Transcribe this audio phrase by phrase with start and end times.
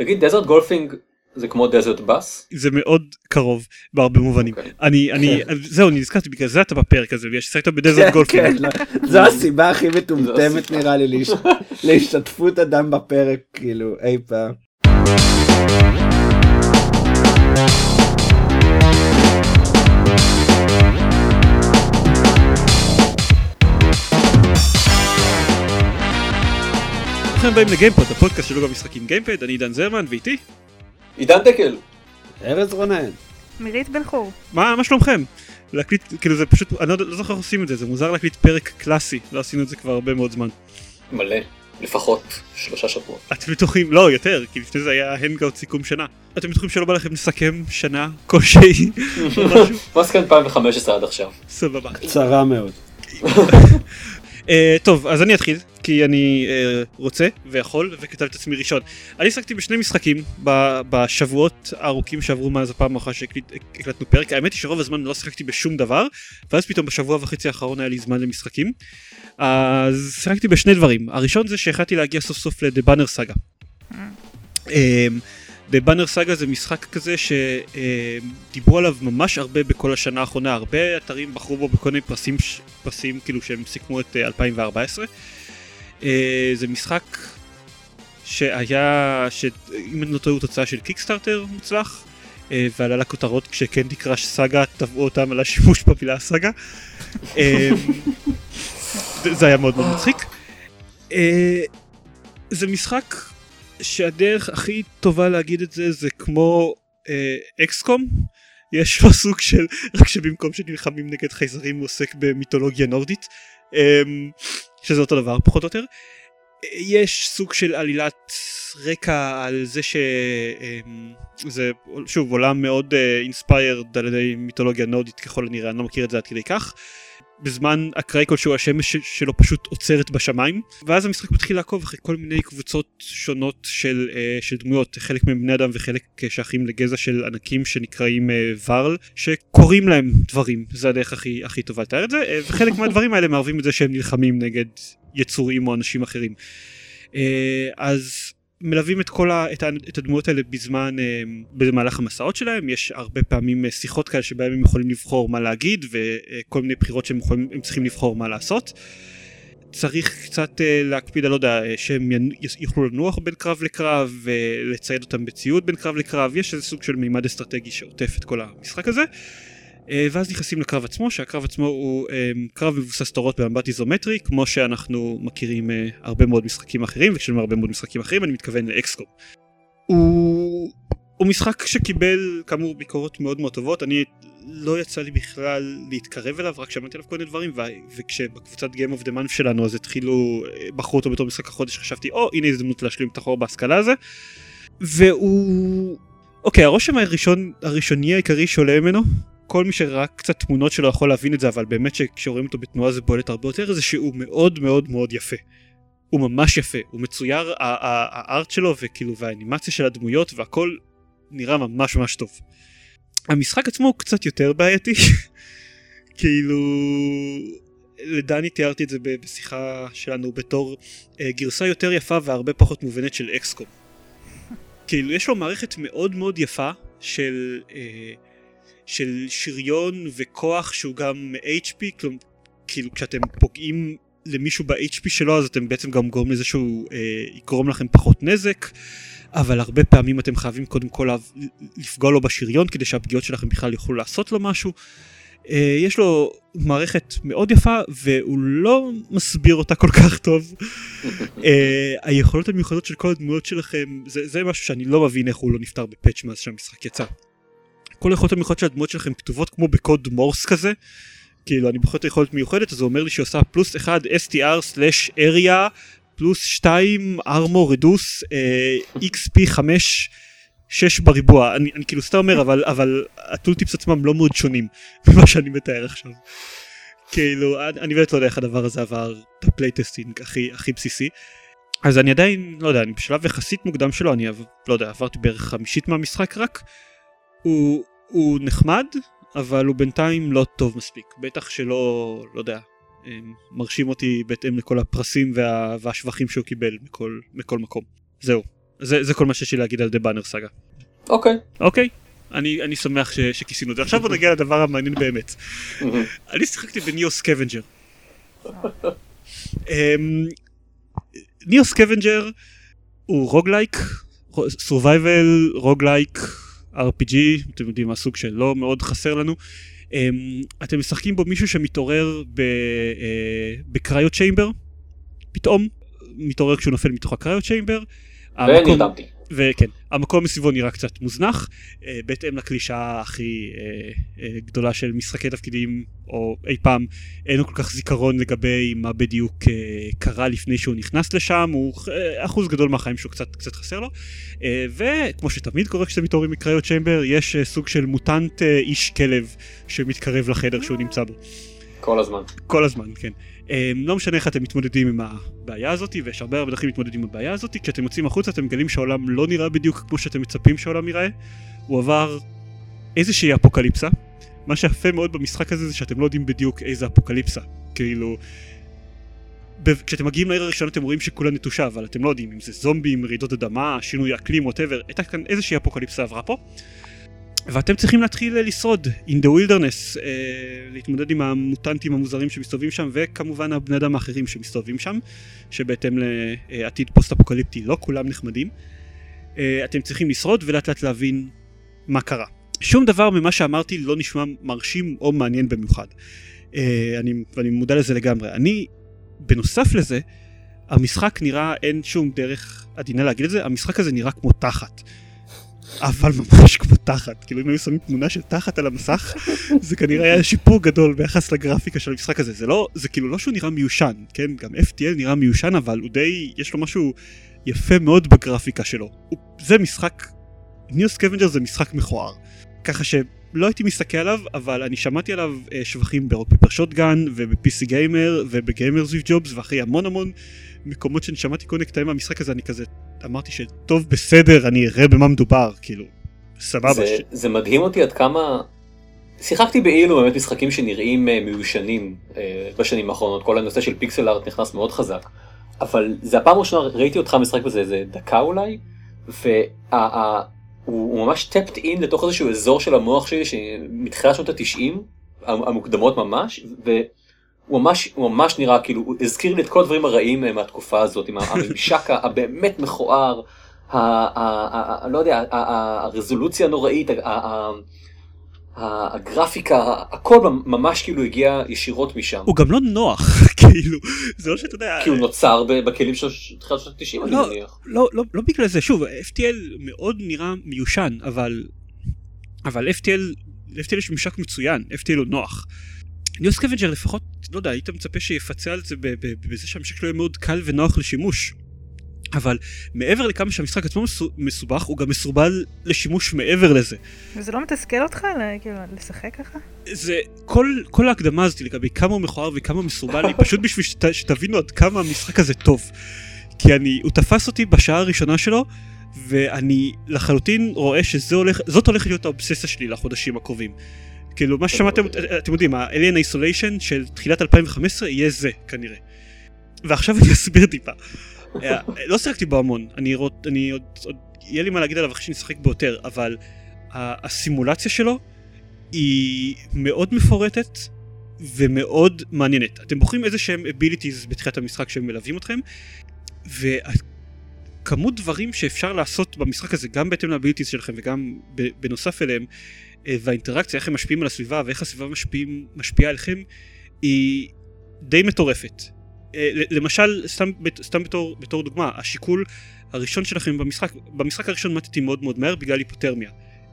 [0.00, 0.94] תגיד Desert Golfing
[1.36, 2.48] זה כמו Desert Bus?
[2.54, 4.54] זה מאוד קרוב בהרבה מובנים.
[4.56, 4.72] אוקיי.
[4.82, 8.12] אני, אני, זהו, אני נזכרתי בגלל זה אתה בפרק הזה, בגלל ששחקת ב Desert כן,
[8.12, 8.58] Golfing.
[8.68, 9.06] כן.
[9.06, 10.70] זו הסיבה הכי מטומטמת.
[10.70, 11.30] נראה לי להש-
[11.84, 14.52] להשתתפות אדם בפרק כאילו אי פעם.
[27.40, 30.36] ברוכים הבאים ל GamePod, הפודקאסט של בלוג המשחקים Gamepad, אני עידן זרמן ואיתי.
[31.16, 31.76] עידן דקל.
[32.44, 33.10] ארז רונן.
[33.60, 34.32] מירית בן חור.
[34.52, 35.22] מה, מה שלומכם?
[35.72, 38.36] להקליט, כאילו זה פשוט, אני לא, לא זוכר איך עושים את זה, זה מוזר להקליט
[38.36, 40.48] פרק קלאסי, לא עשינו את זה כבר הרבה מאוד זמן.
[41.12, 41.36] מלא.
[41.80, 43.20] לפחות שלושה שבועות.
[43.32, 46.06] אתם בטוחים, לא יותר, כי לפני זה היה hangout סיכום שנה.
[46.38, 48.90] אתם בטוחים שלא בא לכם לסכם שנה כלשהי
[49.36, 49.76] או משהו?
[49.94, 51.30] מה זה כאן 2015 עד עכשיו?
[51.48, 51.92] סבבה.
[51.92, 52.72] קצרה מאוד.
[54.50, 58.80] Uh, טוב, אז אני אתחיל, כי אני uh, רוצה ויכול וכתב את עצמי ראשון.
[59.20, 64.32] אני שחקתי בשני משחקים ב- בשבועות הארוכים שעברו מאז הפעם האחרונה שהקלטנו פרק.
[64.32, 66.06] האמת היא שרוב הזמן לא שיחקתי בשום דבר,
[66.52, 68.72] ואז פתאום בשבוע וחצי האחרון היה לי זמן למשחקים.
[69.38, 71.08] אז שיחקתי בשני דברים.
[71.08, 73.34] הראשון זה שהחלטתי להגיע סוף סוף ל-The Banner Saga.
[75.72, 81.56] Banner Saga זה משחק כזה שדיברו עליו ממש הרבה בכל השנה האחרונה, הרבה אתרים בחרו
[81.56, 82.36] בו בכל מיני פרסים,
[82.82, 85.04] פרסים כאילו שהם סיכמו את אה, 2014.
[86.02, 87.02] אה, זה משחק
[88.24, 92.04] שהיה, שאם אני לא טועה הוא תוצאה של קיקסטארטר מוצלח,
[92.52, 96.50] אה, ועלה לכותרות כשקנדי קראש סאגה טבעו אותם על השימוש במילה סאגה.
[97.36, 97.70] אה,
[99.32, 100.16] זה- היה מאוד מאוד מצחיק.
[101.12, 101.60] אה,
[102.50, 103.14] זה משחק
[103.82, 106.74] שהדרך הכי טובה להגיד את זה זה כמו
[107.08, 108.06] אה, אקסקום.
[108.72, 109.66] יש לו סוג של
[110.00, 113.26] רק שבמקום שנלחמים נגד חייזרים הוא עוסק במיתולוגיה נורדית
[113.74, 114.02] אה,
[114.82, 115.80] שזה אותו דבר פחות או יותר.
[116.64, 118.32] אה, יש סוג של עלילת
[118.84, 121.70] רקע על זה שזה
[122.06, 126.16] שוב עולם מאוד אינספיירד על ידי מיתולוגיה נורדית ככל הנראה אני לא מכיר את זה
[126.16, 126.74] עד כדי כך.
[127.42, 132.42] בזמן אקראי כלשהו השמש שלו פשוט עוצרת בשמיים ואז המשחק מתחיל לעקוב אחרי כל מיני
[132.42, 137.24] קבוצות שונות של, uh, של דמויות חלק מהם בני אדם וחלק אה, שייכים לגזע של
[137.24, 142.40] ענקים שנקראים uh, ורל שקוראים להם דברים זה הדרך הכי הכי טובה לתאר את זה
[142.48, 144.66] וחלק מהדברים האלה מערבים את זה שהם נלחמים נגד
[145.14, 146.34] יצורים או אנשים אחרים.
[147.76, 151.22] אז מלווים את כל ה, את, את הדמויות האלה בזמן אה,
[151.52, 155.84] במהלך המסעות שלהם יש הרבה פעמים אה, שיחות כאלה שבהם הם יכולים לבחור מה להגיד
[155.90, 158.72] וכל מיני בחירות שהם יכולים, הם צריכים לבחור מה לעשות.
[159.72, 162.08] צריך קצת אה, להקפיד על לא יודע שהם
[162.60, 166.96] יוכלו לנוח בין קרב לקרב ולצייד אותם בציוד בין קרב לקרב יש איזה סוג של
[166.96, 169.04] מימד אסטרטגי שעוטף את כל המשחק הזה.
[169.90, 174.46] אה, ואז נכנסים לקרב עצמו שהקרב עצמו הוא אה, קרב מבוסס תורות במבט איזומטרי כמו
[174.46, 178.66] שאנחנו מכירים אה, הרבה מאוד משחקים אחרים וכשאני אומר הרבה מאוד משחקים אחרים אני מתכוון
[178.66, 179.06] לאקסקום.
[179.86, 180.72] הוא,
[181.16, 184.04] הוא משחק שקיבל כאמור ביקורות מאוד מאוד טובות אני
[184.46, 187.62] לא יצא לי בכלל להתקרב אליו רק שמעתי עליו כל מיני דברים ו-
[187.96, 190.44] וכשבקבוצת Game of the Month שלנו אז התחילו
[190.76, 193.92] בחרו אותו בתור משחק החודש חשבתי או הנה הזדמנות להשלים את החור בהשכלה הזה
[194.80, 195.98] והוא
[196.44, 199.02] אוקיי הרושם הראשון הראשוני העיקרי שעולה ממנו
[199.52, 202.92] כל מי שראה קצת תמונות שלו יכול להבין את זה אבל באמת שכשרואים אותו בתנועה
[202.92, 205.36] זה בולט הרבה יותר זה שהוא מאוד מאוד מאוד יפה.
[206.10, 210.76] הוא ממש יפה הוא מצויר הארט שלו וכאילו והאנימציה של הדמויות והכל
[211.30, 212.30] נראה ממש ממש טוב.
[213.28, 214.92] המשחק עצמו הוא קצת יותר בעייתי
[216.18, 216.60] כאילו
[218.04, 220.76] לדני תיארתי את זה בשיחה שלנו בתור
[221.20, 223.66] אה, גרסה יותר יפה והרבה פחות מובנת של אקסקום.
[224.88, 228.12] כאילו יש לו מערכת מאוד מאוד יפה של אה,
[228.90, 232.16] של שריון וכוח שהוא גם HP כלומר
[232.66, 233.96] כאילו כשאתם פוגעים
[234.26, 238.66] למישהו ב-HP שלו אז אתם בעצם גם גורם לזה שהוא אה, יגרום לכם פחות נזק
[239.34, 241.08] אבל הרבה פעמים אתם חייבים קודם כל
[241.76, 244.72] לפגוע לו בשריון כדי שהפגיעות שלכם בכלל יוכלו לעשות לו משהו.
[245.50, 250.54] אה, יש לו מערכת מאוד יפה והוא לא מסביר אותה כל כך טוב.
[251.44, 255.52] אה, היכולות המיוחדות של כל הדמויות שלכם זה, זה משהו שאני לא מבין איך הוא
[255.52, 257.04] לא נפתר בפאץ' מאז שהמשחק יצא.
[258.02, 260.72] כל היכולות המיוחדות של הדמויות שלכם כתובות כמו בקוד מורס כזה.
[261.46, 264.60] כאילו אני בוחר את היכולת מיוחדת אז הוא אומר לי שהיא עושה פלוס 1 STR
[264.60, 265.68] slash area
[266.16, 268.24] פלוס 2 armor radius
[268.98, 270.10] XP 5
[270.68, 274.68] 6 בריבוע אני, אני כאילו סתם אומר אבל אבל ה tooltips עצמם לא מאוד שונים
[275.08, 276.12] ממה שאני מתאר עכשיו.
[277.12, 280.72] כאילו אני, אני באמת לא יודע איך הדבר הזה עבר את ה playtesting הכי הכי
[280.72, 281.08] בסיסי.
[281.84, 284.26] אז אני עדיין לא יודע אני בשלב יחסית מוקדם שלו אני
[284.68, 286.62] לא יודע עברתי בערך חמישית מהמשחק רק.
[287.42, 288.86] הוא, הוא נחמד
[289.34, 292.58] אבל הוא בינתיים לא טוב מספיק בטח שלא לא יודע
[293.52, 297.84] מרשים אותי בהתאם לכל הפרסים וה, והשבחים שהוא קיבל מכל, מכל מקום
[298.20, 298.42] זהו
[298.80, 300.46] זה, זה כל מה שיש לי להגיד על The Banner Saga.
[301.08, 301.36] אוקיי.
[301.60, 301.88] אוקיי?
[302.32, 303.82] אני, אני שמח ש, שכיסינו את זה.
[303.82, 305.34] עכשיו בוא נגיע לדבר המעניין באמת.
[306.32, 307.60] אני שיחקתי ב Neo Scavenger.
[309.68, 310.26] אמ,
[311.46, 312.30] Neo Scavenger
[313.06, 313.76] הוא roguelike,
[314.48, 316.18] survival, roguelike,
[316.74, 317.14] RPG,
[317.54, 319.36] אתם יודעים מה הסוג שלא מאוד חסר לנו.
[319.92, 324.50] אמ, אתם משחקים בו מישהו שמתעורר אה, ב cryo chamber,
[325.32, 325.68] פתאום
[326.16, 327.82] מתעורר כשהוא נופל מתוך ה cryo chamber.
[328.38, 329.06] ונרדמתי.
[329.30, 331.48] וכן, המקום מסביבו נראה קצת מוזנח,
[331.86, 333.92] אה, בהתאם לקלישה הכי אה,
[334.22, 336.86] אה, גדולה של משחקי תפקידים, או אי פעם
[337.26, 341.74] אין לו כל כך זיכרון לגבי מה בדיוק אה, קרה לפני שהוא נכנס לשם, הוא
[341.88, 343.90] אה, אחוז גדול מהחיים שהוא קצת, קצת חסר לו,
[344.42, 348.90] אה, וכמו שתמיד קורה כשאתם מתעוררים מקריו צ'יימבר, יש אה, סוג של מוטנט אה, איש
[348.90, 349.36] כלב
[349.68, 351.14] שמתקרב לחדר שהוא נמצא בו.
[351.80, 352.22] כל הזמן.
[352.46, 353.12] כל הזמן, כן.
[353.50, 357.04] Um, לא משנה איך אתם מתמודדים עם הבעיה הזאת, ויש הרבה הרבה דרכים להתמודד עם
[357.04, 360.88] הבעיה הזאת, כשאתם יוצאים החוצה אתם מגלים שהעולם לא נראה בדיוק כמו שאתם מצפים שהעולם
[360.88, 361.08] ייראה,
[361.66, 362.18] הוא עבר
[362.96, 363.88] איזושהי אפוקליפסה.
[364.46, 367.40] מה שיפה מאוד במשחק הזה זה שאתם לא יודעים בדיוק איזה אפוקליפסה.
[367.74, 368.16] כאילו,
[369.86, 373.06] כשאתם מגיעים לעיר הראשונה אתם רואים שכולה נטושה, אבל אתם לא יודעים אם זה זומבים,
[373.06, 376.36] רעידות אדמה, שינוי אקלים, whatever, הייתה כאן איזושהי אפוקליפסה עברה פה.
[377.46, 380.00] ואתם צריכים להתחיל לשרוד in the wilderness, אה,
[380.72, 384.98] להתמודד עם המוטנטים המוזרים שמסתובבים שם וכמובן הבני אדם האחרים שמסתובבים שם
[385.50, 385.98] שבהתאם
[386.50, 388.48] לעתיד פוסט אפוקליפטי לא כולם נחמדים.
[389.34, 391.28] Uh, אתם צריכים לשרוד ולאט לאט להבין
[391.88, 392.26] מה קרה.
[392.60, 395.86] שום דבר ממה שאמרתי לא נשמע מרשים או מעניין במיוחד.
[396.52, 396.56] Uh,
[397.00, 398.32] אני, ואני מודע לזה לגמרי.
[398.32, 398.66] אני,
[399.20, 400.00] בנוסף לזה,
[400.68, 404.82] המשחק נראה, אין שום דרך עדינה להגיד את זה, המשחק הזה נראה כמו תחת.
[405.80, 409.14] אבל ממש כמו תחת, כאילו אם היו שמים תמונה של תחת על המסך,
[409.68, 413.18] זה כנראה היה שיפור גדול ביחס לגרפיקה של המשחק הזה, זה לא, זה כאילו לא
[413.18, 416.92] שהוא נראה מיושן, כן, גם FTL נראה מיושן אבל הוא די, יש לו משהו
[417.46, 420.06] יפה מאוד בגרפיקה שלו, הוא, זה משחק,
[420.70, 422.12] Neo Scavenger זה משחק מכוער,
[422.64, 422.84] ככה
[423.32, 427.66] שלא הייתי מסתכל עליו, אבל אני שמעתי עליו אה, שבחים ב Rock Paper Shotgun וב-PC
[427.66, 430.12] Gamer וב Gamers With Jobs ואחרי המון המון
[430.66, 432.64] מקומות שאני שמעתי כל מיני קטעים מהמשחק הזה אני כזה
[433.04, 435.84] אמרתי שטוב בסדר אני אראה במה מדובר כאילו
[436.40, 436.72] סבבה.
[436.72, 437.00] זה, ש...
[437.10, 438.42] זה מדהים אותי עד כמה
[439.20, 442.16] שיחקתי באילו באמת משחקים שנראים אה, מיושנים אה,
[442.58, 445.08] בשנים האחרונות כל הנושא של פיקסל ארט נכנס מאוד חזק
[445.60, 448.58] אבל זה הפעם הראשונה ראיתי אותך משחק בזה איזה דקה אולי
[450.70, 454.82] והוא ממש טפט אין לתוך איזשהו אזור של המוח שלי שמתחילת שנות התשעים
[455.26, 456.40] המוקדמות ממש.
[456.66, 456.70] ו...
[457.50, 460.80] הוא ממש, הוא ממש נראה כאילו, הוא הזכיר לי את כל הדברים הרעים אה, מהתקופה
[460.80, 463.20] הזאת, עם הממשק הבאמת מכוער,
[464.90, 466.90] לא יודע, הרזולוציה הנוראית,
[468.56, 472.22] הגרפיקה, הכל ממש כאילו הגיע ישירות משם.
[472.24, 473.00] הוא גם לא נוח,
[473.40, 473.78] כאילו,
[474.16, 474.80] זה לא שאתה יודע...
[474.84, 476.08] כי הוא נוצר בכלים של
[476.40, 477.58] תחילת שנות ה-90 אני לא, מניח.
[477.64, 481.44] לא, לא, לא בגלל זה, שוב, FTL מאוד נראה מיושן, אבל,
[482.44, 483.14] אבל FTL,
[483.54, 485.46] FTL יש ממשק מצוין, FTL הוא נוח.
[486.20, 488.74] Neo Scavenger לפחות, לא יודע, היית מצפה שיפצה על זה
[489.28, 491.34] בזה שהממשק שלו יהיה מאוד קל ונוח לשימוש.
[492.14, 492.38] אבל
[492.74, 493.84] מעבר לכמה שהמשחק עצמו
[494.18, 496.76] מסובך, הוא גם מסורבל לשימוש מעבר לזה.
[497.16, 498.06] וזה לא מתסכל אותך
[498.42, 499.38] כאילו, לשחק ככה?
[499.72, 503.84] זה, כל, כל ההקדמה הזאת לגבי כמה הוא מכוער וכמה מסורבל היא פשוט בשביל שת,
[503.92, 505.70] שתבינו עד כמה המשחק הזה טוב.
[506.38, 508.44] כי אני, הוא תפס אותי בשעה הראשונה שלו,
[509.08, 513.52] ואני לחלוטין רואה שזאת הולכת להיות האובססיה שלי לחודשים הקרובים.
[514.16, 514.86] כאילו מה ששמעתם,
[515.18, 518.76] אתם יודעים, ה-Alien Isolation של תחילת 2015 יהיה זה כנראה.
[519.64, 520.72] ועכשיו אני אסביר טיפה.
[521.42, 523.26] אה, לא שיחקתי בו המון, אני, עוד,
[524.28, 526.16] יהיה לי מה להגיד עליו אחרי שאני אשחק בו יותר, אבל
[526.72, 527.98] הסימולציה שלו
[528.72, 530.58] היא מאוד מפורטת
[531.20, 532.60] ומאוד מעניינת.
[532.60, 535.38] אתם בוחרים איזה שהם abilities בתחילת המשחק שהם מלווים אתכם,
[536.26, 541.18] וכמות דברים שאפשר לעשות במשחק הזה, גם בהתאם ל abilities שלכם וגם
[541.60, 542.24] בנוסף אליהם,
[542.86, 544.86] אה, והאינטראקציה, איך הם משפיעים על הסביבה ואיך הסביבה
[545.56, 546.22] משפיעה עליכם,
[546.82, 547.28] היא
[547.82, 548.62] די מטורפת.
[549.14, 550.30] אה, למשל, סתם,
[550.62, 552.24] סתם בתור, בתור דוגמה, השיקול
[552.72, 556.10] הראשון שלכם במשחק, במשחק הראשון מתתי מאוד מאוד מהר בגלל היפותרמיה.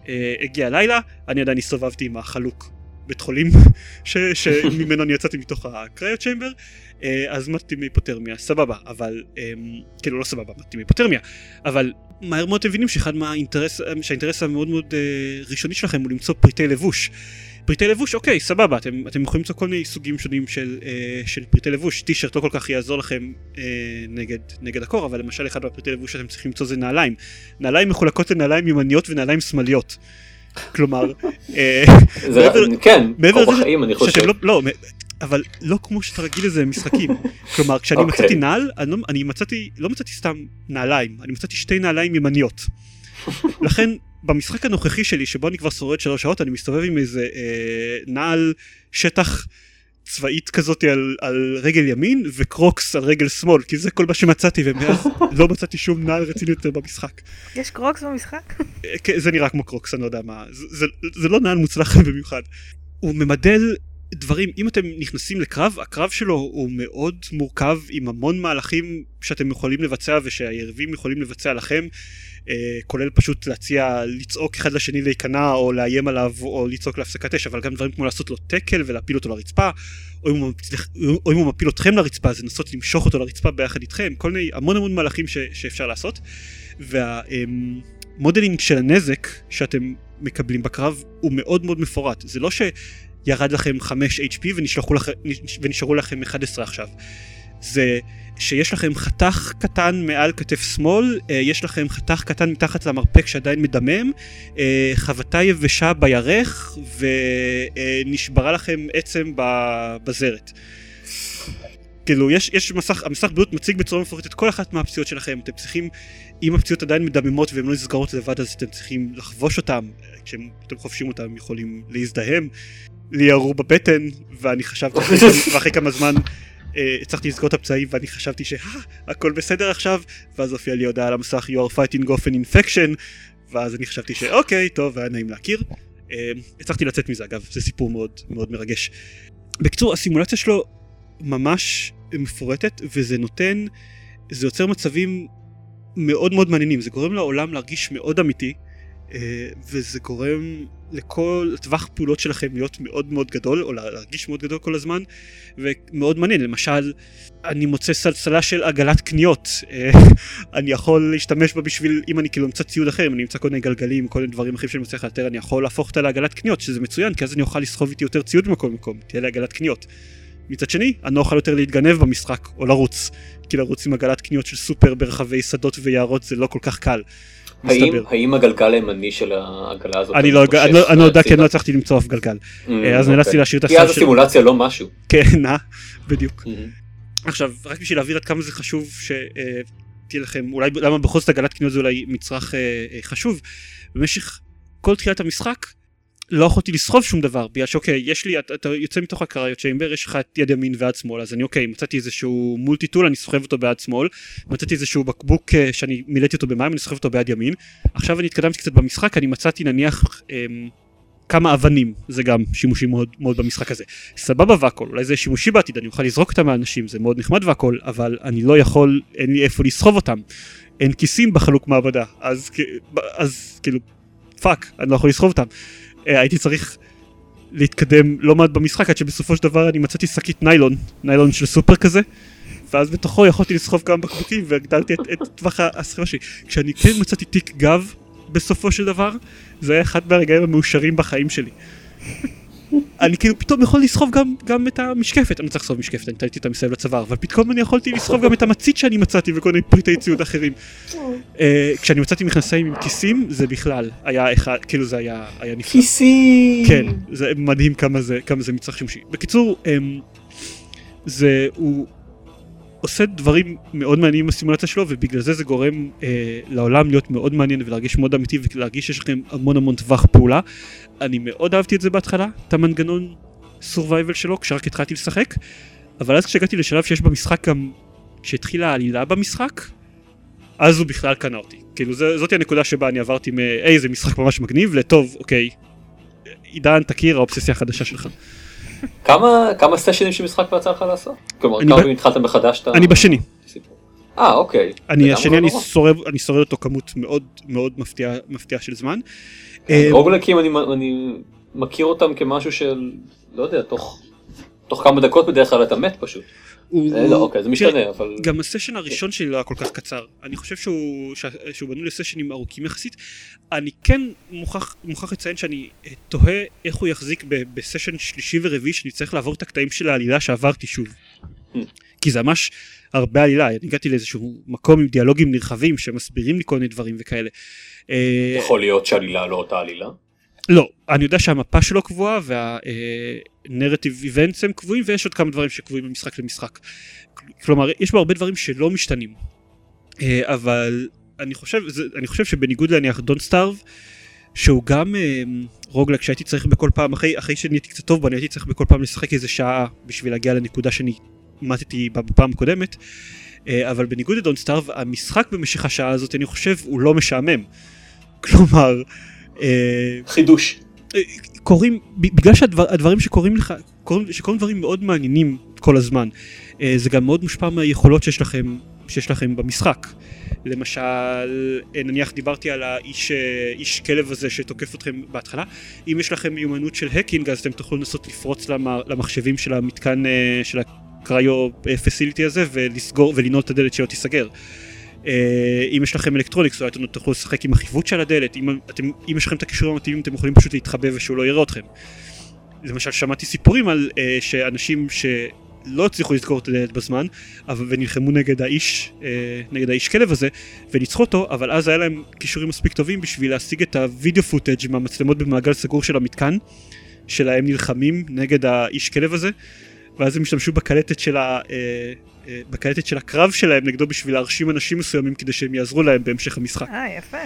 [0.08, 2.72] אה, הגיע הלילה, אני עדיין הסתובבתי עם החלוק
[3.08, 3.48] בית חולים
[4.34, 6.50] שממנו אני יצאתי מתוך הקריו צ'יימבר,
[7.30, 9.24] אז מתתי מהיפותרמיה, סבבה, אבל,
[10.02, 11.20] כאילו לא סבבה, מתתי מהיפותרמיה,
[11.66, 15.00] אבל מהר מאוד מבינים שאחד מהאינטרס, שהאינטרס המאוד מאוד אה,
[15.50, 17.12] ראשוני שלכם הוא למצוא פריטי לבוש.
[17.68, 21.44] פריטי לבוש אוקיי סבבה אתם, אתם יכולים למצוא כל מיני סוגים שונים של, אה, של
[21.50, 23.64] פריטי לבוש טישרט לא כל כך יעזור לכם אה,
[24.10, 27.16] נגד, נגד הקור אבל למשל אחד מהפריטי לבוש שאתם צריכים למצוא זה נעליים
[27.60, 29.98] נעליים מחולקות לנעליים ימניות ונעליים שמאליות.
[30.76, 31.12] כלומר,
[31.56, 31.84] אה,
[32.34, 34.26] זה, מעבר, כן, מעבר לזה בחיים אני חושב.
[34.26, 34.62] לא, לא,
[35.22, 37.10] אבל לא כמו שאתה רגיל לזה במשחקים.
[37.56, 38.14] כלומר, כשאני אוקיי.
[38.14, 40.38] מצאתי נעל, אני, לא, אני מצאתי, לא מצאתי סתם
[40.70, 42.62] נעליים, אני מצאתי שתי נעליים ימניות.
[43.62, 43.90] לכן,
[44.28, 48.54] במשחק הנוכחי שלי, שבו אני כבר שורד שלוש שעות, אני מסתובב עם איזה אה, נעל
[48.92, 49.48] שטח
[50.06, 54.64] צבאית כזאת על, על רגל ימין, וקרוקס על רגל שמאל, כי זה כל מה שמצאתי,
[54.66, 57.22] ומאז לא מצאתי שום נעל רציני יותר במשחק.
[57.56, 58.54] יש קרוקס במשחק?
[58.86, 60.86] אה, כן, זה נראה כמו קרוקס, אני לא יודע מה, זה, זה,
[61.22, 62.42] זה לא נעל מוצלח במיוחד.
[63.00, 63.76] הוא ממדל
[64.14, 69.84] דברים, אם אתם נכנסים לקרב, הקרב שלו הוא מאוד מורכב עם המון מהלכים שאתם יכולים
[69.84, 71.88] לבצע ושהיריבים יכולים לבצע לכם,
[72.88, 77.62] כולל פשוט להציע לצעוק אחד לשני להיכנע או לאיים עליו או לצעוק להפסקת אש, אבל
[77.62, 79.70] גם דברים כמו לעשות לו טקל ולהפיל אותו לרצפה,
[80.24, 80.32] או
[81.32, 84.78] אם, הוא מפיל אתכם לרצפה אז לנסות למשוך אותו לרצפה ביחד איתכם, כל מיני המון
[84.78, 86.20] המון מהלכים ש, שאפשר לעשות.
[86.80, 94.20] והמודלינג של הנזק שאתם מקבלים בקרב הוא מאוד מאוד מפורט, זה לא שירד לכם 5
[94.20, 95.12] HP ונשלחו לכם,
[95.62, 96.88] ונשארו לכם 11 עכשיו.
[97.62, 98.00] זה
[98.40, 103.62] שיש לכם חתך קטן מעל כתף שמאל, אה, יש לכם חתך קטן מתחת למרפק שעדיין
[103.62, 104.12] מדמם,
[104.58, 106.78] אה, חבטה יבשה בירך
[108.06, 109.34] ונשברה לכם עצם
[110.04, 110.52] בזרת.
[112.06, 115.52] כאילו יש, יש מסך, המסך בריאות מציג בצורה מפורטת את כל אחת מהפציעות שלכם, אתם
[115.52, 115.90] צריכים,
[116.44, 119.80] אם הפציעות עדיין מדממות והן לא נסגרות לבד אז אתם צריכים לחבוש אותן,
[120.26, 122.50] כשאתם חופשים אותן יכולים להזדהם,
[123.12, 124.08] לי ירו בבטן
[124.42, 125.00] ואני חשבתי,
[125.54, 126.16] ואחרי כמה זמן
[127.02, 130.02] הצלחתי לסגור את הפצעים ואני חשבתי שהכל בסדר עכשיו
[130.38, 132.96] ואז הופיע לי הודעה על המסך you are fighting off an infection
[133.52, 135.64] ואז אני חשבתי שאוקיי טוב היה נעים להכיר.
[136.12, 138.92] אה, הצלחתי לצאת מזה אגב זה סיפור מאוד מאוד מרגש.
[139.60, 140.64] בקיצור הסימולציה שלו
[141.22, 143.66] ממש מפורטת וזה נותן
[144.32, 145.28] זה יוצר מצבים
[145.96, 148.67] מאוד מאוד מעניינים זה גורם לעולם להרגיש מאוד אמיתי אה,
[149.72, 154.76] וזה גורם לכל טווח פעולות שלכם להיות מאוד מאוד גדול או להרגיש מאוד גדול כל
[154.76, 155.04] הזמן
[155.58, 156.94] ומאוד מעניין למשל
[157.46, 159.92] אני מוצא סלסלה של עגלת קניות אה,
[160.58, 163.50] אני יכול להשתמש בה בשביל אם אני כאילו אמצא ציוד אחר אם אני אמצא כל
[163.50, 166.62] מיני גלגלים כל מיני דברים אחרים שאני מצליח לאתר אני יכול להפוך אותה לעגלת קניות
[166.62, 169.54] שזה מצוין כי אז אני אוכל לסחוב איתי יותר ציוד מכל מקום תהיה לי עגלת
[169.54, 169.86] קניות.
[170.50, 173.12] מצד שני אני לא אוכל יותר להתגנב במשחק או לרוץ
[173.50, 177.02] כי לרוץ עם עגלת קניות של סופר ברחבי שדות ויערות זה לא כל כך קל.
[177.64, 178.04] האם, מסתבר.
[178.10, 181.46] האם הגלגל הימני של העגלה הזאת אני לא יודע, לא- לא יודע כי אני לא
[181.46, 182.38] הצלחתי למצוא אף גלגל.
[182.70, 184.02] אה, אז נאלצתי להשאיר את כי אז הסל של...
[184.02, 184.90] הסימולציה לא משהו.
[185.10, 185.58] כן, אה,
[186.08, 186.44] בדיוק.
[186.46, 186.50] Mm.
[187.26, 191.54] עכשיו, רק בשביל להבהיר עד כמה זה חשוב שתהיה לכם, אולי למה בכל זאת עגלת
[191.54, 192.60] קניות זה אולי מצרך אה,
[192.92, 193.42] אה, חשוב,
[193.96, 194.40] במשך
[194.82, 195.66] כל תחילת המשחק
[196.32, 199.94] לא יכולתי לסחוב שום דבר, בגלל שאוקיי, יש לי, אתה, אתה יוצא מתוך הקריוט צ'יימבר,
[199.94, 203.16] יש לך את יד ימין ויד שמאל, אז אני אוקיי, מצאתי איזשהו מולטי טול, אני
[203.16, 204.08] סוחב אותו ביד שמאל,
[204.48, 207.54] מצאתי איזשהו בקבוק אה, שאני מילאתי אותו במים, אני סוחב אותו ביד ימין,
[207.94, 210.46] עכשיו אני התקדמתי קצת במשחק, אני מצאתי נניח אה,
[211.30, 213.84] כמה אבנים, זה גם שימושי מאוד מאוד במשחק הזה.
[214.18, 217.78] סבבה והכל, אולי זה שימושי בעתיד, אני אוכל לזרוק אותם לאנשים, זה מאוד נחמד והכל,
[217.82, 220.18] אבל אני לא יכול, אין לי איפה לסחוב אותם.
[220.80, 223.80] אין כיסים בחלוק מעבדה, אז, כ- אז כאילו,
[224.42, 225.46] פאק, אני לא יכול לסחוב אותם.
[226.08, 226.78] אה, הייתי צריך
[227.52, 231.76] להתקדם לא מעט במשחק עד שבסופו של דבר אני מצאתי שקית ניילון, ניילון של סופר
[231.76, 232.02] כזה,
[232.74, 236.20] ואז בתוכו יכולתי לסחוב כמה בקבוקים והגדלתי את, את טווח הסחיבה שלי.
[236.48, 237.94] כשאני כן מצאתי תיק גב
[238.32, 239.12] בסופו של דבר,
[239.62, 241.52] זה היה אחד מהרגעים המאושרים בחיים שלי.
[243.02, 246.40] אני כאילו פתאום יכול לסחוב גם, גם את המשקפת, אני צריך לסחוב משקפת, אני תליתי
[246.40, 249.62] אותה מסביב לצוואר, אבל פתאום אני יכולתי לסחוב גם את המצית שאני מצאתי וכל מיני
[249.70, 250.54] פריטי ציוד אחרים.
[251.40, 255.72] אה, כשאני מצאתי מכנסיים עם כיסים, זה בכלל היה אחד, כאילו זה היה, היה נפלא.
[255.72, 256.66] כיסים.
[256.68, 259.00] כן, זה מדהים כמה זה, כמה זה מצרך שימושי.
[259.12, 260.00] בקיצור, אמ,
[261.06, 261.88] זה, הוא
[262.82, 267.62] עושה דברים מאוד מעניינים בסימולציה שלו, ובגלל זה זה גורם אה, לעולם להיות מאוד מעניין
[267.66, 270.40] ולהרגיש מאוד אמיתי ולהרגיש שיש לכם המון המון טווח פעולה.
[271.02, 273.16] אני מאוד אהבתי את זה בהתחלה, את המנגנון
[273.62, 275.36] survival שלו, כשרק התחלתי לשחק,
[276.02, 277.72] אבל אז כשהגעתי לשלב שיש במשחק גם,
[278.24, 279.62] כשהתחילה העלילה במשחק,
[280.60, 281.58] אז הוא בכלל קנה אותי.
[281.76, 283.40] כאילו זה, זאתי הנקודה שבה אני עברתי מ...
[283.40, 285.50] היי זה משחק ממש מגניב לטוב אוקיי.
[286.44, 288.08] עידן תכיר האובססיה החדשה שלך.
[289.04, 291.16] כמה כמה סשנים של משחק יצא לך לעשות?
[291.40, 292.72] כלומר כמה פעמים התחלת מחדש את ה...
[292.72, 293.20] אני בשני.
[293.46, 293.77] הסיפור?
[294.18, 294.74] אה אוקיי.
[294.90, 295.62] אני השני לא אני נורא.
[295.62, 299.00] שורד אני שורד אותו כמות מאוד מאוד מפתיעה מפתיעה של זמן.
[299.70, 301.14] אה, רוגלקים אני אני
[301.56, 302.92] מכיר אותם כמשהו של
[303.36, 304.02] לא יודע תוך
[304.68, 306.24] תוך כמה דקות בדרך כלל אתה מת פשוט.
[306.70, 309.56] הוא- אה, לא אוקיי זה תראה, משתנה אבל גם הסשן הראשון שלי לא היה כל
[309.56, 312.96] כך קצר אני חושב שהוא שה- שהוא בנוי לסשנים ארוכים יחסית
[313.52, 318.74] אני כן מוכרח מוכרח לציין שאני אה, תוהה איך הוא יחזיק ב- בסשן שלישי ורביעי
[318.74, 320.88] שאני צריך לעבור את הקטעים של העלילה שעברתי שוב.
[322.08, 322.52] כי זה ממש
[322.94, 327.30] הרבה עלילה אני הגעתי לאיזשהו מקום עם דיאלוגים נרחבים שמסבירים לי כל מיני דברים וכאלה.
[327.90, 329.86] אה, יכול להיות שעלילה לא אותה עלילה.
[330.50, 332.20] לא, אני יודע שהמפה שלו קבועה
[333.50, 336.60] נרטיב איבנטס הם קבועים ויש עוד כמה דברים שקבועים ממשחק למשחק.
[337.44, 339.14] כלומר יש בו הרבה דברים שלא משתנים.
[340.02, 340.88] אה, אבל
[341.20, 341.62] אני חושב,
[341.96, 343.62] אני חושב שבניגוד להניח דון סטארב
[344.34, 345.24] שהוא גם אה,
[345.68, 348.66] רוגלק שהייתי צריך בכל פעם אחרי, אחרי שנהייתי קצת טוב בו אני הייתי צריך בכל
[348.68, 350.94] פעם לשחק איזה שעה בשביל להגיע לנקודה שאני
[351.42, 352.76] מתתי בפעם הקודמת.
[353.48, 357.44] אה, אבל בניגוד לדון סטארב המשחק במשך השעה הזאת אני חושב הוא לא משעמם.
[358.24, 358.82] כלומר
[359.42, 360.60] אה, חידוש.
[360.96, 361.02] אה,
[361.44, 363.54] קורים בגלל שהדברים שקורים לך
[363.84, 366.10] קורים, שקורים דברים מאוד מעניינים כל הזמן
[366.76, 369.88] זה גם מאוד מושפע מהיכולות שיש לכם שיש לכם במשחק
[370.46, 373.12] למשל נניח דיברתי על האיש
[373.56, 375.44] איש כלב הזה שתוקף אתכם בהתחלה
[375.88, 380.04] אם יש לכם מיומנות של hacking אז אתם תוכלו לנסות לפרוץ למ- למחשבים של המתקן
[380.44, 380.60] של
[381.08, 381.50] ה cryo
[381.84, 384.28] facility הזה ולסגור ולנעול את הדלת שלא תיסגר.
[385.08, 388.36] אה, אם יש לכם electronics אולי אתם תוכלו לשחק עם החיווט של הדלת.
[388.36, 391.44] אם, אתם, אם יש לכם את הכישורים המתאימים אתם יכולים פשוט להתחבא ושהוא לא יראה
[391.44, 391.62] אתכם.
[392.64, 397.06] למשל שמעתי סיפורים על uh, שאנשים שלא הצליחו לסגור את הדלת בזמן
[397.48, 399.04] אבל ונלחמו נגד האיש uh,
[399.52, 400.28] נגד האיש כלב הזה
[400.72, 405.18] וניצחו אותו אבל אז היה להם כישורים מספיק טובים בשביל להשיג את הווידאו פוטאג' מהמצלמות
[405.18, 406.38] במעגל סגור של המתקן
[407.08, 409.30] שלהם נלחמים נגד האיש כלב הזה
[410.00, 411.94] ואז הם השתמשו בקלטת של, ה, אה,
[412.28, 416.38] אה, בקלטת של הקרב שלהם נגדו בשביל להרשים אנשים מסוימים כדי שהם יעזרו להם בהמשך
[416.38, 416.70] המשחק.
[416.70, 417.18] אה, יפה.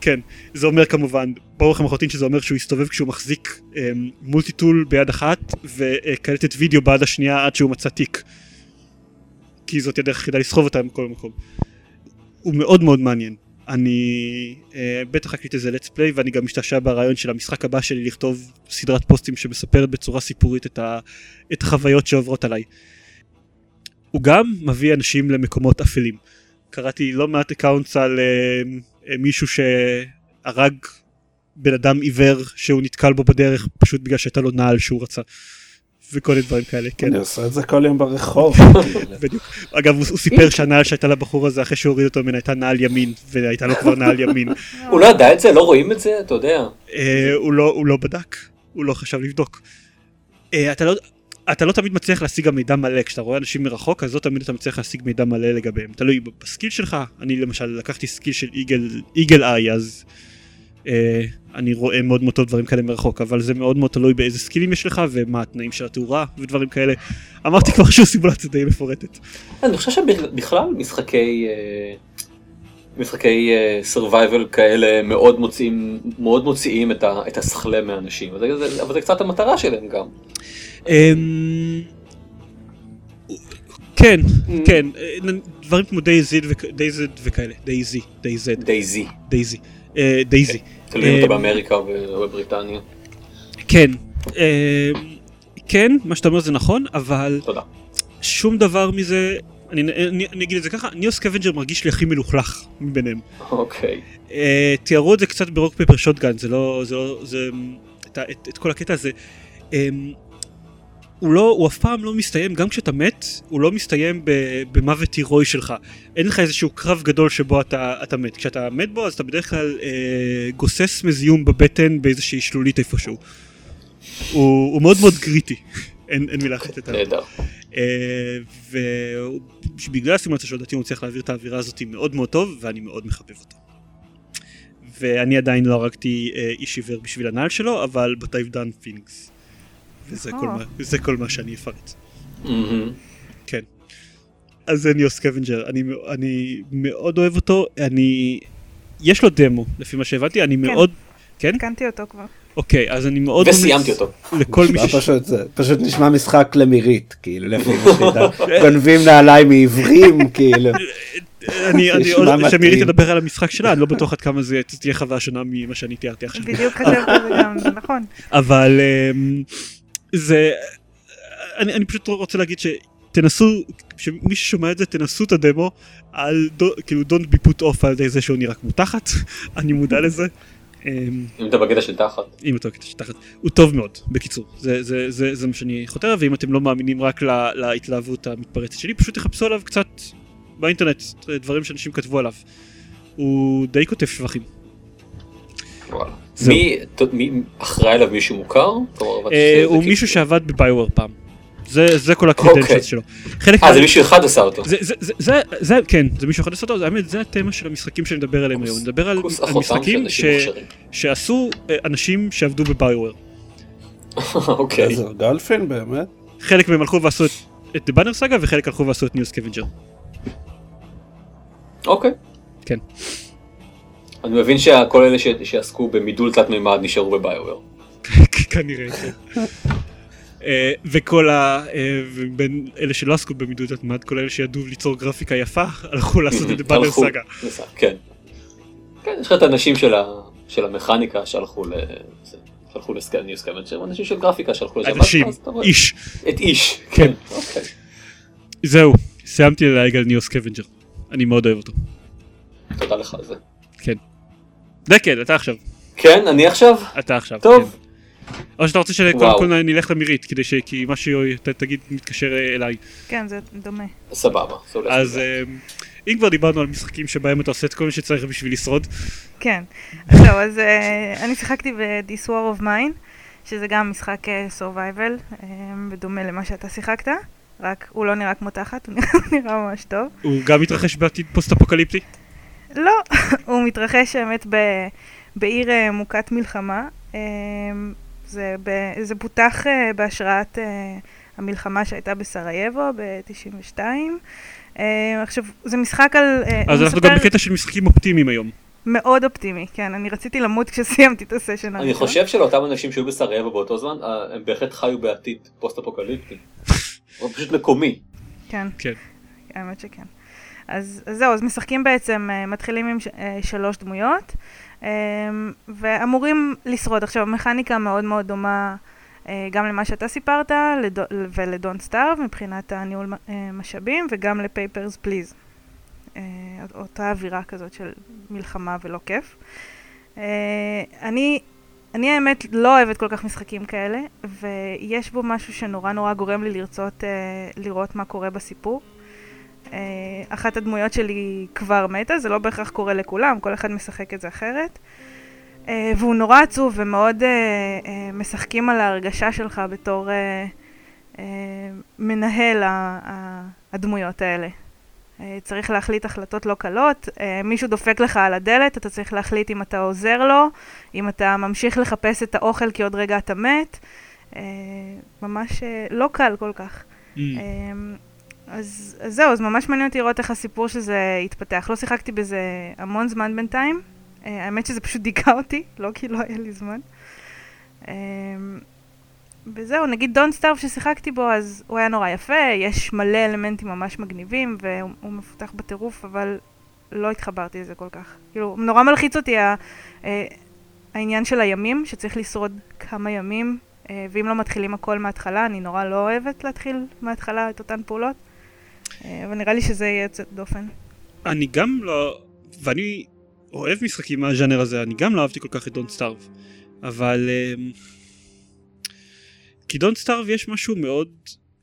[0.00, 0.20] כן,
[0.54, 3.90] זה אומר כמובן, ברור לכם לחלוטין שזה אומר שהוא יסתובב כשהוא מחזיק אה,
[4.22, 8.22] multi-tool ביד אחת וקלטת וידאו ביד השנייה עד שהוא מצא תיק.
[9.66, 11.32] כי זאת הדרך היחידה לסחוב אותה מכל מקום.
[12.40, 13.36] הוא מאוד מאוד מעניין.
[13.70, 18.04] אני אה, בטח אקליט איזה let's play ואני גם משתעשע ברעיון של המשחק הבא שלי
[18.04, 20.98] לכתוב סדרת פוסטים שמספרת בצורה סיפורית את, ה,
[21.52, 22.62] את החוויות שעוברות עליי.
[24.10, 26.16] הוא גם מביא אנשים למקומות אפלים.
[26.70, 28.62] קראתי לא מעט accounts על אה,
[29.18, 30.74] מישהו שהרג
[31.56, 35.22] בן אדם עיוור שהוא נתקל בו בדרך פשוט בגלל שהייתה לו נעל שהוא רצה.
[36.12, 37.06] וכל מיני דברים כאלה, כן.
[37.06, 38.56] אני עושה את זה כל יום ברחוב.
[39.22, 39.42] בדיוק.
[39.72, 43.66] אגב, הוא, סיפר שהנעל שהייתה לבחור הזה אחרי שהוריד אותו ממנה הייתה נעל ימין, והייתה
[43.66, 44.48] לו כבר נעל ימין.
[44.90, 45.52] הוא לא ידע את זה?
[45.52, 46.20] לא רואים את זה?
[46.20, 46.66] אתה יודע.
[46.94, 48.36] אה, הוא, לא, הוא לא בדק,
[48.72, 49.62] הוא לא חשב לבדוק.
[50.54, 50.94] אה, אתה, לא,
[51.52, 54.42] אתה לא תמיד מצליח להשיג גם מידע מלא, כשאתה רואה אנשים מרחוק, אז לא תמיד
[54.42, 55.92] אתה מצליח להשיג מידע מלא לגביהם.
[55.92, 58.48] תלוי ב skill שלך, אני למשל לקחתי skill של
[59.16, 60.04] eagle eye, אז
[61.54, 64.72] אני רואה מאוד מאוד טוב דברים כאלה מרחוק, אבל זה מאוד מאוד תלוי באיזה סקילים
[64.72, 66.92] יש לך, ומה התנאים של התאורה, ודברים כאלה.
[67.46, 69.18] אמרתי כבר שהוא סימולציה די מפורטת.
[69.62, 71.94] אני חושב שבכלל משחקי אה,
[72.98, 73.50] משחקי
[73.82, 79.00] survival כאלה מאוד מוציאים מאוד מוציאים את ה- את הסכלה מאנשים אבל זה- אבל זה
[79.00, 80.06] קצת המטרה שלהם גם.
[80.88, 81.80] אמ,
[83.96, 84.20] כן,
[84.64, 86.46] כן, אה, נ- דברים כמו DayZ
[87.22, 88.54] וכאלה, DayZ, DayZ.
[88.64, 89.02] DayZ,
[89.56, 89.60] אה,
[90.28, 90.58] DayZ.
[90.88, 92.80] תלוי אם אתה אמ, באמריקה ובבריטניה.
[93.68, 93.90] כן,
[94.28, 94.32] אמ,
[95.68, 97.60] כן, מה שאתה אומר זה נכון, אבל תודה.
[98.22, 99.36] שום דבר מזה,
[99.72, 103.20] אני אני- אני אגיד את זה ככה, Neo Scavenger מרגיש לי הכי מלוכלך מביניהם.
[103.50, 104.00] אוקיי.
[104.32, 107.48] אה, תיארו את זה קצת ב Rock Paper Shotgun, זה לא, זה לא, זה,
[108.06, 109.10] את, את, את כל הקטע הזה.
[109.72, 110.12] אמ,
[111.20, 115.14] הוא לא, הוא אף פעם לא מסתיים, גם כשאתה מת, הוא לא מסתיים ב- במוות
[115.14, 115.74] הירואי שלך.
[116.16, 118.36] אין לך איזשהו קרב גדול שבו אתה, אתה מת.
[118.36, 123.16] כשאתה מת בו, אז אתה בדרך כלל אה, גוסס מזיום בבטן באיזושהי שלולית איפשהו.
[124.32, 125.56] הוא, הוא מאוד מאוד גריטי,
[126.08, 127.02] אין, אין מילה אחרת עליו.
[127.02, 127.20] נהדר.
[127.76, 128.38] אה,
[129.86, 133.06] ובגלל הסימולציה שלו לדעתי הוא מצליח להעביר את האווירה הזאת מאוד מאוד טוב ואני מאוד
[133.06, 133.56] מחבב אותו.
[135.00, 139.30] ואני עדיין לא הרגתי אה, איש עיוור בשביל הנעל שלו אבל but I've done things.
[140.08, 140.56] וזה כל, אה.
[140.56, 141.92] מה, זה כל מה שאני אפרט.
[143.46, 143.60] כן.
[144.66, 148.40] אז זה Neo Scavenger, אני, אני מאוד אוהב אותו, אני...
[149.00, 150.90] יש לו דמו לפי מה שהבנתי, אני מאוד...
[151.38, 151.54] כן?
[151.54, 152.24] התקנתי אותו כבר.
[152.56, 154.10] אוקיי, אז אני מאוד וסיימתי אותו.
[154.38, 154.94] לכל מי ש...
[154.94, 155.22] פשוט,
[155.54, 158.26] פשוט נשמע משחק למירית, כאילו, לפי מה שידע.
[158.62, 160.70] גונבים נעליים מעיוורים, כאילו.
[161.48, 162.28] אני, עוד.
[162.46, 165.74] כשמירי תדבר על המשחק שלה, אני לא בטוח עד כמה זה תהיה חוויה שונה ממה
[165.74, 166.42] שאני תיארתי עכשיו.
[166.44, 167.00] בדיוק על זה
[167.42, 168.04] גם, זה נכון.
[168.32, 169.42] אבל אמ,
[170.12, 170.52] זה,
[171.58, 173.44] אני, אני פשוט רוצה להגיד שתנסו,
[173.96, 175.70] שמי ששומע את זה תנסו את הדמו,
[176.12, 179.10] על, דו- כאילו don't be put off על ידי זה שהוא נראה כמו תחת,
[179.56, 180.26] אני מודע לזה.
[180.86, 182.22] אמ, אם אתה בקטע של תחת.
[182.44, 185.86] אם אתה קטע של תחת, הוא טוב מאוד, בקיצור, זה, זה, זה, זה מה שאני
[185.86, 189.86] חותר, ואם אתם לא מאמינים רק לה, להתלהבות המתפרצת שלי, פשוט תחפשו עליו קצת
[190.58, 192.32] באינטרנט, דברים שאנשים כתבו עליו.
[193.16, 194.42] הוא די כותב שבחים.
[195.90, 196.12] וואלה.
[196.48, 198.60] מי ת- מי אחראי עליו מישהו מוכר?
[198.68, 198.80] אה, הוא
[199.32, 201.10] כאילו- מישהו שעבד בביואר פעם.
[201.68, 202.82] זה, זה כל הקריטנציות אוקיי.
[202.82, 203.00] שלו.
[203.40, 204.64] חלק אה מה- זה מישהו אחד עשה אותו.
[204.64, 207.66] זה, זה, זה, זה, זה, כן, זה מישהו אחד עשה אותו, האמת, זה התמה של
[207.66, 208.76] המשחקים שאני מדבר עליהם היום.
[208.76, 210.24] אני מדבר על, על משחקים ש.
[210.92, 213.12] שעשו אה, אנשים שעבדו בביואר.
[214.48, 214.84] אוקיי.
[214.84, 216.06] איזה גולפין באמת?
[216.40, 217.30] חלק מהם הלכו ועשו את-
[217.76, 219.62] את The Banner Saga וחלק הלכו ועשו את Neo Scavenger.
[221.86, 222.10] אוקיי.
[222.66, 222.78] כן.
[224.24, 227.58] אני מבין שכל אלה שעסקו במידול תלת מימד נשארו ב BioWare.
[228.50, 229.10] כנראה, כן.
[230.44, 231.64] אה, וכל ה...
[231.74, 236.20] אה, ובין אלה שלא עסקו במידול תלת מימד, כל אלה שידעו ליצור גרפיקה יפה, הלכו
[236.26, 236.78] לעשות את Saga.
[236.78, 237.20] לסאגה,
[237.76, 237.96] כן.
[239.04, 239.74] כן, יש לך את האנשים
[240.48, 241.72] של המכניקה שהלכו ל...
[242.72, 244.90] שהלכו ל Neo Scavenger, אנשים של גרפיקה שהלכו לזה.
[244.90, 245.26] אנשים,
[245.62, 245.94] איש.
[246.28, 246.80] את איש.
[246.90, 247.12] כן.
[247.30, 247.62] אוקיי.
[248.62, 248.92] זהו,
[249.26, 250.62] סיימתי ללהג על Neo Scavenger.
[251.12, 251.72] אני מאוד אוהב אותו.
[252.78, 253.34] תודה לך על זה.
[253.78, 253.94] כן.
[254.88, 255.54] דקל, אתה עכשיו.
[255.96, 256.74] כן, אני עכשיו?
[256.98, 257.40] אתה עכשיו.
[257.40, 257.70] טוב.
[257.70, 257.76] כן.
[258.58, 259.32] או שאתה רוצה שקודם.
[259.38, 260.54] כל נלך למירית, כדי ש...
[260.66, 262.76] כי מה שתגיד מתקשר אה, אליי.
[263.08, 263.84] כן, זה דומה.
[264.12, 264.56] סבבה.
[264.72, 265.18] זה הולך אז.
[265.18, 265.42] אה,
[266.08, 268.86] אם כבר דיברנו על משחקים שבהם אתה עושה את כל מה שצריך בשביל לשרוד,
[269.40, 269.64] כן.
[270.08, 272.92] אז זהו, אז אה, אני שיחקתי ב-This War of Mine,
[273.44, 275.48] שזה גם משחק אה, survival, אה,
[275.90, 277.08] בדומה למה שאתה שיחקת,
[277.60, 278.94] רק הוא לא נראה כמו תחת, הוא
[279.32, 280.08] נראה ממש טוב.
[280.22, 282.00] הוא גם מתרחש בעתיד פוסט אפוקליפטי.
[282.74, 282.92] לא,
[283.46, 284.56] הוא מתרחש באמת ב,
[285.36, 286.88] בעיר אה, מוכת מלחמה.
[287.14, 287.20] אה,
[288.26, 288.70] זה, ב,
[289.02, 290.58] זה פותח אה, בהשראת
[291.36, 293.78] המלחמה שהייתה בסרייבו ב-92.
[294.78, 296.42] אה, עכשיו, זה משחק על...
[296.68, 298.50] אז אנחנו מספר גם בקטע של משחקים אופטימיים היום.
[298.86, 301.76] מאוד אופטימי, כן, אני רציתי למות כשסיימתי את הסשן הראשון.
[301.76, 303.96] אני חושב שלאותם אנשים שהיו בסרייבו באותו זמן,
[304.34, 306.36] הם בהחלט חיו בעתיד פוסט אפוקליפטי.
[307.18, 307.98] הוא פשוט מקומי.
[308.48, 308.92] כן, כן.
[309.54, 310.02] האמת שכן.
[310.70, 314.36] אז, אז זהו, אז משחקים בעצם, אה, מתחילים עם ש, אה, שלוש דמויות,
[314.82, 314.88] אה,
[315.68, 317.04] ואמורים לשרוד.
[317.04, 318.76] עכשיו, המכניקה מאוד מאוד דומה
[319.50, 320.50] גם למה שאתה סיפרת
[320.82, 323.12] לדו, ולדון סטארב מבחינת הניהול
[323.52, 325.34] משאבים, וגם לפייפרס פליז.
[326.74, 327.92] אותה אווירה כזאת של
[328.30, 329.36] מלחמה ולא כיף.
[331.02, 331.40] אני,
[331.94, 336.50] אני האמת לא אוהבת כל כך משחקים כאלה, ויש בו משהו שנורא נורא גורם לי
[336.50, 337.08] לרצות אה,
[337.56, 338.82] לראות מה קורה בסיפור.
[339.72, 339.78] אה,
[340.28, 344.28] אחת הדמויות שלי כבר מתה, זה לא בהכרח קורה לכולם, כל אחד משחק את זה
[344.28, 344.78] אחרת.
[345.68, 350.08] אה, והוא נורא עצוב ומאוד אה, משחקים על ההרגשה שלך בתור
[351.98, 352.62] מנהל
[353.72, 354.48] הדמויות האלה.
[355.42, 357.08] צריך להחליט החלטות לא קלות,
[357.44, 360.46] מישהו דופק לך על הדלת, אתה צריך להחליט אם אתה עוזר לו,
[360.94, 363.78] אם אתה ממשיך לחפש את האוכל כי עוד רגע אתה מת.
[365.22, 366.84] ממש לא קל כל כך.
[367.16, 367.18] Mm.
[368.50, 371.66] אז, אז זהו, אז ממש מעניין אותי לראות איך הסיפור שזה יתפתח.
[371.70, 372.40] לא שיחקתי בזה
[372.78, 373.80] המון זמן בינתיים.
[374.26, 376.80] אה, האמת שזה פשוט דיכא אותי, לא כי לא היה לי זמן.
[377.88, 377.94] אמ,
[379.54, 383.98] וזהו, נגיד דון סטארב ששיחקתי בו, אז הוא היה נורא יפה, יש מלא אלמנטים ממש
[383.98, 386.38] מגניבים, והוא הוא מפותח בטירוף, אבל
[386.92, 388.16] לא התחברתי לזה כל כך.
[388.32, 389.54] כאילו, נורא מלחיץ אותי ה,
[390.04, 390.26] אה,
[390.94, 393.58] העניין של הימים, שצריך לשרוד כמה ימים,
[393.90, 398.16] אה, ואם לא מתחילים הכל מההתחלה, אני נורא לא אוהבת להתחיל מההתחלה את אותן פעולות.
[399.04, 400.66] אה, אבל נראה לי שזה יהיה יוצא דופן.
[401.26, 402.22] אני גם לא...
[402.62, 403.04] ואני
[403.52, 406.28] אוהב משחקים מהז'אנר הזה, אני גם לא אהבתי כל כך את Don't Starve.
[406.82, 407.30] אבל...
[407.30, 407.70] אמ,
[409.68, 411.08] כי Don't Starve יש משהו מאוד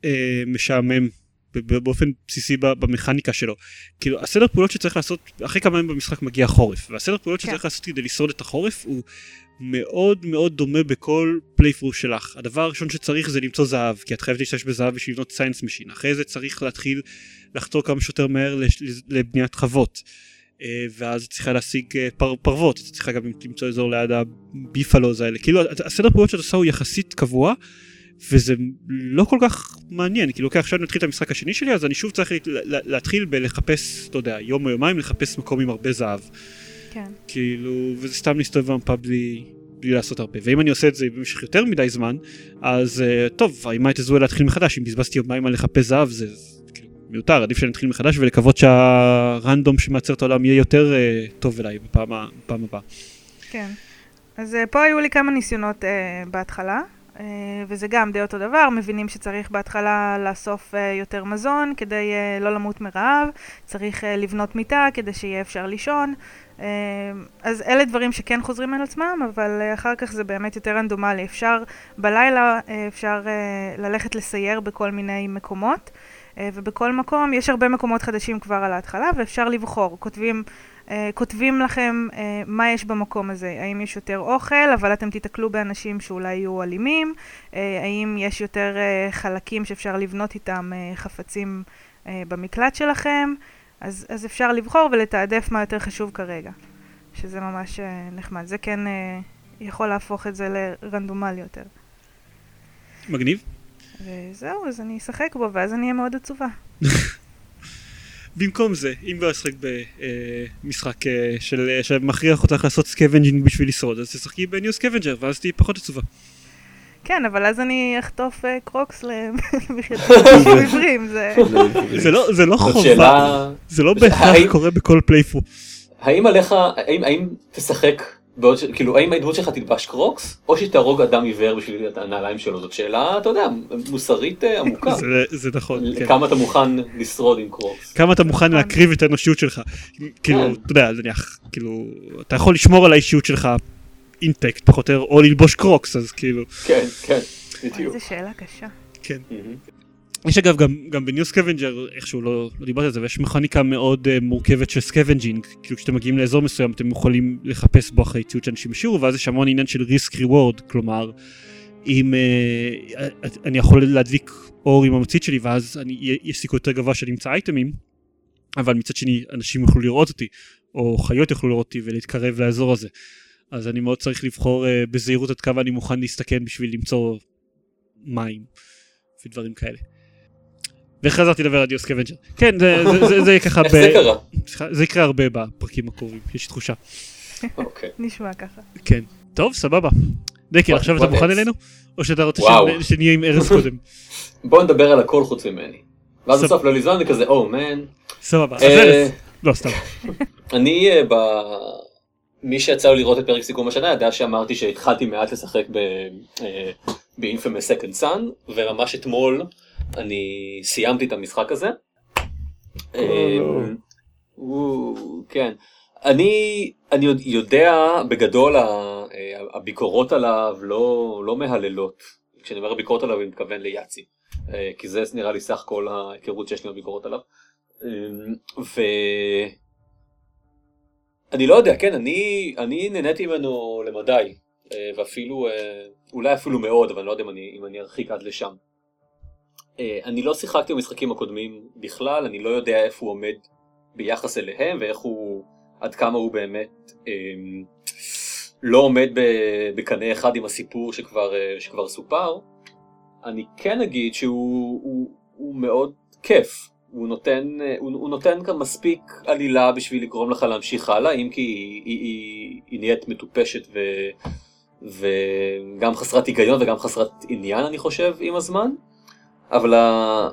[0.04, 1.08] אה, משעמם
[1.66, 3.56] באופן בסיסי במכניקה שלו.
[4.00, 7.48] כאילו הסדר פעולות שצריך לעשות, אחרי כמה ימים במשחק מגיע חורף, והסדר פעולות כן.
[7.48, 9.02] שצריך לעשות כדי לשרוד את החורף הוא
[9.60, 12.36] מאוד מאוד דומה בכל playthrough שלך.
[12.36, 15.90] הדבר הראשון שצריך זה למצוא זהב, כי את חייבת להשתמש בזהב בשביל לבנות science machine.
[15.90, 17.02] אחרי זה צריך להתחיל
[17.54, 18.60] לחתור כמה שיותר מהר
[19.08, 20.02] לבניית חוות.
[20.62, 25.20] אה, ואז את צריכה להשיג אה, פר, פרוות, את צריכה גם למצוא אזור ליד הביפלוז
[25.20, 25.38] האלה.
[25.38, 27.54] כאילו הסדר פעולות שאת עושה הוא יחסית קבוע,
[28.32, 28.54] וזה
[28.88, 32.10] לא כל כך מעניין, כאילו אוקיי עכשיו נתחיל את המשחק השני שלי אז אני שוב
[32.10, 36.20] צריך לה- לה- להתחיל בלחפש, אתה יודע, יום או יומיים לחפש מקום עם הרבה זהב.
[36.90, 37.04] כן.
[37.28, 39.44] כאילו, וזה סתם להסתובב במפה בלי,
[39.80, 40.38] בלי לעשות הרבה.
[40.42, 42.16] ואם אני עושה את זה במשך יותר מדי זמן,
[42.62, 46.26] אז uh, טוב, אם הייתי זוהה להתחיל מחדש, אם בזבזתי יומיים על לחפש זהב, זה
[46.34, 51.32] זה כאילו מיותר, עדיף שאני אתחיל מחדש ולקוות שהרנדום שמייצר את העולם יהיה יותר uh,
[51.40, 52.08] טוב אליי בפעם,
[52.44, 52.80] בפעם הבאה.
[53.50, 53.68] כן.
[54.36, 55.86] אז uh, פה היו לי כמה ניסיונות uh,
[56.30, 56.80] בהתחלה,
[57.66, 62.54] וזה גם די אותו דבר, מבינים שצריך בהתחלה לאסוף uh, יותר מזון כדי uh, לא
[62.54, 63.28] למות מרעב,
[63.64, 66.14] צריך לבנות מיטה כדי שיהיה אפשר לישון.
[67.42, 71.24] אז אלה דברים שכן חוזרים על עצמם, אבל אחר כך זה באמת יותר רנדומלי.
[71.24, 71.62] אפשר
[71.98, 73.22] בלילה, אפשר
[73.78, 75.90] ללכת לסייר בכל מיני מקומות,
[76.36, 79.96] ובכל מקום יש הרבה מקומות חדשים כבר על ההתחלה, ואפשר לבחור.
[80.00, 80.42] כותבים
[81.14, 86.00] כותבים לכם uh, מה יש במקום הזה, האם יש יותר אוכל, אבל אתם תיתקלו באנשים
[86.00, 87.14] שאולי יהיו אלימים,
[87.50, 88.76] uh, האם יש יותר
[89.10, 91.62] חלקים שאפשר לבנות איתם חפצים
[92.06, 93.34] במקלט שלכם,
[93.80, 96.50] אז, אז אפשר לבחור ולתעדף מה יותר חשוב כרגע,
[97.14, 97.80] שזה ממש
[98.12, 98.46] נחמד.
[98.46, 98.80] זה כן
[99.60, 101.62] יכול להפוך את זה לרנדומלי יותר.
[103.08, 103.42] מגניב.
[104.00, 106.46] וזהו, אז אני אשחק בו, ואז אני אהיה מאוד עצובה.
[108.38, 109.50] במקום זה, אם לא אשחק
[110.64, 115.16] במשחק אה, של אה, שמכריח אותך לעשות scavenging בשביל לשרוד, אז תשחקי ב Neo Scavenger,
[115.20, 116.00] ואז תהיי פחות עצובה.
[117.04, 119.04] כן, אבל אז אני אחטוף אה, קרוקס
[120.58, 121.34] מעיוורים, זה...
[121.96, 125.40] זה לא, זה לא זאת חובה, זה לא בהכרח קורה בכל playthrough.
[126.00, 126.54] האם עליך,
[126.86, 128.02] האם תשחק,
[128.38, 132.38] בעוד, ש- כאילו האם הדמות שלך תלבש קרוקס, או שתהרוג אדם עיוור בשביל את הנעליים
[132.38, 133.46] שלו, זאת שאלה, אתה יודע,
[133.90, 134.94] מוסרית אה, עמוקה.
[134.94, 136.06] זה- זה נכון, כן.
[136.06, 137.92] כמה אתה מוכן לשרוד עם קרוקס.
[137.92, 139.60] כמה אתה מוכן להקריב את האנושיות שלך.
[140.22, 140.52] כאילו, כן.
[140.64, 141.84] אתה יודע, נניח, כאילו,
[142.20, 143.48] אתה יכול לשמור על האישיות שלך
[144.22, 147.18] intact פחות או יותר, או ללבוש קרוקס, אז כאילו, כן, כן,
[147.64, 147.94] בדיוק.
[147.94, 148.66] איזה שאלה קשה.
[149.02, 149.18] כן.
[150.26, 153.62] יש אגב גם, גם ב NEO Scavenger, איכשהו לא, לא דיברתי על זה, ויש מכניקה
[153.62, 158.24] מאוד אה, מורכבת של scavenging, כאילו כשאתם מגיעים לאזור מסוים אתם יכולים לחפש בו אחרי
[158.24, 161.10] ציוד שאנשים השאירו, ואז יש המון עניין של risk reward, כלומר,
[161.86, 164.30] אם אה, אני יכול להדליק
[164.66, 167.72] אור עם המצית שלי, ואז אני, יש סיכוי יותר גבוה שאני אמצא אייטמים,
[168.56, 170.26] אבל מצד שני אנשים יוכלו לראות אותי,
[170.74, 172.88] או חיות יוכלו לראות אותי ולהתקרב לאזור הזה.
[173.50, 177.18] אז אני מאוד צריך לבחור אה, בזהירות עד כמה אני מוכן להסתכן בשביל למצוא
[178.04, 178.42] מים
[179.26, 179.97] ודברים כאלה.
[181.02, 182.14] וחזרתי לדבר על NEO Scavenger.
[182.36, 184.16] כן, זה, זה, זה, זה יהיה ככה, איך זה קרה?
[184.70, 186.72] זה יקרה הרבה בפרקים הקרובים, יש לי תחושה.
[187.58, 187.90] אוקיי.
[187.98, 188.60] נשמע ככה.
[188.84, 189.00] כן.
[189.34, 189.88] טוב, סבבה.
[190.52, 191.30] דקל, עכשיו אתה מוכן?
[191.30, 191.52] אלינו?
[191.98, 192.42] או שאתה רוצה
[192.80, 193.76] שנהיה עם ארז קודם?
[194.44, 195.78] בוא נדבר על הכל חוץ ממני.
[196.26, 197.80] ואז בסוף לא לזמן וכזה, או מן.
[198.22, 199.10] סבבה, אז אה, ארז.
[199.42, 199.68] לא, סתם.
[200.52, 201.14] אני אה, ב...
[202.42, 205.78] מי שיצא לו לראות את פרק סיכום השנה ידע שאמרתי שהתחלתי מעט לשחק ב...
[207.18, 209.42] ב-Infamous Second Sun וממש אתמול
[209.96, 210.22] אני
[210.62, 211.68] סיימתי את המשחק הזה.
[214.34, 215.52] הוא- כן.
[216.04, 217.74] אני, אני יודע
[218.08, 219.04] בגדול אה,
[219.54, 222.02] הביקורות עליו לא, לא מהללות.
[222.42, 224.04] כשאני אומר הביקורות עליו אני מתכוון ליאצי.
[224.54, 227.18] אה, כי זה נראה לי סך כל ההיכרות שיש לי בביקורות עליו.
[227.84, 227.88] אה,
[228.58, 228.80] ו...
[231.32, 234.34] אני לא יודע, כן, אני, אני נהניתי ממנו למדי,
[234.72, 235.46] אה, ואפילו,
[236.12, 238.54] אולי אפילו מאוד, אבל אני לא יודע אם אני, אם אני ארחיק עד לשם.
[239.80, 243.34] אה, אני לא שיחקתי במשחקים הקודמים בכלל, אני לא יודע איפה הוא עומד
[243.94, 245.44] ביחס אליהם, ואיך הוא,
[245.80, 247.12] עד כמה הוא באמת אה,
[248.62, 249.08] לא עומד
[249.76, 252.38] בקנה אחד עם הסיפור שכבר, אה, שכבר סופר.
[253.24, 256.68] אני כן אגיד שהוא הוא, הוא מאוד כיף.
[256.90, 261.28] הוא נותן, אה, הוא, הוא נותן כאן מספיק עלילה בשביל לגרום לך להמשיך הלאה, אם
[261.32, 263.78] כי היא, היא, היא, היא נהיית מטופשת ו,
[264.82, 268.70] וגם חסרת היגיון וגם חסרת עניין אני חושב עם הזמן,
[269.52, 270.28] אבל ה,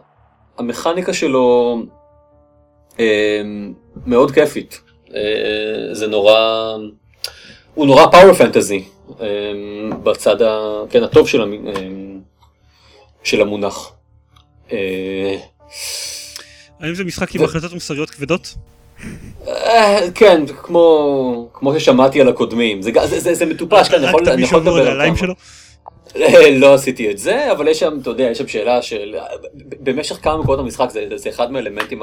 [0.57, 1.77] המכניקה שלו
[2.99, 3.41] אה,
[4.05, 4.81] מאוד כיפית,
[5.15, 5.19] אה,
[5.91, 6.37] זה נורא,
[7.75, 8.83] הוא נורא פאוור פנטזי
[10.03, 11.73] בצד ה, כן, הטוב של, המ, אה,
[13.23, 13.91] של המונח.
[14.71, 15.37] אה,
[16.79, 18.55] האם זה משחק עם זה- החלטות מוסריות כבדות?
[19.47, 24.59] אה, כן, כמו, כמו ששמעתי על הקודמים, זה, זה, זה, זה מטופש, כן, אני יכול,
[24.61, 25.35] לדבר על שלו?
[25.35, 25.45] כמה.
[26.61, 29.15] לא עשיתי את זה, אבל יש שם, אתה יודע, יש שם שאלה של,
[29.53, 32.01] במשך כמה מקומות במשחק, זה, זה אחד מהאלמנטים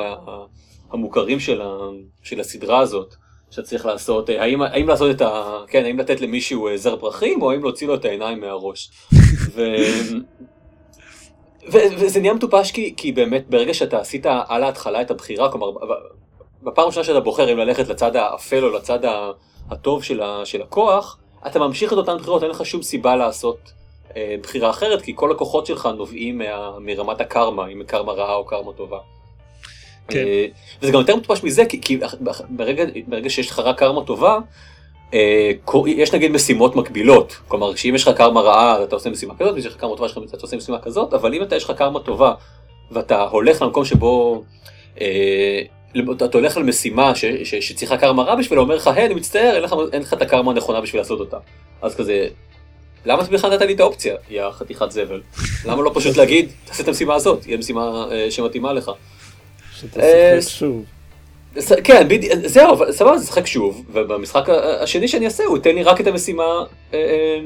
[0.90, 1.78] המוכרים של, ה,
[2.22, 3.14] של הסדרה הזאת,
[3.50, 5.58] שצריך לעשות, אה, האם, האם לעשות את ה...
[5.68, 8.90] כן, האם לתת למישהו אה, זר פרחים, או האם להוציא לו את העיניים מהראש.
[9.54, 9.62] ו...
[11.72, 15.70] ו- וזה נהיה מטופש כי, כי באמת ברגע שאתה עשית על ההתחלה את הבחירה, כלומר
[16.62, 18.98] בפעם הראשונה שאתה בוחר אם ללכת לצד האפל או לצד
[19.70, 23.72] הטוב של, ה- של הכוח, אתה ממשיך את אותן בחירות, אין לך שום סיבה לעשות
[24.42, 28.72] בחירה אחרת, כי כל הכוחות שלך נובעים מה, מרמת הקרמה, אם קרמה רעה או קרמה
[28.72, 28.98] טובה.
[30.08, 30.18] כן.
[30.18, 30.46] אה,
[30.82, 32.00] וזה גם יותר מטופש מזה, כי, כי
[32.48, 34.38] ברגע, ברגע שיש לך רק קרמה טובה,
[35.14, 35.52] אה,
[35.86, 39.66] יש נגיד משימות מקבילות, כלומר שאם יש לך קרמה רעה אתה עושה משימה כזאת, ויש
[39.66, 42.34] לך קרמה טובה אתה עושה משימה כזאת, אבל אם אתה יש לך קרמה טובה
[42.90, 44.42] ואתה הולך למקום שבו
[45.00, 45.62] אה,
[46.12, 49.54] אתה הולך על משימה ש, ש, שצריכה קרמה רע בשבילה, אומר לך, היי אני מצטער,
[49.54, 51.36] אין לך, אין לך את הקרמה הנכונה בשביל לעשות אותה.
[51.82, 52.26] אז כזה,
[53.04, 55.20] למה בכלל נתת לי את האופציה, יא חתיכת זבל?
[55.64, 58.88] למה לא פשוט להגיד, תעשה את המשימה הזאת, היא המשימה אה, שמתאימה לך.
[58.88, 58.94] אה,
[60.40, 60.84] שתשחק שוב.
[61.58, 64.48] ס- כן, בדיוק, זהו, אבל סבבה, זה שחק שוב, ובמשחק
[64.80, 66.44] השני שאני אעשה הוא ייתן לי רק את המשימה
[66.94, 67.40] אה, אה,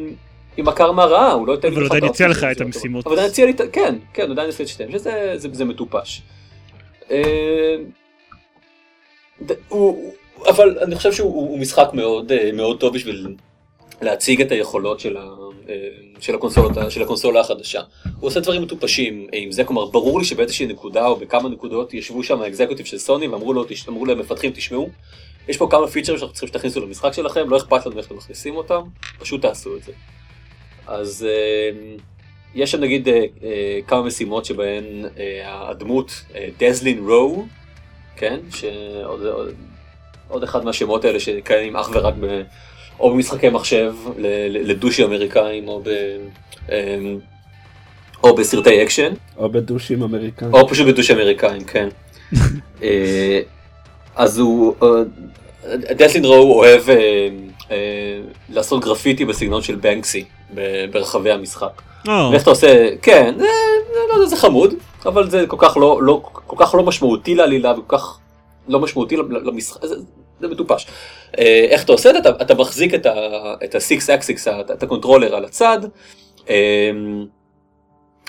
[0.56, 1.74] עם הקרמה הרעה, הוא לא ייתן לי...
[1.74, 3.06] אבל הוא עדיין יציע לך את המשימות.
[3.06, 6.22] אבל עדיין יציע לי, כן, כן, הוא עדיין יעשה את שתיהם, שזה זה, זה מטופש.
[7.10, 7.76] אה,
[10.48, 13.34] אבל אני חושב שהוא הוא- הוא משחק מאוד, אה, טוב בשביל
[14.02, 15.26] להציג את היכולות של, ה, אה,
[16.20, 17.80] של, הקונסולות, ה- של הקונסולה החדשה.
[18.20, 22.22] הוא עושה דברים מטופשים עם זה, כלומר ברור לי שבאיזושהי נקודה או בכמה נקודות ישבו
[22.24, 24.90] שם האקזקוטיב של סוני ואמרו לו, תש- אמרו למפתחים תשמעו,
[25.48, 28.56] יש פה כמה פיצ'רים שאנחנו צריכים שתכניסו למשחק שלכם, לא אכפת לנו איך אתם מכניסים
[28.56, 28.80] אותם,
[29.18, 29.92] פשוט תעשו את זה.
[30.86, 31.70] אז אה,
[32.54, 34.84] יש שם נגיד אה, אה, כמה משימות שבהן
[35.18, 37.44] אה, הדמות אה, Delsin Rowe,
[38.16, 39.26] כן, שעוד
[40.28, 42.14] עוד, אחד מהשמות האלה שקיימים אך ורק
[43.00, 43.94] או במשחקי מחשב
[44.48, 45.88] לדושי אמריקאים או, ב,
[46.70, 46.98] אה,
[48.22, 50.54] או בסרטי אקשן, או בדושים אמריקאים.
[50.54, 51.88] או פשוט בדושי אמריקאים, כן.
[52.82, 53.40] אה,
[54.16, 54.88] אז הוא, אה,
[55.94, 57.28] Delsin Rowe אוהב אה,
[57.70, 60.24] אה, לעשות גרפיטי בסגנון של בנקסי
[60.90, 61.82] ברחבי המשחק.
[62.08, 63.44] או, ואיך אתה עושה, כן, זה,
[63.92, 64.74] זה, לא יודע, זה חמוד,
[65.06, 68.18] אבל זה כל כך לא, לא, כל כך לא משמעותי לעלילה וכל כך
[68.68, 69.80] לא משמעותי למשחק,
[70.40, 70.86] זה, מטופש.
[71.38, 72.20] אה, איך אתה עושה את זה?
[72.20, 73.06] אתה, אתה מחזיק את
[73.64, 75.78] את ה-Sixaxis, את, את ה controller על הצד,
[76.50, 76.90] אה,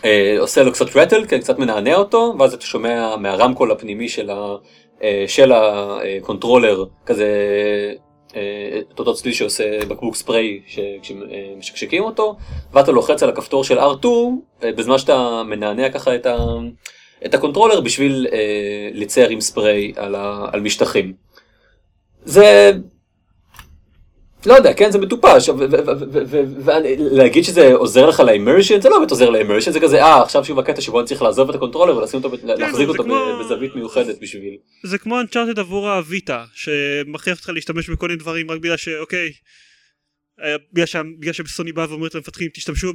[0.05, 4.29] אה, עושה לו קצת rattle, כן, קצת מנענע אותו, ואז אתה שומע מהרמקול הפנימי של,
[4.29, 4.55] ה,
[5.03, 7.27] אה, של ה controller כזה
[8.35, 10.61] אה, את אותו צליל שעושה בקבוק ספריי
[11.01, 12.35] כשמשקשקים אותו,
[12.73, 14.05] ואתה לוחץ על הכפתור של R2
[14.63, 16.37] אה, בזמן שאתה מנענע ככה את, ה,
[17.25, 21.26] את ה controller בשביל אה, לצייר עם ספריי על, ה, על משטחים.
[22.27, 22.71] זה...
[24.45, 25.49] לא יודע, כן, זה מטופש,
[27.11, 30.21] ולהגיד שזה עוזר לך ל immersion, זה לא באמת עוזר ל immersion, זה כזה, אה,
[30.21, 33.03] עכשיו שוב הקטע שבו אני צריך לעזוב את ה controller ולשים אותו, להחזיק זה אותו
[33.39, 34.55] בזווית מיוחדת בשביל...
[34.83, 39.29] זה כמו אנצ'ארטד עבור הוויטה, שמכריח אותך להשתמש בכל מיני דברים רק בגלל שאוקיי,
[40.43, 42.93] אה, בגלל שה- בגלל שבסוני בא ואומרת למפתחים תשתמשו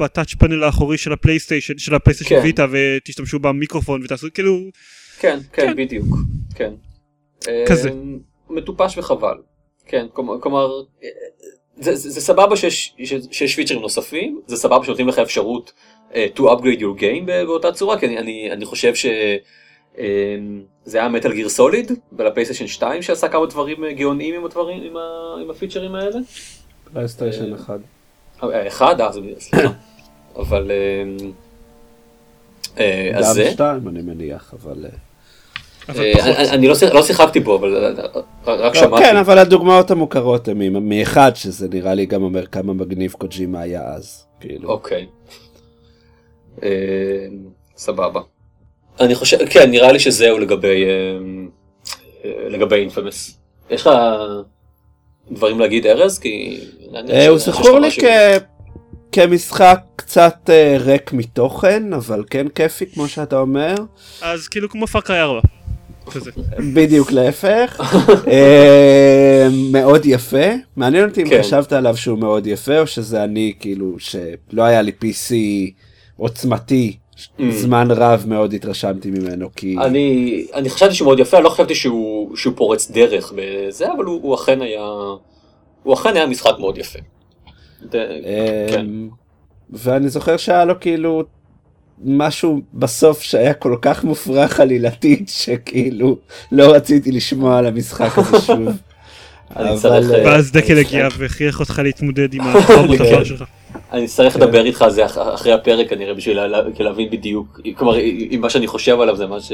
[0.00, 2.42] בטאצ' פאנל האחורי של הפלייסטיישן, של הפלייסטיישן כן.
[2.44, 4.58] ויטה ותשתמשו במיקרופון ותעשו כאילו,
[5.18, 5.76] כן, כן, כן.
[5.76, 6.06] בדיוק,
[6.54, 6.72] כן.
[7.68, 7.88] כזה.
[7.88, 7.94] אה,
[8.50, 9.34] מטופש וחבל.
[9.86, 10.70] כן, כלומר- כלומר,
[11.02, 11.08] אה,
[11.76, 15.72] זה, זה, זה סבבה שיש, שיש, שיש פיצ'רים נוספים, זה סבבה שנותנים לך אפשרות
[16.10, 20.00] uh, to upgrade your game באותה צורה, כי אני, אני, אני חושב שזה
[20.98, 25.00] היה מטאל גיר סוליד ולפייסטיישן 2 שעשה כמה דברים אה, גאוניים עם הדברים, עם, ה,
[25.42, 26.18] עם הפיצ'רים האלה.
[26.92, 27.78] פלייסטיישן אחד.
[28.42, 29.68] אה, אחד, אה, זה- סליחה.
[30.36, 30.70] אבל...
[32.78, 33.50] אה, אז גם זה.
[33.50, 34.84] שתיים אני מניח, אבל...
[34.84, 34.98] אה, אבל אה, פחות.
[35.88, 36.12] אני-
[36.50, 37.90] אני לא לא שיחקתי בו, אבל אה,
[38.46, 39.04] רק לא, שמעתי.
[39.04, 43.82] כן, אבל הדוגמאות המוכרות הן מאחד, שזה נראה לי גם אומר כמה מגניב קוג'ימה היה
[43.84, 44.24] אז.
[44.40, 44.68] כאילו.
[44.68, 45.06] אוקיי.
[46.62, 46.68] אה,
[47.76, 48.20] סבבה.
[49.00, 50.90] אני חושב, כן, נראה לי שזהו לגבי אה,
[52.24, 53.38] אה, לגבי אינפמס.
[53.70, 53.90] יש לך
[55.30, 56.18] דברים להגיד ארז?
[56.18, 56.60] כי...
[57.10, 57.88] אה, הוא זכור לי
[59.12, 63.74] כמשחק קצת אה, ריק מתוכן, אבל כן כיפי כמו שאתה אומר.
[64.22, 65.40] אז כאילו כמו פארקריי 4.
[66.74, 67.80] בדיוק להפך.
[68.28, 70.46] אה, מאוד יפה.
[70.76, 71.40] מעניין אותי אם כן.
[71.40, 75.32] חשבת עליו שהוא מאוד יפה, או שזה אני, כאילו, שלא היה לי PC
[76.16, 76.96] עוצמתי.
[77.38, 77.42] Mm.
[77.50, 79.76] זמן רב מאוד התרשמתי ממנו, כי...
[79.78, 84.04] אני, אני חשבתי שהוא מאוד יפה, אני לא חשבתי שהוא, שהוא פורץ דרך בזה, אבל
[84.04, 84.84] הוא, הוא אכן היה,
[85.82, 86.98] הוא אכן היה משחק מאוד יפה.
[87.90, 88.06] ד-
[88.70, 88.86] כן.
[89.70, 91.22] ואני זוכר שהיה לו כאילו
[92.04, 96.16] משהו בסוף שהיה כל כך מופרך עלילתית שכאילו
[96.52, 98.68] לא רציתי לשמוע על המשחק הזה שוב.
[99.56, 99.74] אה,
[100.24, 103.04] ואז דקל הגיע והכריח אותך להתמודד עם הטראומות כן.
[103.04, 103.44] העבר שלך.
[103.92, 104.40] אני אצטרך כן.
[104.40, 106.38] לדבר איתך על זה אח- אחרי הפרק כנראה בשביל
[106.78, 109.52] להבין בדיוק, כלומר אם מה שאני חושב עליו זה מה ש...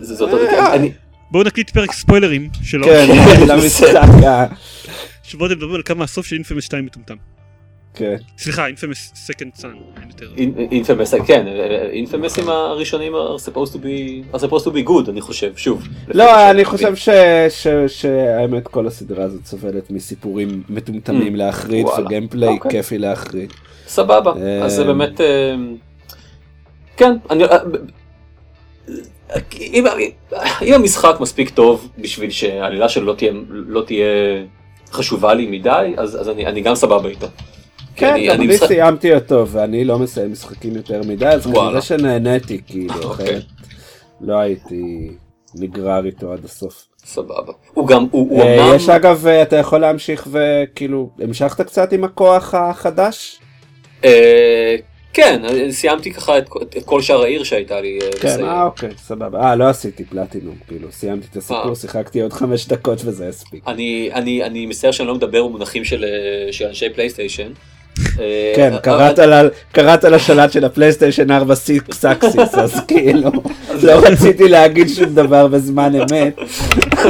[0.00, 0.74] זה זאת אומרת, אה.
[0.74, 0.92] אני,
[1.30, 2.84] בואו נקליט פרק ספוילרים שלו.
[2.86, 3.06] כן,
[3.48, 4.00] למשחק,
[5.22, 7.16] שבו אתם מדברים על כמה הסוף של Infamous 2 מטומטם.
[7.98, 8.16] כן.
[8.38, 9.70] סליחה, Infamous Second Son.
[10.00, 10.26] אין יותר.
[10.70, 11.46] Infamous, כן,
[11.92, 15.82] אינפמסים הראשונים are supposed to be, are supposed to be good אני חושב, שוב.
[16.08, 16.64] לא, אני.
[16.64, 17.08] חושב ש-
[17.48, 21.38] ש- שהאמת כל הסדרה הזאת סובלת מסיפורים מטומטמים Mm.
[21.38, 21.86] להחריד.
[21.98, 22.70] וגיימפליי אוקיי.
[22.70, 23.52] כיפי להחריד.
[23.86, 25.54] סבבה, אה, אז זה באמת, אה,
[26.96, 27.58] כן, אני, אה,
[29.60, 29.84] אם,
[30.62, 34.06] אם המשחק מספיק טוב בשביל שהעלילה שלו לא תהיה, לא תהיה
[34.92, 37.26] חשובה לי מדי, אז, אז אני, אני גם סבבה איתו.
[37.98, 41.46] כן, אני- גם אני אני משחק- סיימתי אותו ואני לא מסיים משחקים יותר מדי, אז.
[41.46, 43.24] כנראה שנהניתי, כאילו, אוקיי.
[43.26, 43.42] אחרת
[44.20, 45.08] לא הייתי
[45.54, 46.84] נגרר איתו עד הסוף.
[47.04, 47.52] סבבה.
[47.74, 51.92] הוא גם, הוא, הוא אה, אמנם, יש אגב, אה, אתה יכול להמשיך וכאילו, המשכת קצת
[51.92, 53.38] עם הכוח החדש?
[54.04, 54.76] אה,
[55.12, 58.46] כן, אני סיימתי ככה את, את כל שאר העיר שהייתה לי כן, לסיים.
[58.46, 59.40] אה אוקיי, סבבה.
[59.40, 61.74] אה, לא עשיתי פלטינום, כאילו, סיימתי את הסיפור, אה.
[61.74, 63.62] שיחקתי עוד חמש דקות וזה הספיק.
[63.66, 66.04] אני, אני, אני מצטער שאני לא מדבר במונחים של,
[66.50, 67.52] של אנשי פלייסטיישן.
[68.20, 68.74] אה, כן,
[69.72, 71.54] קראת לשלט של הפלייסטיישן 4
[71.92, 73.30] סקסיס, אז כאילו,
[73.82, 76.36] לא רציתי להגיד שום דבר בזמן אמת.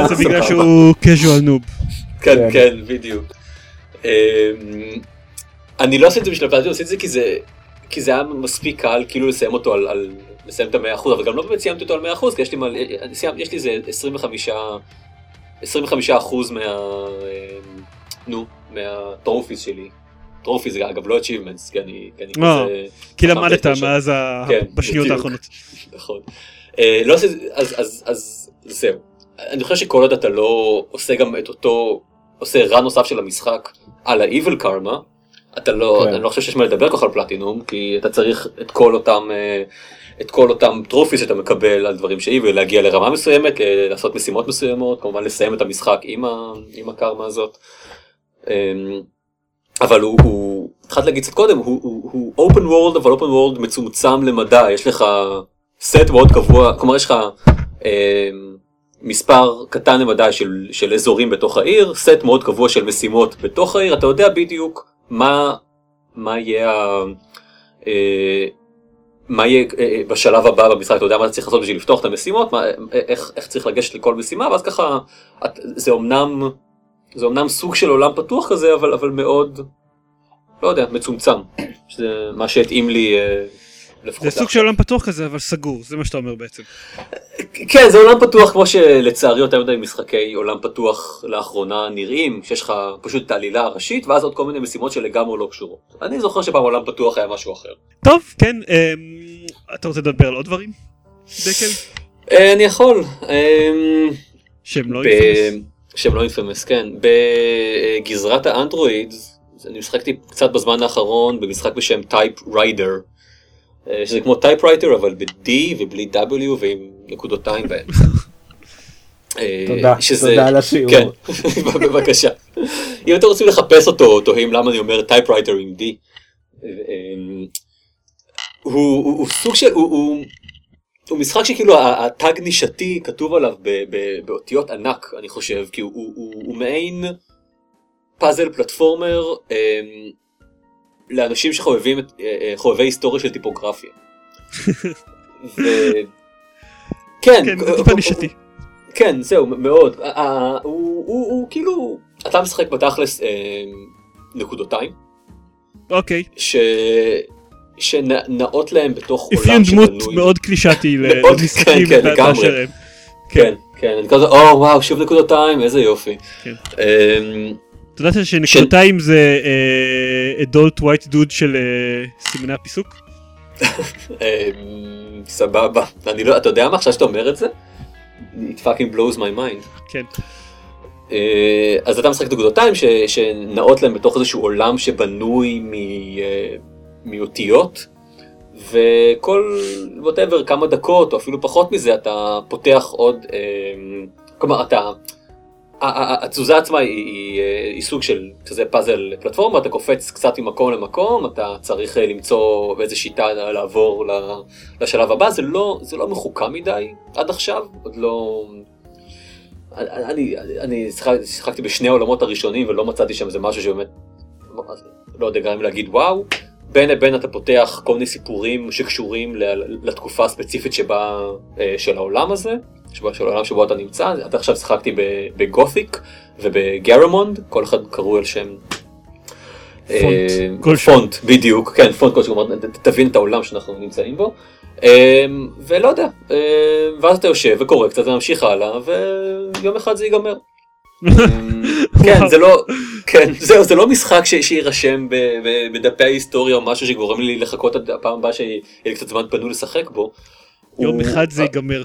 [0.07, 1.89] זה בגלל שהוא casual noob.
[2.21, 2.49] כן, כן.
[2.51, 3.23] כן, בדיוק.
[4.05, 4.09] אמ,
[5.79, 6.97] אני לא עשיתי את זה בשביל הפלטינום, עשיתי את זה
[7.89, 10.09] כי זה, היה מספיק קל כאילו לסיים אותו על,
[10.47, 12.97] לסיים את המאה אחוז, אבל גם לא באמת סיימתי אותו על מאה אחוז, כי לי,
[13.37, 14.49] יש לי איזה 25,
[15.61, 17.81] 25 אחוז מה, אמ,
[18.27, 19.89] נו, מהטרופיס שלי.
[20.43, 22.87] טרופי זה אגב לא achievements כי אני כי אני אה, כזה
[23.17, 23.65] כי למדת.
[23.81, 25.09] מאז ה- כן, בשניות.
[25.11, 25.39] האחרונות.
[25.95, 26.19] נכון.
[26.79, 28.99] אה, לא עושה, אז, אז, אז זהו.
[29.39, 32.01] אני חושב שכל עוד אתה לא עושה גם את אותו,
[32.39, 33.69] עושה רן נוסף של המשחק
[34.05, 34.91] על ה-Evil Karma,
[35.57, 36.13] אתה לא, כן.
[36.13, 38.93] אני לא חושב שיש מה לדבר כל כך על פלטינום, כי אתה צריך את כל
[38.95, 39.63] אותם, אה,
[40.21, 43.53] את כל אותם trophies שאתה מקבל על דברים שהיא, ולהגיע לרמה מסוימת,
[43.89, 47.57] לעשות משימות מסוימות, כמובן לסיים את המשחק עם, ה, עם הקרמה הזאת.
[49.81, 53.59] אבל הוא, הוא, התחלתי להגיד קצת קודם, הוא, הוא, הוא open world אבל open world
[53.59, 55.05] מצומצם למדי, יש לך
[55.81, 57.13] סט מאוד קבוע, כלומר יש לך
[57.85, 58.29] אה,
[59.01, 63.93] מספר קטן למדי של, של אזורים בתוך העיר, סט מאוד קבוע של משימות בתוך העיר,
[63.93, 65.55] אתה יודע בדיוק מה,
[66.15, 67.03] מה יהיה, ה-
[67.87, 68.45] אה,
[69.29, 72.05] מה יהיה אה, בשלב הבא במשחק, אתה יודע מה אתה צריך לעשות בשביל לפתוח את
[72.05, 74.97] המשימות, מה, איך, איך צריך לגשת לכל משימה, ואז ככה
[75.45, 76.49] את, זה אמנם,
[77.15, 79.59] זה אמנם סוג של עולם פתוח כזה, אבל, אבל מאוד,
[80.63, 81.35] לא יודע, מצומצם,
[81.87, 83.45] שזה מה שהתאים לי אה,
[84.03, 84.23] לפחות.
[84.31, 86.63] זה סוג של עולם פתוח כזה אבל סגור זה מה שאתה אומר בעצם.
[87.69, 92.73] כן, זה עולם פתוח כמו שלצערי יותר מדי משחקי עולם פתוח לאחרונה נראים, שיש לך
[93.01, 95.79] פשוט את העלילה הראשית ואז עוד כל מיני משימות שלגמרי לא קשורות.
[96.01, 97.69] אני זוכר שפעם עולם פתוח היה משהו אחר.
[98.05, 99.45] טוב כן אמ,
[99.75, 100.71] אתה רוצה לדבר על עוד דברים?
[101.39, 101.65] דקל?
[102.31, 103.03] אה, אני יכול.
[103.23, 104.09] אמ,
[104.63, 106.87] שהם לא ב- שהם לא Infamous, כן.
[108.01, 109.13] בגזרת האנדרואיד,
[109.65, 112.91] אני משחקתי קצת בזמן האחרון במשחק בשם Type:Rider.
[114.05, 116.17] שזה כמו typewriter אבל ב-D ובלי W
[116.59, 116.77] ועם
[117.07, 118.03] נקודותיים באמצע.
[119.39, 120.91] אה, תודה, שזה- תודה על השיעור.
[120.91, 121.07] כן,
[121.83, 122.29] בבקשה.
[123.07, 125.83] אם אתם רוצים לחפש אותו, תוהים למה אני אומר typewriter עם D.
[126.63, 126.69] אמ,
[128.63, 130.23] הוא, הוא, הוא סוג של, הוא, הוא,
[131.09, 135.81] הוא משחק שכאילו ה- התג נישתי כתוב עליו ב, ב, באותיות ענק, אני חושב, כי
[135.81, 137.05] הוא, הוא, הוא, הוא מעין
[138.17, 139.55] puzzle platformer אמ,
[141.09, 143.89] לאנשים שחובבים את, אה, אה, חובבי היסטוריה של טיפוגרפיה.
[145.57, 145.61] ו...
[147.21, 148.27] כן, כן זה הוא- טיפה הוא- נישתי.
[148.95, 149.99] כן, זהו, מאוד.
[150.01, 151.97] ה- ה- הוא, הוא, הוא כאילו,
[152.27, 153.63] אתה משחק בתכלס אה,
[154.35, 154.91] נקודותיים,
[155.91, 156.23] אוקיי.
[156.35, 156.55] ש...
[157.79, 160.15] שנעות להם בתוך עולם אפיון דמות שבנוי.
[160.15, 162.15] מאוד קלישתי למשחקים כן, כן.
[162.15, 162.67] באשר הם.
[163.29, 166.17] כן, כן, אני כזה, או וואו, שוב נקודותיים, איזה יופי.
[166.43, 166.53] כן.
[166.77, 167.53] אמ,
[167.93, 169.39] אתה יודעת שנקודתיים זה
[170.43, 172.87] אדולט ווייט דוד של אה, סימני הפיסוק?
[173.61, 174.17] אמ,
[175.25, 175.85] סבבה.
[176.07, 177.47] אני לא, אתה יודע מה עכשיו שאתה אומר את זה?
[178.35, 179.65] It fucking blows my mind.
[179.91, 180.03] כן.
[181.11, 186.55] אה, אז אתה משחק נקודותיים ש- שנעות להם בתוך איזשהו עולם שבנוי מ, אה,
[187.11, 187.87] מאותיות
[188.71, 189.59] וכל
[190.01, 193.39] ווטאבר כמה דקות או אפילו פחות מזה אתה פותח עוד אה,
[194.37, 194.91] כלומר אתה
[195.81, 200.71] התזוזה עצמה היא, היא, אה, היא סוג של כזה פאזל פלטפורמה אתה קופץ קצת ממקום
[200.71, 204.05] למקום אתה צריך אה, למצוא באיזה שיטה לעבור
[204.81, 208.45] לשלב הבא זה לא זה לא מחוכם מדי עד עכשיו עוד לא.
[209.77, 213.87] אני, אני שיחק- שיחקתי בשני העולמות הראשונים ולא מצאתי שם איזה משהו שבאמת,
[215.19, 216.25] לא יודע גם אם להגיד וואו,
[216.71, 219.35] בין לבין אתה פותח כל מיני סיפורים שקשורים
[219.83, 222.53] לתקופה הספציפית שבה, אה, של העולם הזה,
[222.93, 224.95] שבה, של העולם שבו אתה נמצא, עד עכשיו שיחקתי
[225.37, 226.01] בגותיק
[226.39, 228.47] ובגרמונד, כל אחד קרוי על שם.
[229.89, 230.93] אה, פונט כלשהו.
[230.93, 234.33] פונט, בדיוק, כן, פונט כלשהו, כלומר, ת- תבין את העולם שאנחנו נמצאים בו.
[234.83, 236.35] אמ, ולא יודע, אמ,
[237.01, 238.71] ואז אתה יושב וקורא קצת וממשיך הלאה,
[239.61, 240.33] ויום אחד זה ייגמר.
[241.07, 241.63] אמ,
[242.03, 242.29] כן.
[242.29, 242.65] זה לא,
[243.07, 247.75] כן, זהו, זה לא משחק שיירשם ב- ב- בדפי ההיסטוריה או משהו שגורם לי לחכות
[247.75, 250.11] עד הפעם הבאה שיהיה לי קצת זמן פנוי לשחק בו.
[250.79, 251.83] יום אחד זה ייגמר.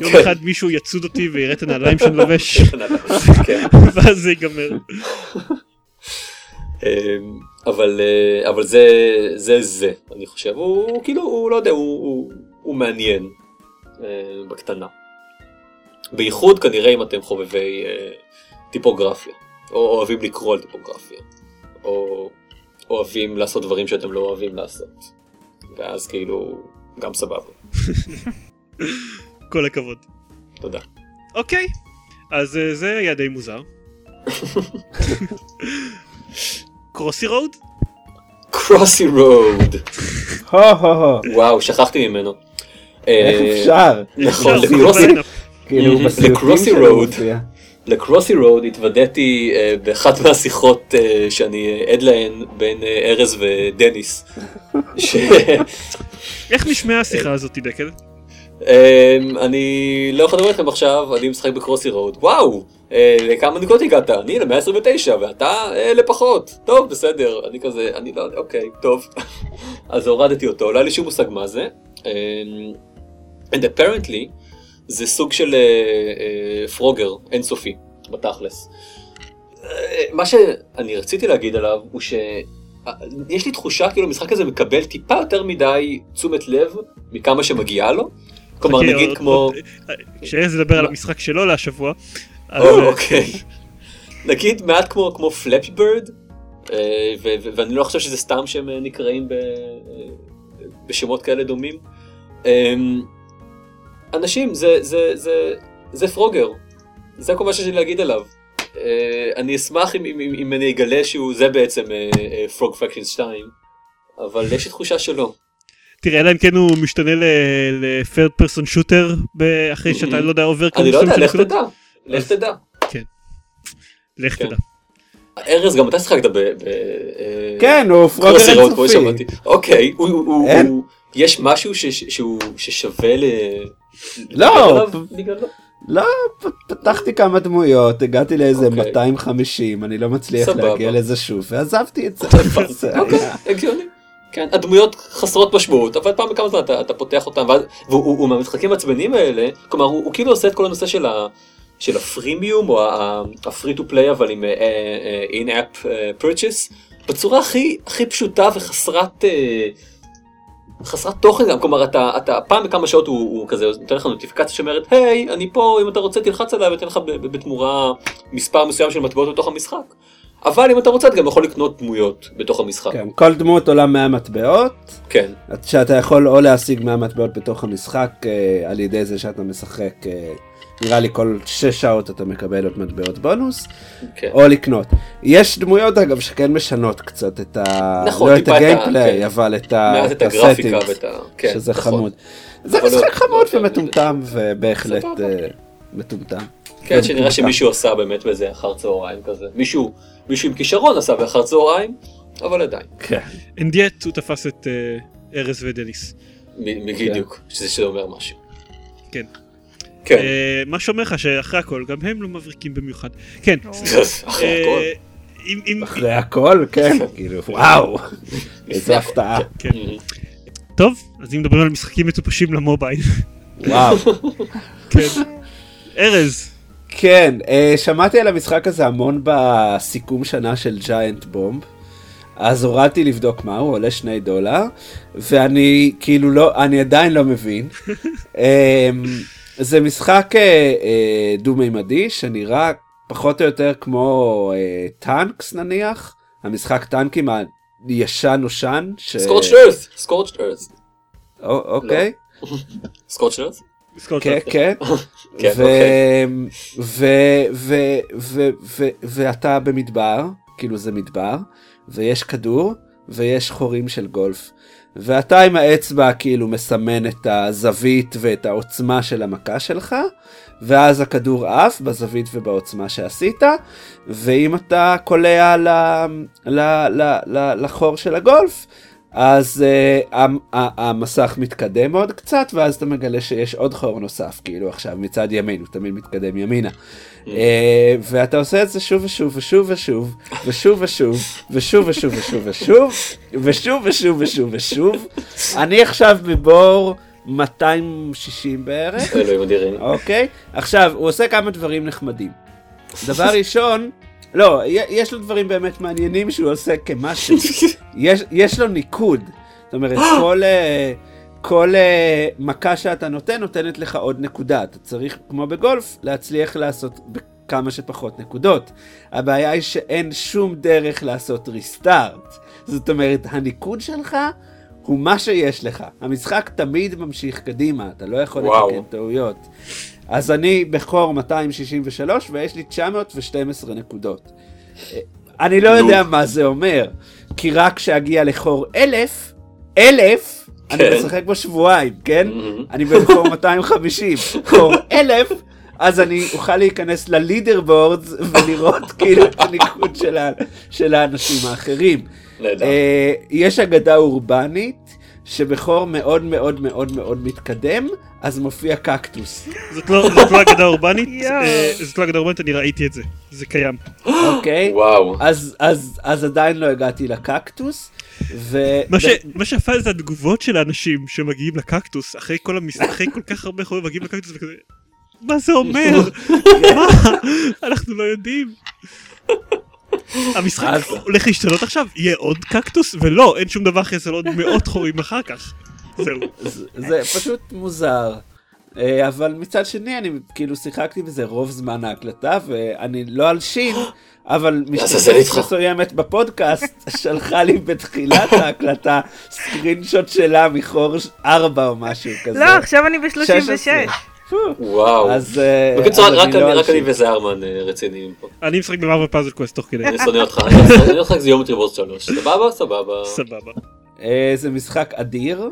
[0.00, 0.18] יום כן.
[0.20, 2.58] אחד מישהו יצוד אותי ויראה את הנעליים שאני לובש,
[3.46, 3.66] כן.
[3.94, 4.70] ואז זה ייגמר.
[6.82, 8.88] אמ, אבל אה, אבל זה
[9.36, 12.30] זה זה אני חושב הוא כאילו הוא לא יודע הוא,
[12.62, 13.28] הוא, מעניין
[14.04, 14.08] אה,
[14.48, 14.86] בקטנה.
[16.12, 18.10] בייחוד כנראה אם אתם חובבי אה,
[18.74, 19.32] טיפוגרפיה
[19.70, 21.18] או אוהבים לקרוא על טיפוגרפיה
[21.84, 22.30] או
[22.90, 25.04] אוהבים לעשות דברים שאתם לא אוהבים לעשות.
[25.76, 26.58] ואז כאילו
[27.00, 27.52] גם סבבה.
[29.52, 29.98] כל הכבוד.
[30.54, 30.78] תודה.
[31.34, 31.66] אוקיי,
[32.32, 33.60] אז אה, זה היה די מוזר.
[36.92, 37.50] Crossy Road?
[38.50, 39.76] Crossy Road
[41.34, 42.34] וואו שכחתי ממנו.
[43.06, 44.02] איך אה, אפשר?
[44.16, 45.26] נכון, ל Crossy- ב lineup.
[45.66, 45.98] כאילו
[46.78, 47.10] Road.
[47.86, 54.24] לקרוסי רוד התוודעתי אה, באחת מהשיחות אה, שאני עד להן בין אה, ארז ודניס.
[54.96, 55.16] ש...
[56.50, 57.90] איך נשמעה השיחה הזאת דקל?
[58.60, 62.16] אמ, אני לא יכול לדבר איתכם עכשיו, אני משחק בקרוסי רוד.
[62.20, 62.64] וואו,
[63.20, 64.10] לכמה נקודות הגעת?
[64.10, 66.54] אני ל-129 ואתה לפחות.
[66.64, 67.40] טוב, בסדר.
[67.48, 69.06] אני כזה, אני לא, אוקיי, טוב.
[69.88, 71.68] אז הורדתי אותו, לא היה לי שום מושג מה זה.
[72.06, 72.72] אמ,
[73.54, 74.43] and apparently
[74.88, 77.74] זה סוג של אה, פרוגר אינסופי
[78.10, 78.68] בתכלס.
[79.64, 79.68] אה,
[80.12, 85.42] מה שאני רציתי להגיד עליו הוא שיש לי תחושה כאילו המשחק הזה מקבל טיפה יותר
[85.42, 86.74] מדי תשומת לב
[87.12, 88.10] מכמה שמגיעה לו.
[88.58, 89.54] כלומר נגיד כמו, עוד-
[90.22, 90.86] כשארז ידבר על?
[90.86, 91.92] המשחק שלו להשבוע.
[92.52, 93.26] אה, אוקיי,
[94.26, 96.08] נגיד מעט כמו כמו פלאפי בירד,
[97.56, 99.38] ואני לא חושב שזה סתם שהם אה, נקראים ב- אה,
[100.86, 101.74] בשמות כאלה דומים.
[104.14, 105.54] אנשים זה זה זה
[105.92, 106.48] זה פרוגר,
[107.18, 108.22] זה כל מה שיש לי להגיד עליו.
[108.76, 108.82] אה,
[109.36, 111.82] אני אשמח אם, אם, אם, אם אני אגלה שהוא זה בעצם
[112.58, 113.44] פרוג פקשן 2,
[114.26, 115.32] אבל יש לי תחושה שלא.
[116.02, 117.10] תראה אלא אם כן הוא משתנה
[118.42, 121.32] person shooter ב- אחרי שאתה לא יודע עובר אני לא כמה יודע, לך.
[121.36, 121.62] תדע,
[122.06, 122.52] לך תדע.
[124.18, 124.46] לך כן.
[124.46, 124.56] תדע.
[125.48, 126.36] ארז, גם אתה שיחקת ב...
[126.36, 128.38] אה, כן, הוא פרוגר
[128.74, 129.24] כמו אינסופי.
[129.46, 129.92] אוקיי?
[129.96, 133.24] הוא- יש משהו ש- שהוא- ששווה ל...
[134.30, 134.86] לא?
[135.88, 136.02] לא,
[136.40, 138.84] פ- פתחתי כמה דמויות, הגעתי לאיזה אוקיי.
[138.84, 140.48] 250, אני לא מצליח.
[140.48, 142.28] להגיע לזה שוב, ועזבתי את זה.
[143.00, 143.82] אוקיי, הגיוני.
[144.32, 148.28] כן, הדמויות חסרות משמעות, אבל פעם בכמה זמן אתה, אתה פותח ואז- והוא הוא- הוא
[148.28, 151.26] מהמשחקים העצבניים האלה, כלומר הוא, הוא כאילו עושה את כל הנושא של, ה,
[151.78, 152.80] של הפרימיום, או
[153.46, 154.44] הפרי טו פליי, אבל עם
[155.30, 155.86] in-app
[156.22, 156.74] purchase,
[157.08, 159.24] בצורה הכי, הכי פשוטה וחסרת...
[159.24, 159.68] אה,
[160.84, 164.54] חסרת תוכן גם, כלומר אתה, אתה פעם בכמה שעות הוא, הוא כזה נותן לך נוטיפיקציה
[164.54, 167.92] שאומרת היי אני פה אם אתה רוצה תלחץ עליי ואתן לך בתמורה
[168.32, 169.94] מספר מסוים של מטבעות בתוך המשחק.
[170.44, 172.92] אבל אם אתה רוצה אתה גם יכול לקנות דמויות בתוך המשחק.
[172.92, 174.72] כן, כל דמות עולה 100 מטבעות,
[175.08, 175.32] כן.
[175.62, 180.32] שאתה יכול או להשיג 100 מטבעות בתוך המשחק אה, על ידי זה שאתה משחק, אה,
[180.82, 183.66] נראה לי כל 6 שעות אתה מקבל עוד מטבעות בונוס,
[184.16, 184.30] כן.
[184.32, 184.86] או לקנות.
[185.22, 188.04] יש דמויות אגב שכן משנות קצת את ה...
[188.06, 189.24] נכון, לא את הגיימפליי, כן.
[189.24, 189.92] אבל את ה...
[190.02, 191.08] מעט את ה- הגרפיקה ואת ה...
[191.38, 191.82] כן, שזה נכון.
[191.92, 192.12] חמוד.
[192.64, 193.58] זה לא- משחק חמוד לא.
[193.58, 195.04] ומטומטם ובהחלט.
[195.04, 195.46] אה,
[195.92, 196.38] מטומטם.
[196.86, 199.46] כן, שנראה שמישהו עשה באמת בזה אחר צהריים כזה.
[199.54, 199.92] מישהו,
[200.28, 201.96] מישהו עם כישרון עשה באחר צהריים,
[202.42, 202.86] אבל עדיין.
[202.98, 203.20] כן.
[203.60, 204.98] And yet הוא תפס את אה,
[205.40, 206.14] ארז ודניס.
[206.58, 208.36] מ- בדיוק, שזה שזה אומר משהו.
[209.12, 209.24] כן.
[210.04, 210.18] כן.
[210.18, 210.22] אה,
[210.66, 213.08] מה שאומר לך שאחרי הכל גם הם לא מבריקים במיוחד.
[213.42, 213.56] כן.
[214.26, 214.80] אחרי אה, הכל.
[215.46, 217.98] אם- אם- אחרי הכל, כן, כאילו, וואו,
[218.70, 219.68] איזה הכל, הפתעה, כן.
[219.68, 220.02] Mhm.
[220.76, 223.00] טוב, אז אם מדברים על משחקים מטופשים למובייל.
[223.66, 223.96] וואו.
[224.90, 225.08] כן.
[225.98, 226.50] ארז.
[226.88, 231.62] כן, אה, שמעתי על המשחק הזה המון בסיכום שנה של ג'יינט בומב.
[232.36, 234.62] אז הורדתי לבדוק מה הוא, עולה שני דולר,
[235.14, 237.68] ואני כאילו לא, אני עדיין לא מבין.
[239.58, 242.72] זה משחק אה, אה, דו-מימדי שנראה
[243.08, 247.28] פחות או יותר כמו אה, טנקס נניח, המשחק טנקים
[247.88, 248.92] הישן נושן.
[248.98, 250.30] סקורצ' ארס, סקורצ'
[251.42, 252.12] אוקיי.
[252.42, 252.48] לא.
[253.08, 253.62] סקורצ' ארס?
[254.20, 254.74] כן, כן.
[255.38, 255.52] כן אוקיי.
[259.02, 260.24] ואתה במדבר,
[260.58, 261.36] כאילו זה מדבר,
[261.88, 262.74] ויש כדור,
[263.08, 264.50] ויש חורים של גולף.
[264.96, 269.96] ואתה עם האצבע כאילו מסמן את הזווית ואת העוצמה של המכה שלך,
[270.62, 273.42] ואז הכדור עף בזווית ובעוצמה שעשית,
[274.08, 275.68] ואם אתה קולע ל-
[276.46, 278.66] ל- ל- ל- לחור של הגולף,
[279.14, 280.16] אז uh,
[280.52, 285.60] המסך מתקדם עוד קצת, ואז אתה מגלה שיש עוד חור נוסף, כאילו עכשיו מצד ימין,
[285.60, 286.68] הוא תמיד מתקדם ימינה.
[287.24, 287.30] Uh,
[288.00, 290.14] ואתה עושה את זה שוב ושוב ושוב ושוב,
[290.46, 291.16] ושוב ושוב,
[291.50, 292.92] ושוב ושוב ושוב ושוב,
[293.32, 295.06] ושוב ושוב ושוב ושוב.
[295.56, 296.94] אני עכשיו בבור
[297.26, 299.16] 260 בערך.
[299.16, 299.80] אלוהים אדירים.
[299.80, 300.28] אוקיי?
[300.52, 302.30] עכשיו, הוא עושה כמה דברים נחמדים.
[303.06, 303.90] דבר ראשון,
[304.34, 307.36] לא, יש לו דברים באמת מעניינים שהוא עושה כמשהו.
[307.96, 309.20] יש, יש לו ניקוד.
[309.64, 310.92] זאת אומרת, כל, אה,
[311.40, 314.64] כל אה, מכה שאתה נותן, נותנת לך עוד נקודה.
[314.64, 317.00] אתה צריך, כמו בגולף, להצליח לעשות
[317.48, 318.72] כמה שפחות נקודות.
[319.12, 322.34] הבעיה היא שאין שום דרך לעשות ריסטארט.
[322.66, 324.16] זאת אומרת, הניקוד שלך
[324.84, 325.84] הוא מה שיש לך.
[326.00, 328.42] המשחק תמיד ממשיך קדימה, אתה לא יכול.
[328.42, 329.36] לתקן טעויות.
[330.08, 334.32] אז אני בחור 263 ויש לי 912 נקודות.
[335.40, 336.86] אני לא יודע מה זה אומר,
[337.36, 339.32] כי רק כשאגיע לחור 1000,
[339.78, 340.96] 1000, אני כן.
[340.98, 342.28] משחק בו שבועיים, כן?
[342.70, 345.32] אני בחור 250, חור 1000,
[345.78, 350.32] אז אני אוכל להיכנס ללידר בורדס ולראות כאילו את הניקוד של ה-
[350.70, 352.04] של האנשים האחרים.
[352.40, 352.66] נהדר.
[352.66, 357.88] אה, יש אגדה אורבנית שבחור מאוד מאוד מאוד מאוד מתקדם,
[358.22, 361.08] אז מופיע קקטוס, זאת לא זאת לא אגדה אורבנית.
[361.24, 363.76] אה, זאת לא אגדה אורבנית, אני ראיתי את זה, זה קיים.
[364.06, 364.72] אוקיי?
[364.72, 365.16] וואו.
[365.20, 367.90] אז, אז, אז עדיין לא הגעתי לקקטוס,
[368.34, 368.58] ו...
[369.34, 372.58] מה שיפה זה התגובות של האנשים שמגיעים לקקטוס, אחרי כל.
[372.90, 374.52] אחרי כל כך הרבה חורים מגיעים לקקטוס וכזה,
[375.22, 376.00] מה זה אומר?
[376.76, 376.86] מה?
[377.62, 378.54] אנחנו לא יודעים.
[380.34, 382.94] המשחק הולך להשתנות עכשיו, יהיה עוד קקטוס?
[383.00, 385.52] ולא, אין שום דבר אחרי זה, לא עוד מאות חורים אחר כך.
[385.98, 386.20] זהו.
[386.74, 388.14] זה, פשוט מוזר.
[388.78, 393.76] אה, אבל מצד שני אני כאילו שיחקתי בזה רוב זמן ההקלטה ואני לא אלשין
[394.26, 395.38] אבל משתתפת.
[395.38, 399.00] מסוימת בפודקאסט שלחה לי בתחילת ההקלטה
[399.30, 402.38] סקרינשוט שלה מחור 4 או משהו כזה.
[402.38, 403.90] לא, עכשיו אני ב-36.
[404.28, 404.54] 16.
[404.56, 404.64] פו.
[404.64, 405.10] וואו.
[405.10, 406.90] אז אה, בקיצור, רק אני לא.
[406.90, 408.28] וזהרמן אה, רציניים פה.
[408.42, 409.84] אני משחק במרוויל פאזל קווסט תוך כדי.
[409.84, 410.38] אני שונא אותך.
[410.46, 412.06] אני שונא אותך זה יום טריבורס 3.
[412.06, 412.50] סבבה?
[412.50, 413.04] סבבה.
[413.04, 413.52] סבבה.
[414.00, 415.50] אה, זה משחק אדיר.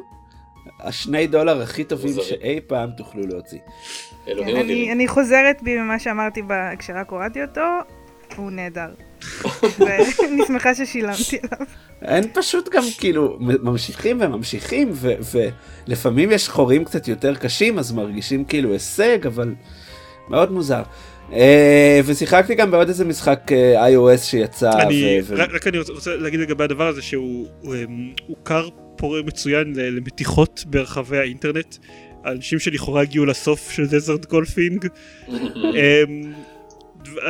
[0.80, 2.12] השני דולר הכי טובים.
[2.22, 3.58] שאי פעם תוכלו להוציא.
[4.28, 4.92] אלוהים אני, אדירים.
[4.92, 6.42] אני חוזרת בי ממה שאמרתי
[6.78, 7.60] כשרק הורדתי אותו,
[8.36, 8.88] הוא נהדר.
[9.78, 11.66] ואני שמחה ששילמתי עליו.
[12.02, 15.12] הם פשוט גם כאילו ממשיכים וממשיכים ו-
[15.86, 19.54] ולפעמים יש חורים קצת יותר קשים אז מרגישים כאילו הישג אבל
[20.28, 20.82] מאוד מוזר.
[21.32, 24.70] אה, ושיחקתי גם בעוד איזה משחק אה, iOS שיצא.
[24.80, 28.10] אני, ו- ו- רק רק אני רוצה- רוצה להגיד לגבי הדבר הזה שהוא הוא, אמ,
[28.26, 31.76] הוא כר פורה מצוין למתיחות ברחבי האינטרנט.
[32.24, 34.86] האנשים שלכאורה הגיעו לסוף של Desert Golfing.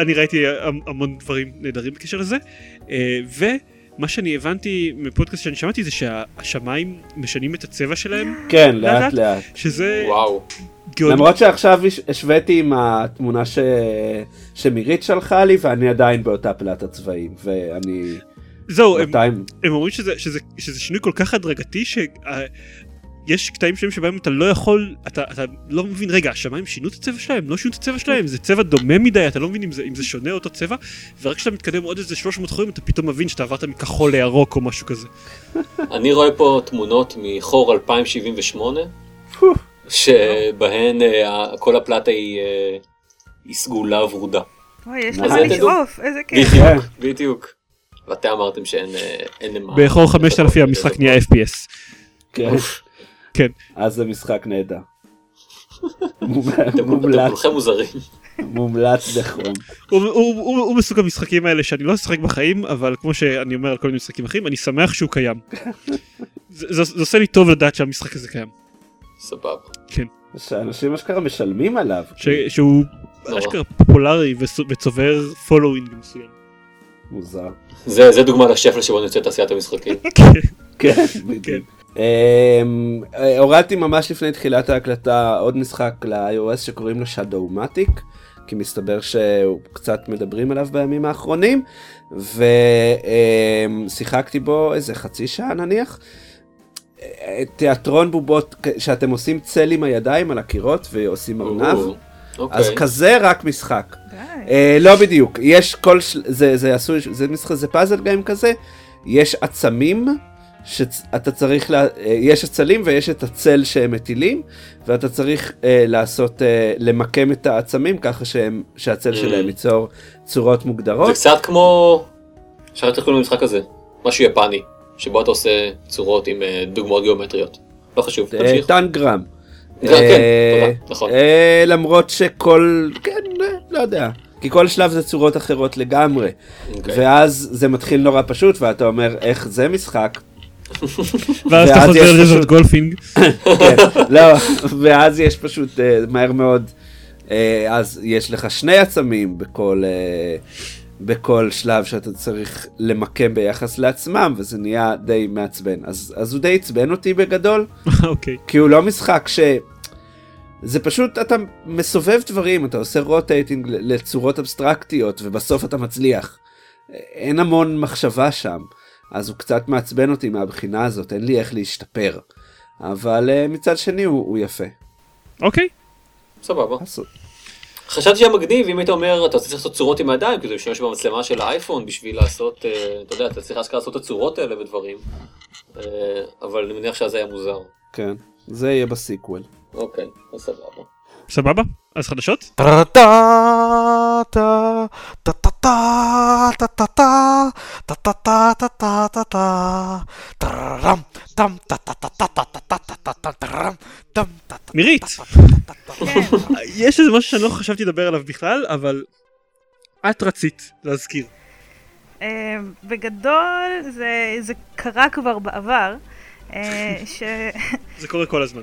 [0.01, 2.37] אני ראיתי המ- המון דברים נהדרים בקשר לזה.
[2.91, 9.13] אה, ומה שאני הבנתי מפודקאסט שאני שמעתי זה שהשמיים משנים את הצבע שלהם, כן לאט
[9.13, 9.43] לאט.
[9.55, 10.43] שזה וואו.
[10.97, 11.15] גאוני.
[11.15, 13.59] למרות שעכשיו הש- השוויתי עם התמונה ש...
[14.55, 18.15] שמירית שלחה לי ואני עדיין באותה פלטת צבעים ואני
[18.69, 21.85] זהו, הם- 200 הם אומרים שזה, שזה, שזה שינוי כל כך הדרגתי
[23.27, 26.95] שיש קטעים שלמים שבהם אתה לא יכול, אתה, אתה לא מבין, רגע, השמיים שינו את
[26.95, 27.51] הצבע שלהם?
[27.51, 28.27] לא שינו את הצבע שלהם?
[28.27, 30.77] זה צבע דומה מדי, אתה לא מבין אם זה, אם זה שונה אותו צבע,
[31.23, 34.61] ורק כשאתה מתקדם עוד איזה 300 חורים אתה פתאום מבין שאתה עברת מכחול לירוק או
[34.61, 35.09] משהו כזה.
[35.97, 38.81] אני רואה פה תמונות מחור 2078,
[39.39, 39.53] פו.
[39.89, 42.77] שבהן אה, כל הפלטה היא אה,
[43.45, 44.41] היא סגולה ורודה.
[44.87, 45.45] אוי, יש תדעו.
[45.45, 46.49] לשאוף, איזה כיף.
[46.49, 47.47] בדיוק, בדיוק.
[48.09, 48.89] ואתם אמרתם שאין
[49.43, 49.75] אה, למה.
[49.77, 51.69] בחור 5000 המשחק נהיה FPS.
[52.33, 52.51] כן.
[53.35, 53.47] כן.
[53.77, 54.79] אז זה משחק נהדר.
[56.23, 56.75] מומלץ
[57.29, 57.87] כולכם מוזרים.
[58.39, 59.53] מומלץ בחום.
[59.91, 63.97] הוא, מסוג המשחקים האלה שאני לא אשחק בחיים, אבל כמו שאני אומר על כל מיני
[63.97, 65.41] משחקים אחרים, אני שמח שהוא קיים.
[66.51, 68.49] זה, עושה לי טוב לדעת שהמשחק הזה קיים.
[69.21, 69.51] סבבה.
[70.37, 72.05] שאנשים אשכרה משלמים עליו.
[72.17, 72.85] ש, שהוא
[73.29, 73.39] נורא.
[73.41, 76.29] אשכרה פופולרי וצו- וצובר following מסוים.
[77.11, 77.49] מוזר.
[77.87, 79.95] זה זה דוגמה לשפל שבו נמצאת תעשיית המשחקים.
[80.79, 81.82] כן, בדיוק.
[81.97, 88.01] אמ, אה, הורדתי ממש לפני תחילת ההקלטה עוד משחק ל-iOS שקוראים לו Shadowmatic,
[88.47, 91.63] כי מסתבר שהוא קצת מדברים עליו בימים האחרונים,
[93.89, 95.99] ושיחקתי בו איזה חצי שעה נניח.
[97.03, 101.89] אה, תיאטרון בובות שאתם עושים צל עם הידיים על הקירות ועושים ארנב, אז
[102.39, 102.77] אוקיי.
[102.77, 103.97] כזה רק משחק.
[104.49, 106.23] אה, לא בדיוק, יש כל, של...
[106.27, 108.53] זה, זה עשוי, זה משחק, זה פאזל גיים כזה,
[109.07, 110.07] יש עצמים,
[110.65, 111.83] שאתה צריך, לה...
[111.83, 114.43] אה, יש עצלים ויש את הצל שהם מטילים,
[114.87, 119.17] ואתה צריך אה, לעשות, אה, למקם את העצמים ככה שהם, שהצל Mm.
[119.17, 119.89] שלהם ייצור
[120.25, 121.11] צורות זה מוגדרות.
[121.15, 122.05] קצת כמו...
[122.75, 123.61] שכחתי איך קוראים למשחק הזה.
[124.05, 124.63] משהו יפני.
[124.97, 125.51] שבו אתה עושה
[125.89, 127.59] צורות עם אה, דוגמאות גיאומטריות.
[127.97, 128.67] לא חשוב, אה, תמשיך.
[128.67, 129.23] טנגרם.
[129.81, 130.21] כן, אה, כן,
[130.61, 131.11] תודה, נכון.
[131.67, 133.21] למרות שכל, כן,
[133.71, 134.11] לא יודע.
[134.41, 136.31] כי כל שלב זה צורות אחרות לגמרי.
[136.75, 136.95] אוקיי.
[136.99, 140.19] ואז זה מתחיל נורא פשוט ואתה אומר איך זה משחק
[141.51, 142.95] ואז אתה חוזר פשוט- גולפינג.
[143.15, 143.77] כן,
[144.09, 144.21] לא,
[144.81, 146.71] ואז יש פשוט אה, מהר מאוד,
[147.31, 150.37] אה, אז יש לך שני עצמים בכל, אה,
[151.01, 155.79] בכל שלב שאתה צריך למקם ביחס לעצמם, וזה נהיה די מעצבן.
[155.85, 157.67] אז, אז הוא די עצבן אותי בגדול,
[158.05, 158.37] אוקיי.
[158.47, 159.41] כי הוא לא משחק ש...
[160.65, 166.39] זה פשוט, אתה מסובב דברים, אתה עושה רוטייטינג לצורות אבסטרקטיות, ובסוף אתה מצליח.
[167.15, 168.59] אין המון מחשבה שם,
[169.13, 172.19] אז הוא קצת מעצבן אותי מהבחינה הזאת, אין לי איך להשתפר.
[172.81, 174.65] אבל אה, מצד שני הוא, הוא יפה.
[175.43, 175.69] אוקיי.
[176.43, 176.77] סבבה.
[176.81, 177.01] אז-
[177.89, 180.81] חשבתי שהיה מגניב אם היית אומר אתה צריך לעשות צורות עם הידיים כי אתה משתמש
[180.81, 184.61] במצלמה של האייפון בשביל לעשות אה, אתה יודע אתה צריך אשכרה לעשות את הצורות האלה
[184.61, 184.99] ודברים.
[185.77, 185.83] אה,
[186.43, 187.59] אבל אני מניח שאז היה מוזר.
[187.93, 188.15] כן,
[188.47, 189.43] זה יהיה בסיקוול.
[189.75, 190.83] אוקיי אז סבבה.
[191.33, 191.63] סבבה?
[191.97, 192.61] אז חדשות?
[204.75, 206.05] מירית, כן.
[206.77, 209.05] יש איזה משהו שאני לא חשבתי לדבר עליו בכלל, אבל
[210.11, 211.27] את רצית להזכיר.
[212.23, 213.83] אה, בגדול
[214.41, 215.95] זה, קרה כבר בעבר,
[216.53, 216.97] אה,
[217.99, 218.63] זה קורה כל הזמן.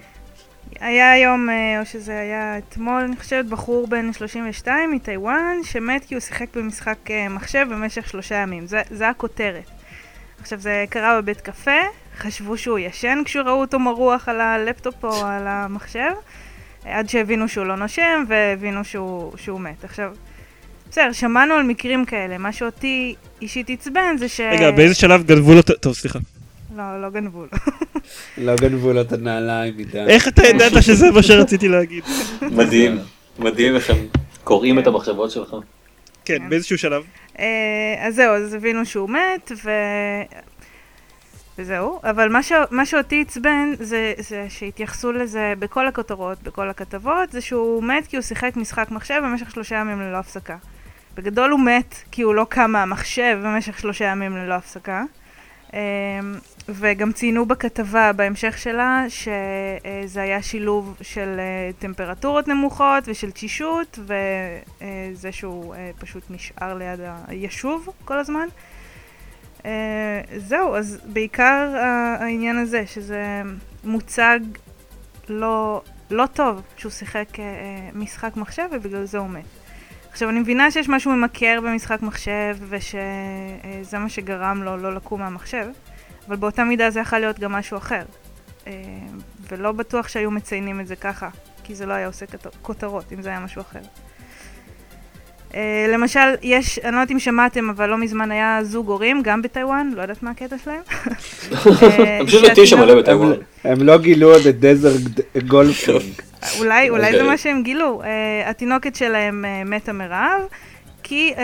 [0.77, 6.15] שהיה היום, אה, או שזה היה אתמול, אני חושבת, בחור בן 32 מטיוואן, שמת כי
[6.15, 8.63] הוא שיחק במשחק אה, מחשב במשך שלושה ימים.
[8.89, 9.69] זה הכותרת.
[10.41, 11.71] עכשיו, זה קרה בבית קפה,
[12.17, 16.11] חשבו שהוא ישן כשראו אותו מרוח על הלפטופ או על המחשב,
[16.85, 19.83] עד שהבינו שהוא לא נושם והבינו שהוא, שהוא מת.
[19.83, 20.11] עכשיו,
[20.91, 24.39] בסדר, שמענו על מקרים כאלה, מה שאותי אישית עצבן זה ש...
[24.39, 25.59] רגע, באיזה שלב גנבו לו...
[25.59, 26.19] את- טוב, סליחה.
[26.79, 27.49] לא, לא גנבו לו.
[28.37, 29.99] לא גנבו לו את הנעליים מדי.
[29.99, 32.03] איך אתה ידעת שזה מה שרציתי להגיד?
[32.41, 32.97] מדהים,
[33.39, 33.97] מדהים איך הם
[34.43, 35.55] קוראים את המחשבות שלך.
[36.25, 37.03] כן, באיזשהו שלב.
[37.39, 37.45] אה,
[37.99, 39.71] אז זהו, אז הבינו שהוא מת, ו...
[41.57, 41.99] וזהו.
[42.03, 42.51] אבל מה, ש...
[42.71, 48.15] מה שאותי עצבן זה, זה שהתייחסו לזה בכל הכותרות, בכל הכתבות, זה שהוא מת כי
[48.15, 50.57] הוא שיחק משחק מחשב במשך שלושה ימים ללא הפסקה.
[51.15, 55.03] בגדול הוא מת כי הוא לא קם מהמחשב במשך שלושה ימים ללא הפסקה.
[55.73, 55.79] אה,
[56.69, 65.31] וגם ציינו בכתבה בהמשך שלה שזה היה שילוב של אה, טמפרטורות נמוכות ושל תשישות וזה
[65.31, 68.47] שהוא אה, פשוט נשאר ליד היישוב כל הזמן.
[69.65, 71.75] אה, זהו, אז בעיקר
[72.19, 73.41] העניין הזה, שזה
[73.83, 74.39] מוצג
[75.29, 79.58] לא, לא טוב שהוא שיחק אה, אה, משחק מחשב ובגלל זה הוא מת.
[80.11, 85.67] עכשיו, אני מבינה שיש משהו ממכר במשחק מחשב ושזה מה שגרם לו לא לקום מהמחשב,
[86.27, 88.03] אבל באותה מידה זה יכול להיות גם משהו אחר.
[88.67, 88.73] אה,
[89.49, 91.29] ולא בטוח שהיו מציינים את זה ככה,
[91.63, 92.25] כי זה לא היה עושה
[92.61, 93.79] כותרות אם זה היה משהו אחר.
[95.55, 99.41] אה, למשל, יש, אני לא יודעת אם שמעתם, אבל לא מזמן היה זוג הורים, גם
[99.41, 100.81] בטיוואן, לא יודעת מה הקטע שלהם.
[101.83, 103.31] אה, הם פשוט מתים שם מלא הם- בטיוואן.
[103.63, 104.91] הם לא גילו עוד את דזר
[105.47, 106.01] גולפינג.
[106.59, 107.29] אולי, אולי זה אוקיי.
[107.29, 108.01] מה שהם גילו.
[108.01, 108.05] Uh,
[108.49, 110.41] התינוקת שלהם uh, מתה מרעב,
[111.03, 111.39] כי, uh,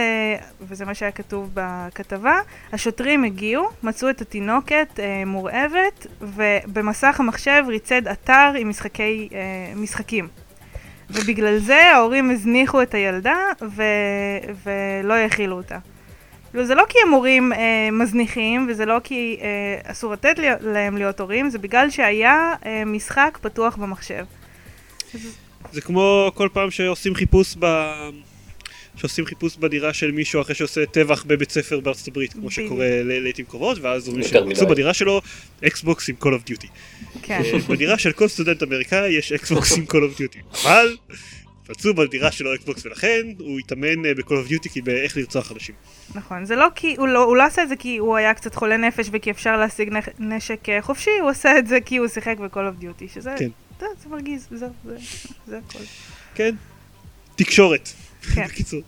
[0.62, 2.40] וזה מה שהיה כתוב בכתבה,
[2.74, 9.34] השוטרים הגיעו, מצאו את התינוקת uh, מורעבת, ובמסך המחשב ריצד אתר עם משחקי, uh,
[9.80, 10.28] משחקים.
[11.10, 13.84] ובגלל זה ההורים הזניחו את הילדה ו-
[14.66, 15.78] ולא האכילו אותה.
[16.52, 17.60] כאילו, זה לא כי הם הורים אה,
[17.92, 22.84] מזניחים, וזה לא כי אה, אסור לתת לי- להם להיות הורים, זה בגלל שהיה אה,
[22.86, 24.26] משחק פתוח במחשב.
[25.72, 27.66] זה כמו כל פעם שעושים חיפוש ב...
[28.96, 32.52] שעושים חיפוש בדירה של מישהו אחרי שעושה טבח בבית ספר בארצות הברית, כמו.
[32.52, 34.72] שקורה לעיתים קרובות, ואז אומרים יותר שחיפשו מדי.
[34.72, 35.22] בדירה שלו
[35.68, 36.68] Xbox עם Call of Duty.
[37.22, 37.42] כן.
[37.46, 40.62] אה, בדירה של כל סטודנט אמריקאי יש Xbox עם Call of Duty.
[40.64, 40.98] אבל
[41.70, 45.76] מצאו בדירה שלו Xbox ולכן הוא התאמן אה, ב-Call of Duty כי באיך לרצוח אנשים.
[46.16, 48.56] נכון, זה לא כי, הוא לא, הוא לא עשה את זה כי הוא היה קצת
[48.56, 52.38] חולה נפש וכי אפשר להשיג נשק אה, חופשי, הוא עשה את זה כי הוא שיחק
[52.38, 53.50] ב-Call of Duty, שזה, כן.
[53.80, 54.98] זה, זה מרגיז, זהו, זה,
[55.48, 55.84] זה הכל.
[56.36, 56.56] כן?
[57.36, 57.90] תקשורת.
[58.34, 58.46] כן.
[58.50, 58.82] בקיצור.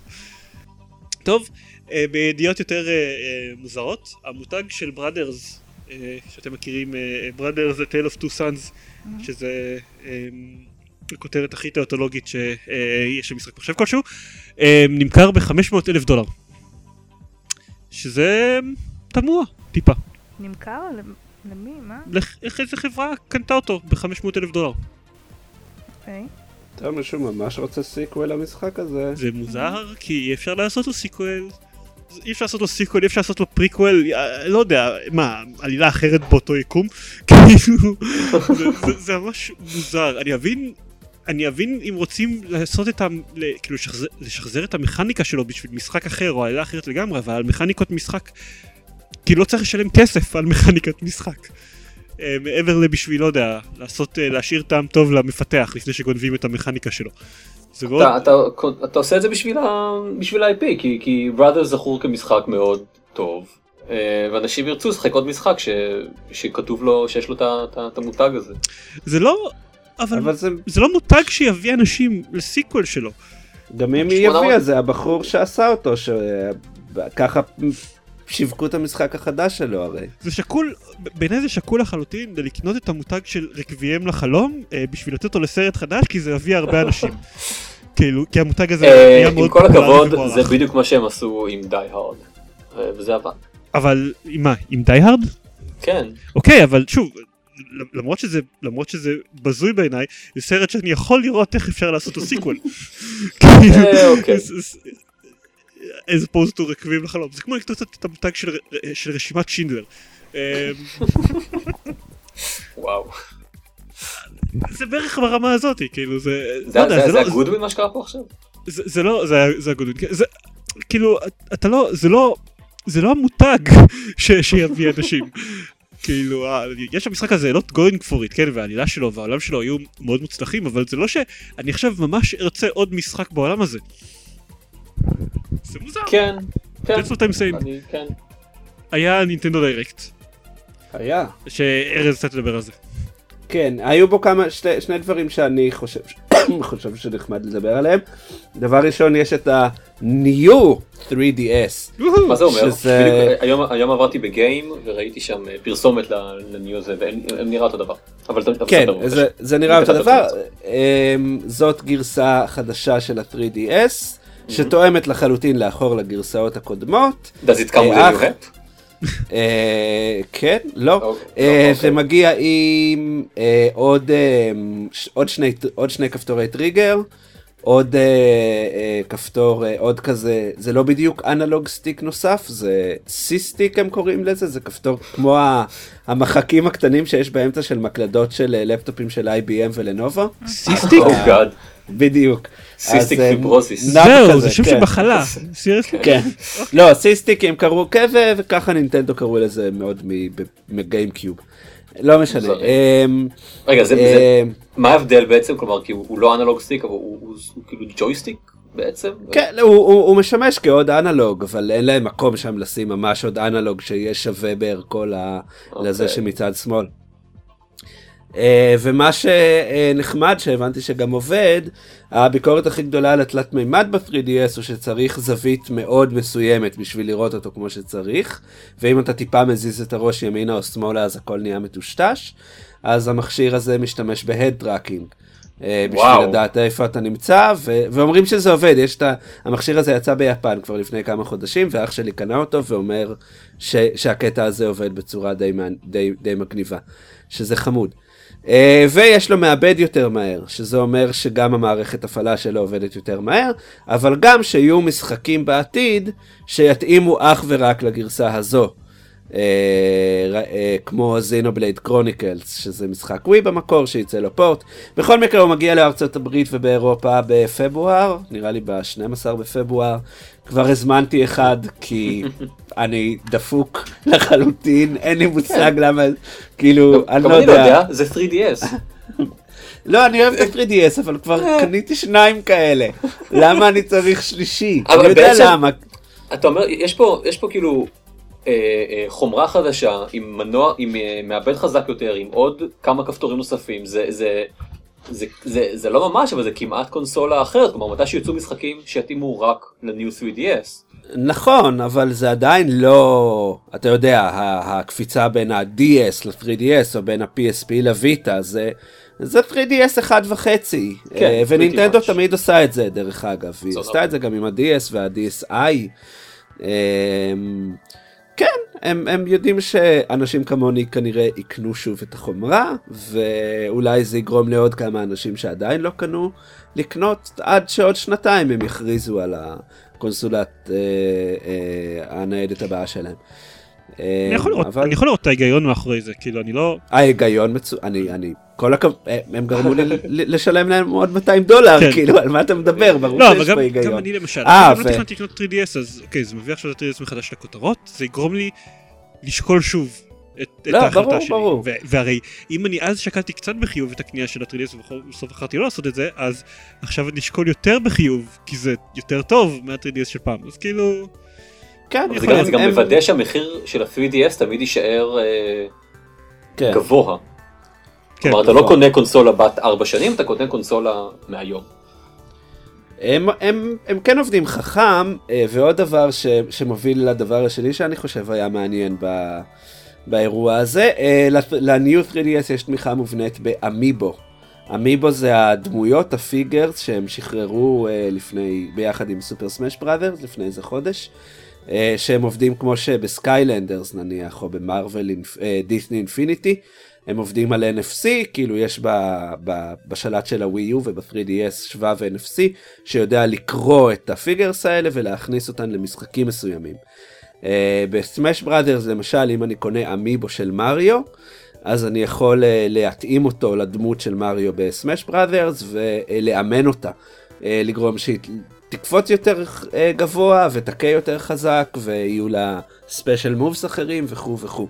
[1.23, 1.49] טוב,
[1.91, 5.61] אה, בידיעות יותר אה, אה, מוזרות, המותג של בראדרס,
[6.29, 6.93] שאתם מכירים,
[7.35, 8.71] בראדרס זה Tale of Two Sons,
[9.23, 10.27] שזה אה,
[11.11, 14.01] הכותרת הכי תיאוטולוגית שיש במשחק מחשב כלשהו,
[14.89, 16.23] נמכר ב-500 אלף דולר.
[17.91, 18.59] שזה
[19.07, 19.93] תמוה, טיפה.
[20.39, 20.81] נמכר?
[20.97, 21.13] למ-
[21.51, 21.71] למי?
[21.81, 21.99] מה?
[22.43, 24.71] איך איזה חברה קנתה אותו ב-500 אלף דולר?
[25.99, 26.23] אוקיי.
[26.77, 29.15] טוב, מישהו ממש רוצה sequel למשחק הזה.
[29.15, 31.49] זה מוזר כי אי אפשר לעשות לו sequel.
[32.25, 35.87] אי אפשר לעשות לו sequel, אי אפשר לעשות לו פריקוול, אה, לא יודע, מה, עלילה
[35.87, 36.87] אחרת באותו יקום?
[37.27, 37.95] כאילו,
[38.97, 40.73] זה- ממש מוזר, אני אבין,
[41.27, 43.07] אני אבין אם רוצים לעשות את ה...
[43.63, 43.77] כאילו
[44.21, 48.29] לשחזר, את המכניקה שלו בשביל משחק אחר או עלילה אחרת לגמרי, אבל על מכניקות משחק,
[49.25, 51.37] כאילו לא צריך לשלם כסף על מכניקת משחק.
[52.21, 56.91] אה, מעבר לבשביל, לא יודע, לעשות, אה, להשאיר טעם טוב למפתח לפני שגונבים את המכניקה
[56.91, 57.09] שלו.
[57.73, 58.01] זה מאוד...
[58.01, 58.31] אתה, אתה,
[58.83, 63.47] אתה עושה את זה בשביל, ה, בשביל ה-IP, כי, כי Brothers זכור כמשחק מאוד טוב,
[63.89, 65.69] אה, ואנשים ירצו לשחק עוד משחק ש,
[66.31, 67.35] שכתוב לו שיש לו
[67.75, 68.53] את המותג הזה.
[69.05, 69.49] זה לא...
[69.99, 73.11] אבל, אבל זה, זה לא מותג שיביא אנשים לסיקוול שלו.
[73.77, 77.41] גם אם היא 800 הביאה, זה הבחור שעשה אותו, שככה
[78.27, 80.07] שיווקו את המשחק החדש שלו הרי.
[80.21, 80.73] זה שקול,
[81.15, 85.77] בעיניי זה שקול לחלוטין לקנות את המותג של רקוויאם לחלום אה, בשביל לתת אותו לסרט
[85.77, 87.09] חדש כי זה יביא הרבה אנשים.
[87.95, 90.35] כאילו, כי המותג הזה אה, היה מאוד עם כל פופולרי הכבוד, ומוערך.
[90.35, 92.17] זה בדיוק מה שהם עשו עם Die Hard,
[92.97, 93.31] וזה עבד.
[93.73, 94.53] אבל עם מה?
[94.69, 95.19] עם Die Hard?
[95.81, 97.09] כן, אוקיי, אבל שוב,
[97.93, 99.11] למרות שזה, למרות שזה
[99.41, 100.05] בזוי בעיניי,
[100.35, 102.57] זה סרט שאני יכול לראות איך אפשר לעשות לו sequel.
[103.43, 104.37] אה, אוקיי.
[106.09, 108.57] As opposed to רקבים לחלום, זה כמו לקנות את המותג של,
[108.93, 109.83] של רשימת שינדלר.
[110.35, 110.39] אמ,
[112.77, 113.09] וואו.
[114.71, 116.59] זה בערך ברמה הזאת, כאילו זה...
[116.67, 118.21] זה לא יודע, זה- לא- זה הגודווין מה שקרה פה עכשיו?
[118.67, 120.25] זה זה לא, זה זה הגודל, זה
[120.89, 121.17] כאילו,
[121.53, 122.35] אתה לא, זה לא,
[122.85, 123.59] זה לא המותג
[124.17, 125.29] ש- שיביא אנשים.
[126.03, 129.77] כאילו, ה- יש במשחק הזה לא going for it, כן, והעלילה שלו והעולם שלו היו
[129.99, 133.79] מאוד מוצלחים, אבל זה לא שאני עכשיו ממש ארצה עוד משחק בעולם הזה.
[135.79, 135.99] זה מוזר.
[136.07, 136.35] כן,
[136.85, 136.93] כן.
[136.99, 137.61] That's what I'm saying.
[137.61, 138.05] אני, כן.
[138.91, 140.01] היה נינטנדו דיירקט,
[140.93, 141.25] היה.
[141.47, 142.71] שארז קצת תדבר על זה.
[143.49, 145.99] כן, היו בו כמה, שתי, שני דברים שאני חושב,
[146.61, 147.99] חושב שנחמד לדבר עליהם.
[148.55, 150.51] דבר ראשון, יש את ה-New
[151.09, 152.01] 3DS.
[152.27, 152.71] מה זה אומר?
[152.71, 156.05] שזה- היום, היום עברתי בגיים וראיתי שם אה, פרסומת
[156.51, 157.93] לניו הזה והם הם נראה אותו דבר.
[158.29, 160.27] אבל כן, זה, זה נראה אותו דבר.
[160.65, 164.16] אמ, זאת גרסה חדשה של ה-3DS,
[164.49, 167.31] שתואמת לחלוטין לאחור לגרסאות הקודמות.
[167.45, 168.57] does it come with a new hat?
[169.33, 170.93] אה, כן, לא.
[170.93, 171.73] אוקיי, אה, אוקיי.
[171.73, 173.69] זה מגיע עם אה, אה,
[175.75, 176.97] עוד שני כפתורי טריגר,
[177.67, 183.79] עוד אה, אה, כפתור, אה, עוד כזה, זה לא בדיוק analog stick נוסף, זה C-stick
[183.79, 185.65] הם קוראים לזה, זה כפתור כמו ה-
[186.07, 190.29] המחקים הקטנים שיש באמצע של מקלדות של אה, לפטופים של IBM ו Lenovo.
[190.47, 191.03] C-stick?
[191.03, 191.47] Oh God.
[191.89, 192.47] בדיוק.
[192.79, 193.95] cystic אה, fibrosis.
[193.95, 194.69] נע זהו, זה שם כן.
[194.69, 195.23] של מחלה.
[195.53, 195.99] Seriously?
[196.03, 196.21] כן.
[196.73, 200.11] לא, C-stick הם קראו כזה, וככה נינטנדו קראו לזה עוד
[200.69, 201.37] מ GameCube.
[201.99, 202.53] לא משנה.
[202.53, 203.27] אמ,
[203.67, 204.43] רגע, זה, אה,
[204.77, 205.57] מה ההבדל בעצם?
[205.57, 208.37] כלומר, כי הוא הוא לא analog stick, אבל הוא, הוא, הוא כאילו ג'ויסטיק
[208.75, 209.09] בעצם?
[209.31, 213.37] כן, הוא, הוא, הוא משמש כעוד analog, אבל אין להם מקום שם לשים ממש עוד
[213.37, 215.39] analog שיהיה שווה בערכו ל-
[215.81, 216.15] לזה אוקיי.
[216.15, 216.85] שמצד שמאל.
[218.37, 221.61] אה, ומה שנחמד שהבנתי שגם עובד,
[222.11, 227.51] הביקורת הכי גדולה על התלת מימד ב-3DS הוא שצריך זווית מאוד מסוימת בשביל לראות אותו
[227.51, 228.41] כמו שצריך,
[228.81, 232.33] ואם אתה טיפה מזיז את הראש ימינה או שמאלה אז הכל נהיה מטושטש,
[232.83, 235.05] אז המכשיר הזה משתמש ב head tracking.
[235.63, 236.29] אה, בשביל וואו.
[236.29, 239.13] לדעת איפה אתה נמצא, ו- ואומרים שזה עובד, יש את ה...
[239.45, 243.13] המכשיר הזה יצא ביפן כבר לפני כמה חודשים, ואח שלי קנה אותו ואומר
[243.59, 246.77] ש- שהקטע הזה עובד בצורה די, מען- די, די מגניבה,
[247.29, 247.95] שזה חמוד.
[248.47, 253.51] אה, ויש לו מעבד יותר מהר, שזה אומר שגם המערכת הפעלה שלו עובדת יותר מהר,
[253.87, 256.09] אבל גם שיהיו משחקים בעתיד
[256.47, 258.73] שיתאימו אך ורק לגרסה הזו.
[259.33, 259.39] אה,
[260.33, 264.63] אה, כמו זינובלייד קרוניקלס, שזה משחק ווי במקור שייצא לו פורט.
[264.97, 269.97] בכל מקרה הוא מגיע לארצות הברית ובאירופה בפברואר, נראה לי ב-12 בפברואר.
[270.45, 272.23] כבר הזמנתי אחד כי
[272.77, 276.03] אני דפוק לחלוטין, אין לי מושג למה,
[276.57, 277.81] כאילו, אני לא אני לא יודע.
[277.89, 278.65] זה 3DS.
[279.85, 282.87] לא, אני אוהב את ה-3DS, אבל כבר קניתי שניים כאלה.
[283.31, 284.83] למה אני צריך שלישי?
[284.89, 285.69] אני יודע למה.
[286.33, 287.96] אתה אומר, יש פה, יש פה כאילו אה, אה,
[289.07, 294.05] חומרה חדשה עם מנוע, עם אה, מעבד חזק יותר, עם עוד כמה כפתורים נוספים, זה,
[294.09, 294.43] זה,
[295.09, 299.39] זה, זה, זה לא ממש, אבל זה כמעט קונסולה אחרת, כלומר מתי שיוצאו משחקים שיתאימו
[299.39, 300.97] רק ל-New 3DS.
[301.15, 304.29] נכון, אבל זה עדיין לא, אתה יודע,
[304.63, 308.71] הקפיצה בין ה-DS ל-3DS או בין ה-PSP לויטה, זה,
[309.19, 310.95] זה 3DS אחד וחצי.
[311.15, 311.99] כן, אה, pretty ונינטנדו.
[311.99, 313.59] תמיד עושה את זה, דרך אגב.
[313.63, 314.03] היא עשתה.
[314.03, 315.87] את זה גם עם ה-DS וה-DSi.
[318.37, 318.45] כן,
[318.81, 322.73] הם, הם יודעים שאנשים כמוני כנראה יקנו שוב את החומרה,
[323.11, 326.31] ואולי זה יגרום לעוד כמה אנשים שעדיין לא קנו
[326.75, 330.75] לקנות, עד שעוד שנתיים הם יכריזו על הקונסולת אה,
[331.45, 333.15] אה, הניידת הבאה שלהם.
[333.99, 336.77] אה, אני יכול לראות- יכול לראות את ההיגיון מאחורי זה, כאילו אני לא...
[336.89, 338.95] ההיגיון מצוין, אני, אני, כל הכבוד,
[339.33, 341.91] הם גרמו לי ל- לשלם להם עוד 200 דולר, כן.
[341.91, 342.97] כאילו, על מה אתה מדבר?
[342.97, 343.85] ברור לא, אבל שיש גם, פה היגיון.
[343.85, 346.71] גם אני למשל, אה, אני ו- לא תכננתי לקנות 3DS, אז אוקיי, זה מביא עכשיו
[346.71, 348.49] את 3DS מחדש לכותרות, זה יגרום לי
[349.23, 350.01] לשקול שוב
[350.41, 351.29] את, את לא, ההחלטה ברור, שלי.
[351.29, 351.61] ברור.
[351.65, 352.19] ו- והרי
[352.51, 355.95] אם אני אז שקלתי קצת בחיוב את הקנייה של ה-3DS ובסוף בחרתי לא לעשות את
[355.95, 356.43] זה, אז
[356.81, 361.07] עכשיו אני אשקול יותר בחיוב, כי זה יותר טוב מה-3DS של פעם, אז כאילו...
[361.89, 365.65] כן, זה גם, זה גם הם- מוודא שהמחיר של ה-3DS תמיד יישאר אה,
[366.57, 366.71] כן.
[366.75, 367.17] גבוה.
[368.19, 368.67] כן, כלומר אתה לא נכון.
[368.67, 371.77] קונה קונסולה בת 4 שנים, אתה קונה קונסולה מהיום.
[373.01, 378.31] הם, הם, הם כן עובדים חכם, אה, ועוד דבר ש, שמוביל לדבר השני שאני חושב
[378.31, 379.39] היה מעניין ב,
[380.07, 384.17] באירוע הזה, אה, ל-New 3DS יש תמיכה מובנית ב Amiibo.
[384.75, 390.45] Amiibo זה הדמויות, ה figures, שהם שחררו אה, לפני, ביחד עם Super Smash Brothers, לפני
[390.45, 391.09] איזה חודש,
[391.97, 395.15] שהם עובדים כמו שב Skylanders נניח, או ב Marvel,
[395.67, 396.55] Disney Infinity.
[397.07, 398.87] הם עובדים על NFC, כאילו יש ב,
[399.43, 402.39] ב, בשלט של הווי U וב-3DS שבב NFC
[402.85, 406.75] שיודע לקרוא את ה figures האלה ולהכניס אותן למשחקים מסוימים.
[407.41, 407.45] אה,
[407.89, 411.01] ב Smash Brothers למשל אם אני קונה Amiibo של מריו
[411.63, 417.43] אז אני יכול אה, להתאים אותו לדמות של מריו ב Smash Brothers ולאמן אותה, אה,
[417.43, 418.19] לגרום שהיא
[418.69, 424.67] תקפוץ יותר אה, גבוה ותכה יותר חזק ויהיו לה special moves אחרים וכו' וכו'.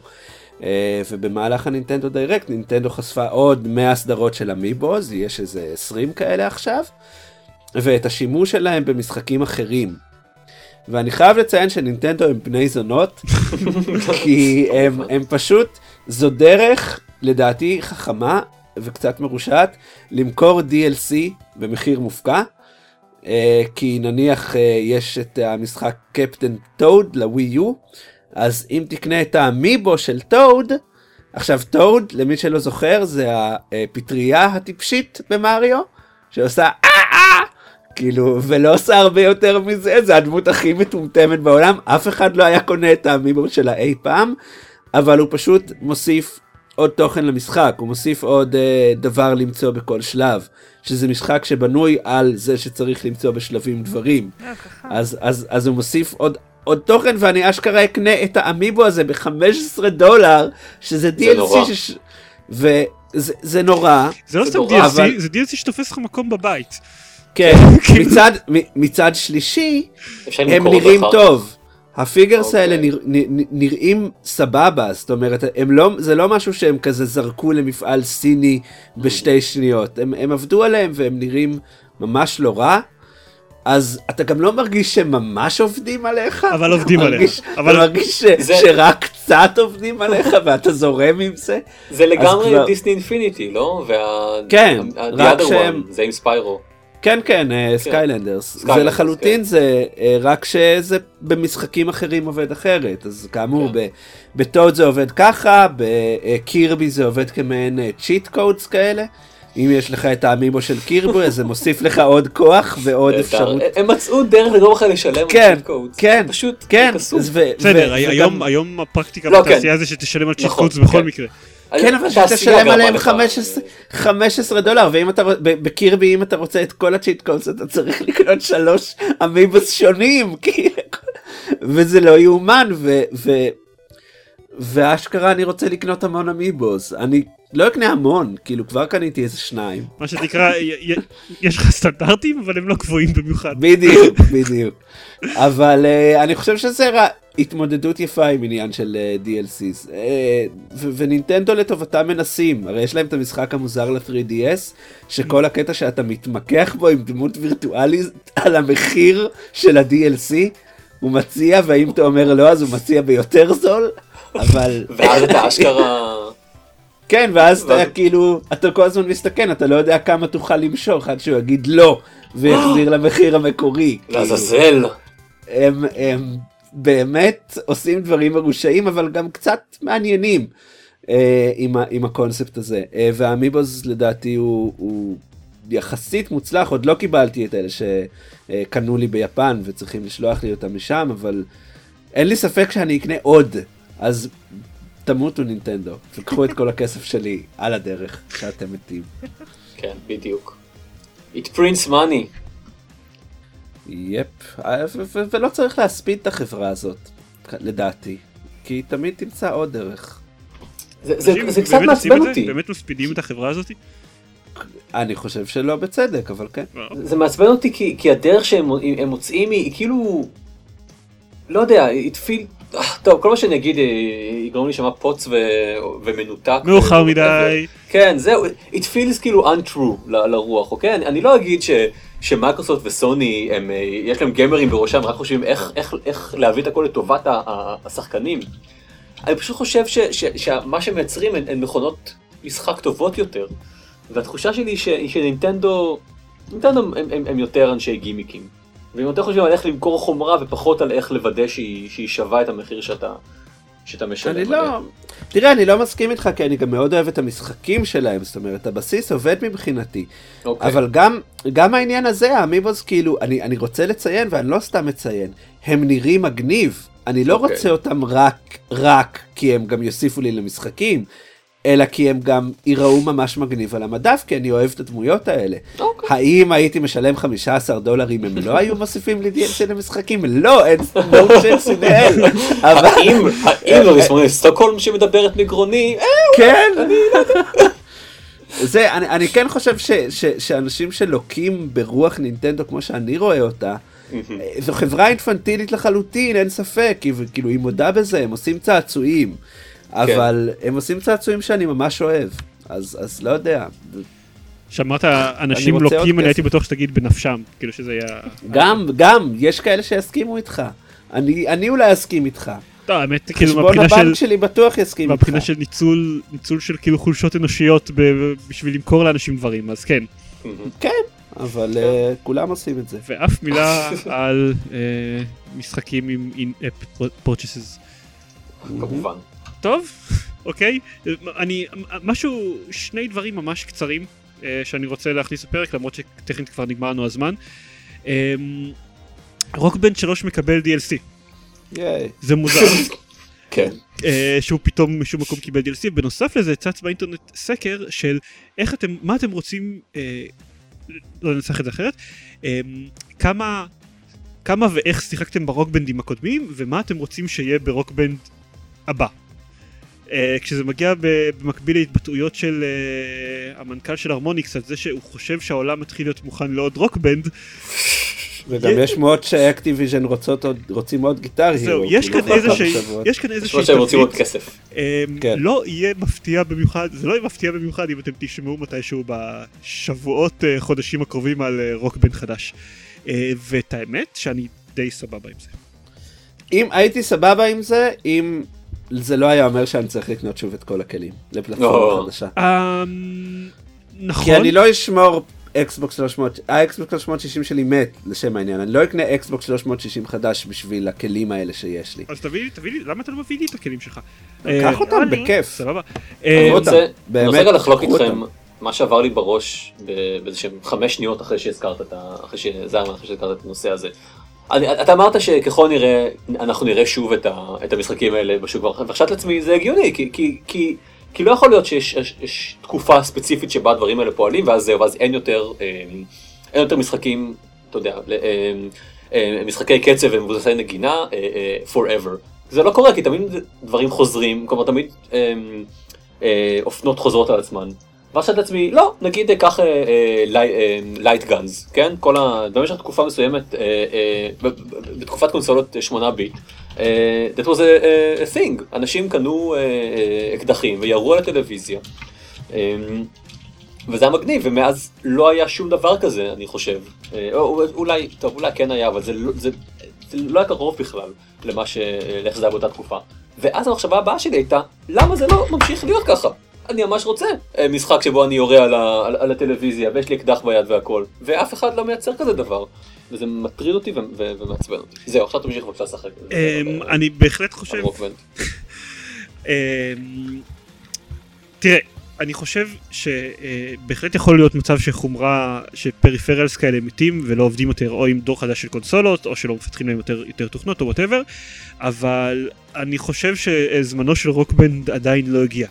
[0.59, 0.63] אה,
[1.11, 6.47] ובמהלך ה Nintendo Direct נינטנדו חשפה עוד 100 סדרות של Amiibos, יש איזה 20 כאלה
[6.47, 6.83] עכשיו,
[7.75, 9.95] ואת השימוש שלהם במשחקים אחרים.
[10.87, 13.21] ואני חייב לציין שנינטנדו הם בני זונות,
[14.23, 15.77] כי הם, הם פשוט,
[16.07, 18.41] זו דרך לדעתי חכמה
[18.77, 19.77] וקצת מרושעת
[20.11, 21.15] למכור DLC
[21.55, 22.41] במחיר מופקע.
[23.23, 23.27] Uh,
[23.75, 27.73] כי נניח uh, יש את המשחק קפטן טוד לווי יו,
[28.37, 30.71] אז אם תקנה את האמיבו של טוד,
[31.33, 35.81] עכשיו טוד, למי שלא זוכר, זה הפטריה הטיפשית במריו,
[36.29, 37.45] שעושה אה אה,
[37.95, 42.59] כאילו, ולא עושה הרבה יותר מזה, זה הדמות הכי מטומטמת בעולם, אף אחד לא היה
[42.59, 44.33] קונה את האמיבו שלה אי פעם,
[44.93, 46.39] אבל הוא פשוט מוסיף
[46.75, 50.47] עוד תוכן למשחק, הוא מוסיף עוד uh, דבר למצוא בכל שלב,
[50.83, 54.29] שזה משחק שבנוי על זה שצריך למצוא בשלבים דברים.
[54.83, 56.37] אז, אז, אז הוא מוסיף עוד
[56.67, 60.49] עוד תוכן ואני אשכרה אקנה את האמיבו הזה ב-15 דולר,
[60.81, 61.65] שזה DLC נורא.
[61.65, 61.91] שש...
[62.49, 62.73] וזה
[63.41, 66.79] זה נורא, זה לא זה סתם DLC, אבל- זה DLC שתופס לך מקום בבית.
[67.35, 67.53] כן,
[67.83, 68.05] כאילו.
[68.05, 68.31] מצד,
[68.75, 69.87] מצד שלישי,
[70.37, 71.53] הם נראים אחר טוב.
[71.95, 72.59] ה figures אוקיי.
[72.61, 72.97] האלה נרא,
[73.51, 78.59] נראים סבבה, זאת אומרת, הם לא, זה לא משהו שהם כזה זרקו למפעל סיני
[78.97, 81.59] בשתי שניות, הם, הם עבדו עליהם והם נראים
[81.99, 82.79] ממש לא רע.
[83.67, 86.99] אז אתה גם לא מרגיש שהם ממש עובדים עליך, אבל עובדים.
[86.99, 91.59] מרגיש- אבל- אתה מרגיש ש, זה- שרק קצת עובדים עליך ואתה זורם עם זה.
[91.91, 93.85] זה לגמרי כבר- דיסני אינפיניטי, לא?
[93.87, 93.97] וה...
[94.49, 96.59] כן, ה- רק שהם- one, זה עם ספיירו.
[97.01, 99.43] כן כן Skylanders זה Skylanders, לחלוטין כן.
[99.43, 103.73] זה אה, רק שזה במשחקים אחרים עובד אחרת אז כאמור כן.
[103.79, 103.87] ב-
[104.35, 109.05] בטח זה עובד ככה בקירבי זה עובד כמעין cheat codes כאלה.
[109.57, 113.13] אם יש לך את ה amiibo של קירבי אז זה מוסיף לך עוד כוח ועוד.
[113.13, 113.61] אפשרות.
[113.75, 115.97] הם מצאו דרך לגרום לך לשלם על כן, cheat codes.
[115.97, 116.91] כן, פשוט כן,
[117.57, 117.93] בסדר,
[118.41, 121.05] היום הפרקטיקה לא, בתעשייה זה שתשלם על צ'יט נכון, קודס בכל כן.
[121.05, 121.27] מקרה.
[121.71, 126.73] כן אבל שתשלם עליהם לך- 15 15 דולר ואם אתה בקירבי אם אתה רוצה את
[126.73, 130.35] כל הצ'יט קודס אתה צריך לקנות שלוש אמיבוס שונים
[131.61, 132.69] וזה לא יאומן.
[134.59, 136.93] ואשכרה אני רוצה לקנות המון אמיבוס.
[136.93, 139.83] אני לא אקנה המון כאילו כבר קניתי איזה שניים.
[139.99, 140.51] מה שנקרא,
[141.41, 143.55] יש לך סטנדרטים אבל הם לא גבוהים במיוחד.
[143.59, 144.75] בדיוק בדיוק.
[145.35, 147.07] אבל uh, אני חושב שזה רע,
[147.39, 149.91] התמודדות יפה עם עניין של uh, DLCs uh,
[150.75, 152.67] ו- ונינטנדו לטובתם מנסים.
[152.67, 154.73] הרי יש להם את המשחק המוזר ל-3DS
[155.09, 160.33] שכל הקטע שאתה מתמקח בו עם דמות וירטואלית על המחיר של ה-DLC
[160.99, 163.91] הוא מציע והאם אתה אומר לא אז הוא מציע ביותר זול
[164.35, 166.17] אבל ואז אתה אשכרה...
[167.09, 171.19] כן ואז אתה כאילו אתה כל הזמן מסתכן אתה לא יודע כמה תוכל למשוך עד
[171.19, 171.99] שהוא יגיד לא
[172.35, 173.97] ויחזיר למחיר המקורי.
[174.05, 174.19] כאילו.
[174.19, 174.85] לעזאזל.
[175.47, 176.35] הם, הם
[176.73, 180.47] באמת עושים דברים מרושעים אבל גם קצת מעניינים
[181.09, 185.17] אה, עם, ה, עם הקונספט הזה אה, והאמיבוז לדעתי הוא, הוא
[185.69, 191.07] יחסית מוצלח עוד לא קיבלתי את אלה שקנו לי ביפן וצריכים לשלוח לי אותם משם
[191.11, 191.43] אבל
[192.13, 193.55] אין לי ספק שאני אקנה עוד
[193.99, 194.29] אז
[195.05, 199.03] תמותו נינטנדו תקחו את כל הכסף שלי על הדרך שאתם מתים.
[199.77, 200.57] כן, בדיוק.
[201.35, 202.25] It prints money.
[203.89, 204.27] יפ,
[204.59, 206.97] ו- ו- ולא צריך להספיד את החברה הזאת,
[207.59, 208.17] לדעתי,
[208.63, 210.19] כי תמיד תמצא עוד דרך.
[211.03, 212.29] זה- זה אנשים זה קצת מעצבן את זה?
[212.29, 212.45] אותי.
[212.45, 213.71] באמת מספידים את החברה הזאת?
[214.93, 216.63] אני חושב שלא בצדק, אבל כן.
[217.03, 220.27] זה מעצבן אותי כי, כי הדרך שהם הם מוצאים היא, היא כאילו,
[221.49, 222.56] לא יודע, it feel, אה,
[223.03, 223.83] טוב, כל מה שאני אגיד אה,
[224.45, 225.35] יגרום לי להישמע פוץ ו,
[226.03, 226.59] ומנותק.
[226.65, 227.65] מאוחר ו- מדי.
[227.89, 230.95] כן, זהו, it feels כאילו untrue ל, לרוח, אוקיי?
[230.95, 231.69] אני, אני לא אגיד ש,
[232.21, 236.67] שמייקרוסופט וסוני, הם, אה, יש להם גיימרים בראשם, רק חושבים איך, איך, איך להביא את
[236.67, 237.21] הכל לטובת
[237.85, 238.39] השחקנים.
[239.27, 242.13] אני פשוט חושב ש, ש, שמה שהם מייצרים הן, הן מכונות
[242.43, 243.45] משחק טובות יותר.
[244.11, 245.97] והתחושה שלי היא ש- שנינטנדו,
[246.51, 248.47] נינטנדו הם, הם, הם יותר אנשי גימיקים.
[248.97, 252.49] והם יותר חושבים על איך למכור חומרה ופחות על איך לוודא שהיא, שהיא שווה את
[252.49, 253.13] המחיר שאתה,
[253.85, 254.35] שאתה משלם.
[254.35, 254.61] אני עליה.
[254.61, 254.79] לא...
[255.29, 258.67] תראה, אני לא מסכים איתך, כי אני גם מאוד אוהב את המשחקים שלהם, זאת אומרת,
[258.67, 260.05] הבסיס עובד מבחינתי.
[260.45, 260.71] אוקיי.
[260.71, 261.19] אבל גם,
[261.53, 265.31] גם העניין הזה, האמיבוס, כאילו, אני, אני רוצה לציין, ואני לא סתם מציין,
[265.65, 266.87] הם נראים מגניב.
[267.07, 267.55] אני לא אוקיי.
[267.55, 271.05] רוצה אותם רק, רק כי הם גם יוסיפו לי למשחקים,
[271.67, 275.57] אלא כי הם גם ייראו ממש מגניב על המדף, כי אני אוהב את הדמויות האלה.
[275.79, 276.09] אוקיי.
[276.17, 280.25] האם הייתי משלם 15 דולר אם הם לא היו מוסיפים לי DLC למשחקים?
[280.25, 282.27] לא, אין no chance in hell.
[282.61, 285.97] אבל האם, האם לא נסמרים סטוקהולם שמדברת מגרוני?
[285.99, 286.05] אה,
[286.35, 286.71] כן.
[288.61, 293.75] זה, אני, אני כן חושב ש, ש, שאנשים שלוקים ברוח נינטנדו כמו שאני רואה אותה,
[294.59, 296.97] זו חברה אינפנטילית לחלוטין, אין ספק,
[297.33, 299.35] כאילו היא מודה בזה, הם עושים צעצועים,
[300.03, 302.29] אבל הם עושים צעצועים שאני ממש אוהב,
[302.69, 303.65] אז, אז לא יודע,
[304.69, 305.05] שאמרת
[305.39, 306.25] אנשים לוקים, אני כסף.
[306.25, 308.19] הייתי בטוח שתגיד בנפשם, כאילו שזה היה...
[308.51, 310.61] גם, גם, יש כאלה שיסכימו איתך,
[311.13, 312.51] אני, אני אולי אסכים איתך,
[312.89, 313.95] לא, האמת, כאילו חשבון מהבחינה של...
[313.95, 318.75] הבנק שלי בטוח יסכים איתך, מהבחינה של ניצול, ניצול של כאילו חולשות אנושיות ב- בשביל
[318.75, 320.03] למכור לאנשים דברים, אז כן.
[320.79, 320.89] כן,
[321.39, 322.99] אבל uh, כולם עושים את זה.
[323.09, 324.77] ואף מילה על אה,
[325.57, 327.79] משחקים עם in-app purchases.
[328.67, 329.13] כמובן.
[329.67, 329.91] טוב,
[330.45, 330.79] אוקיי.
[331.37, 331.65] אני,
[332.03, 334.05] משהו, שני דברים ממש קצרים
[334.43, 337.35] אה, שאני רוצה להכניס לפרק, למרות שטכנית כבר נגמר לנו הזמן.
[338.07, 338.35] אה,
[339.55, 340.97] Rock Band 3 מקבל DLC,
[341.77, 342.09] ייי.
[342.21, 342.65] זה מוזר.
[343.51, 343.69] כן.
[344.05, 348.19] אה, שהוא פתאום משום מקום קיבל DLC, בנוסף לזה צץ באינטרנט סקר של
[348.57, 350.25] איך אתם, מה אתם רוצים, אה,
[351.21, 351.95] לא ננסח את זה אחרת,
[352.43, 352.61] אה,
[353.19, 353.65] כמה,
[354.45, 358.17] כמה ואיך שיחקתם ב Rock Bandים הקודמים, ומה אתם רוצים שיהיה ב Rock Band
[358.87, 359.07] הבא.
[360.11, 365.79] אה, כשזה מגיע במקביל להתבטאויות של אה, המנכ"ל של Harmonix על זה שהוא חושב שהעולם
[365.79, 367.27] מתחיל להיות מוכן לעוד Rock Band,
[368.49, 372.31] וגם יש שמועות ש Activision רוצות עוד, רוצים עוד Guitar זהו, Hero, יש כאילו, כאן
[372.31, 373.07] איזה כמה שהיא, שבועות.
[373.07, 374.13] יש כאן איזה יש שהיא לו שהם רוצים עוד.
[374.13, 374.57] כסף.
[374.75, 374.81] אמ,
[375.21, 375.35] כן.
[375.39, 380.55] לא יהיה מפתיע במיוחד, זה לא יהיה מפתיע במיוחד אם אתם תשמעו מתישהו בשבועות, אה,
[380.59, 382.53] חודשים הקרובים על Rock Band חדש.
[383.49, 385.47] ואת האמת שאני די סבבה עם זה.
[386.53, 388.43] אם הייתי סבבה עם זה, אם
[388.89, 392.03] זה לא היה אומר שאני צריך לקנות שוב את כל הכלים לפלטפורמה לא.
[392.05, 392.27] חדשה.
[392.37, 393.49] אמ,
[393.99, 395.25] נכון, כי אני לא אשמור
[395.57, 400.45] Xbox 300, ה Xbox 360 שלי מת לשם העניין, אני לא אקנה Xbox 360 חדש
[400.49, 402.05] בשביל הכלים האלה שיש לי.
[402.09, 403.99] אז תביא לי, תביא לי, למה אתה לא מביא לי את הכלים שלך?
[404.43, 405.09] קח אה, אותם.
[405.09, 405.45] בכיף.
[405.45, 405.81] סבבה.
[406.25, 406.85] אני אה, רוצה
[407.15, 408.21] אני רוצה רגע לחלוק איתכם.
[408.61, 409.73] מה שעבר לי בראש
[410.23, 413.89] באיזה שהם חמש שניות אחרי שהזכרת את הנושא הזה.
[414.51, 419.13] אני, אתה אמרת שככל נראה אנחנו נראה שוב את, ה, את המשחקים האלה בשוק וחשבתי
[419.13, 420.75] לעצמי זה הגיוני כי, כי, כי,
[421.13, 424.79] כי לא יכול להיות שיש יש, יש תקופה ספציפית שבה הדברים האלה פועלים ואז זהו
[424.79, 425.83] ואז אין יותר אה,
[426.53, 427.33] אין יותר משחקים
[427.69, 428.53] אתה יודע אה,
[429.13, 431.05] אה, משחקי קצב ומבוססי נגינה
[431.73, 432.09] forever
[432.49, 433.21] זה לא קורה כי תמיד
[433.63, 434.91] דברים חוזרים כלומר תמיד
[436.65, 437.69] אופנות חוזרות על עצמן.
[438.17, 439.59] ואז שאלתי לעצמי לא נגיד אה, קח
[440.97, 442.47] light guns כן כל ה...
[442.53, 444.49] במשך תקופה מסוימת אה, אה,
[444.99, 446.33] בתקופת קונסולות 8 ביט.
[446.79, 449.55] אה, that was a, thing אנשים קנו
[450.35, 451.79] אקדחים וירו על הטלוויזיה.
[453.89, 456.79] וזה היה מגניב ומאז לא היה שום דבר כזה אני חושב
[457.33, 459.49] או, אולי טוב אולי כן היה אבל זה, לא- זה,
[460.09, 461.09] זה לא היה קרוב בכלל
[461.45, 461.77] למה ש...
[462.23, 462.97] לאיך זה היה באותה תקופה.
[463.39, 466.29] ואז המחשבה הבאה שלי הייתה למה זה לא ממשיך להיות ככה.
[466.69, 467.25] אני ממש רוצה
[467.57, 471.03] אה, משחק שבו אני יורה על, ה, על, על הטלוויזיה ויש לי אקדח ביד והכל
[471.21, 472.65] ואף אחד לא מייצר כזה דבר.
[473.11, 474.97] וזה מטריד אותי ומעצבן אותי.
[475.05, 476.09] זהו עכשיו תמשיך בבקשה לשחק.
[476.31, 477.77] אמ, אני בהחלט חושב.
[479.47, 479.53] אמ,
[481.59, 481.79] תראה,
[482.19, 488.05] אני חושב שבהחלט יכול להיות מצב שחומרה, ש peripherals כאלה מתים ולא עובדים יותר או
[488.05, 491.21] עם דור חדש של קונסולות או שלא מפתחים להם יותר, יותר תוכנות או whatever,
[491.79, 495.67] אבל אני חושב שזמנו של Rock Band עדיין לא הגיע.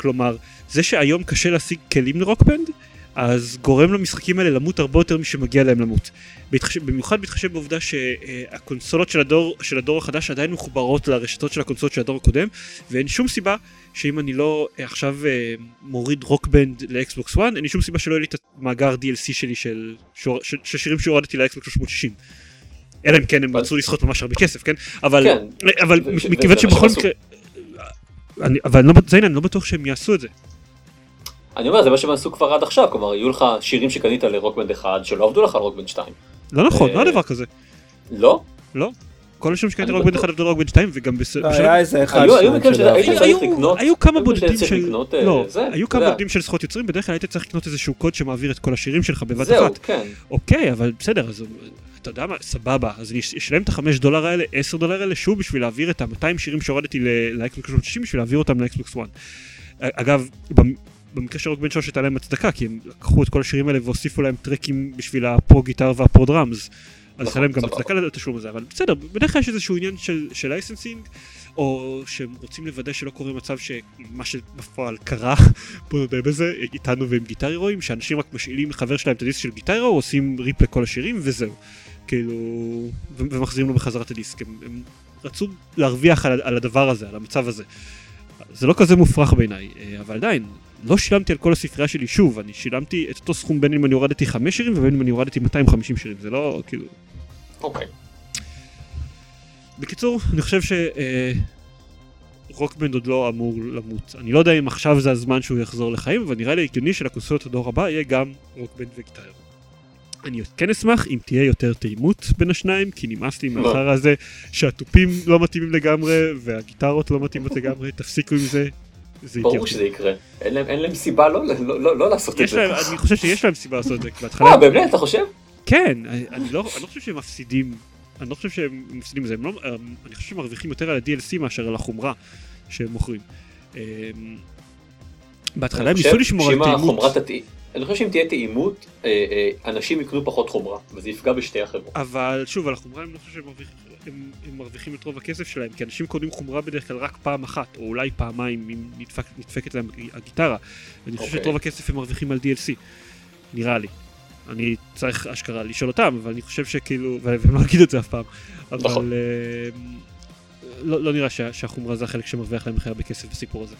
[0.00, 0.36] כלומר,
[0.70, 2.70] זה שהיום קשה להשיג כלים ל Rock Band,
[3.14, 6.10] אז גורם למשחקים האלה למות הרבה יותר משמגיע להם למות.
[6.50, 11.92] בהתחשב, במיוחד בהתחשב בעובדה שהקונסולות של הדור, של הדור החדש עדיין מחוברות לרשתות של הקונסולות
[11.92, 12.48] של הדור הקודם,
[12.90, 13.56] ואין שום סיבה
[13.94, 17.80] שאם אני לא אה, עכשיו אה, מוריד Rock Band ל Xbox One, אין לי שום
[17.80, 21.42] סיבה שלא יהיה לי את המאגר DLC שלי של, שור, של, של שירים שהורדתי ל
[21.42, 22.10] Xbox 360.
[23.06, 24.72] אלא אם כן הם ירצו לסחוט ממש הרבה כסף, כן?
[25.02, 25.68] אבל, כן.
[25.82, 27.10] אבל וש- מכיוון שבכל מקרה...
[28.42, 30.28] אני, אבל אני לא, זיינה, אני לא בטוח שהם יעשו את זה.
[31.56, 34.29] אני אומר זה מה שהם עשו כבר עד עכשיו כלומר יהיו לך שירים שקנית ל
[34.29, 36.06] Rock Band 1 שלא עבדו לך על Rock Band 2.
[36.52, 37.44] לא נכון, אה, לא דבר כזה.
[38.10, 38.40] לא?
[38.74, 38.90] לא.
[39.38, 40.20] כל השם אני Rock Band בטוח.
[40.24, 42.20] 1 עבדו ל Rock Band 2 וגם בס- לא, היה איזה אחד
[43.80, 44.90] היו- כמה בודדים של...
[45.24, 46.06] לא, זה, היו כמה.
[46.08, 49.02] בודדים של זכויות יוצרים, בדרך כלל היית צריך לקנות איזשהו קוד שמעביר את כל השירים
[49.02, 49.78] שלך בבת זהו אחת.
[49.82, 50.02] כן.
[50.30, 51.44] אוקיי, אבל בסדר, אז
[52.02, 55.38] אתה יודע מה, סבבה, אז אני אשלם את החמש דולר האלה, עשר דולר האלה, שוב
[55.38, 56.98] בשביל להעביר את ה-200 שירים שהורדתי
[57.32, 59.08] ל Xbox 360 בשביל להעביר אותם ל Xbox One.
[59.80, 60.74] אגב, במ-
[61.14, 63.78] במקרה של Rock Band שלוש הייתה להם הצדקה, כי הם לקחו את כל השירים האלה
[63.84, 66.70] והוסיפו להם trackים בשביל ה pro guitar וה pro drums.
[67.18, 67.64] אז נכון, הייתה להם גם.
[67.64, 71.00] הצדקה לתשלום הזה, אבל בסדר, בדרך כלל יש איזשהו עניין של- licensing,
[71.56, 75.34] או שהם רוצים לוודא שלא קורה מצב שמה שבפועל קרה,
[75.90, 79.50] בוא נודה בזה, איתנו ועם גיטר הירואים, שאנשים רק משאילים לחבר שלהם את הדיסק של
[79.50, 81.54] גיטר הירו, עושים ריפ לכל השירים וזהו.
[82.10, 82.34] כאילו,
[83.16, 84.42] ומחזירים לו בחזרה את הדיסק.
[84.42, 84.82] הם, הם
[85.24, 87.64] רצו להרוויח על, על הדבר הזה, על המצב הזה.
[88.52, 90.44] זה לא כזה מופרך בעיניי, אה, אבל עדיין,
[90.84, 93.94] לא שילמתי על כל הספרייה שלי שוב, אני שילמתי את אותו סכום בין אם אני
[93.94, 96.84] הורדתי 5 שירים ובין אם אני הורדתי 250 שירים, זה לא כאילו...
[97.60, 97.86] אוקיי.
[99.78, 100.72] בקיצור, אני חושב ש...
[100.72, 101.32] אה,
[102.54, 104.14] Rock Band עוד לא אמור למות.
[104.18, 107.46] אני לא יודע אם עכשיו זה הזמן שהוא יחזור לחיים, אבל נראה לי הגיוני שלקונסולות
[107.46, 109.22] הדור הבא יהיה גם Rock Band ו Guitar.
[110.24, 113.62] אני כן אשמח אם תהיה יותר תאימות בין השניים, כי נמאס לי לא.
[113.62, 114.14] מהחרא הזה
[114.52, 118.68] שהתופים לא מתאימים לגמרי והגיטרות לא מתאימות לגמרי, תפסיקו עם זה.
[119.22, 119.66] זה ברור.
[119.66, 120.12] שזה יקרה.
[120.40, 122.56] אין להם- אין להם סיבה לא- לא- לא לא לעשות את זה.
[122.56, 125.22] להם, אני חושב שיש להם סיבה לעשות את זה, בהתחלה, אה, באמת, אתה חושב?
[125.66, 125.98] כן,
[126.32, 127.74] אני לא אני לא חושב שהם מפסידים,
[128.20, 129.60] אני לא חושב שהם מפסידים הם לא-
[130.06, 132.12] אני חושב שהם מרוויחים יותר על ה-DLC מאשר על החומרה
[132.68, 133.20] שהם מוכרים.
[133.76, 133.80] אמ,
[135.56, 137.14] בהתחלה הם ניסו לשמור על תאימות,
[137.74, 141.96] אני חושב שאם תהיה תאימות, אה, אה, אנשים יקנו פחות חומרה, וזה יפגע בשתי החברות.
[141.96, 143.76] אבל שוב על החומרה אני לא חושב שהם מרוויחים,
[144.06, 147.44] הם, הם מרוויחים את רוב הכסף שלהם, כי אנשים קונים חומרה בדרך כלל רק פעם
[147.44, 150.56] אחת, או אולי פעמיים אם נדפק, נדפקת להם הגיטרה.
[151.06, 151.52] אני חושב שאת אוקיי.
[151.52, 152.72] רוב הכסף הם מרוויחים על DLC,
[153.54, 153.88] נראה לי.
[154.48, 158.08] אני צריך אשכרה לשאול אותם, אבל אני חושב שכאילו, והם לא יגידו את זה אף
[158.08, 158.24] פעם,
[158.72, 159.12] אבל נכון.
[159.12, 159.18] אה,
[160.82, 163.76] לא, לא נראה שה, שהחומרה זה החלק שמרוויח להם הכי הרבה כסף בסיפור הזה.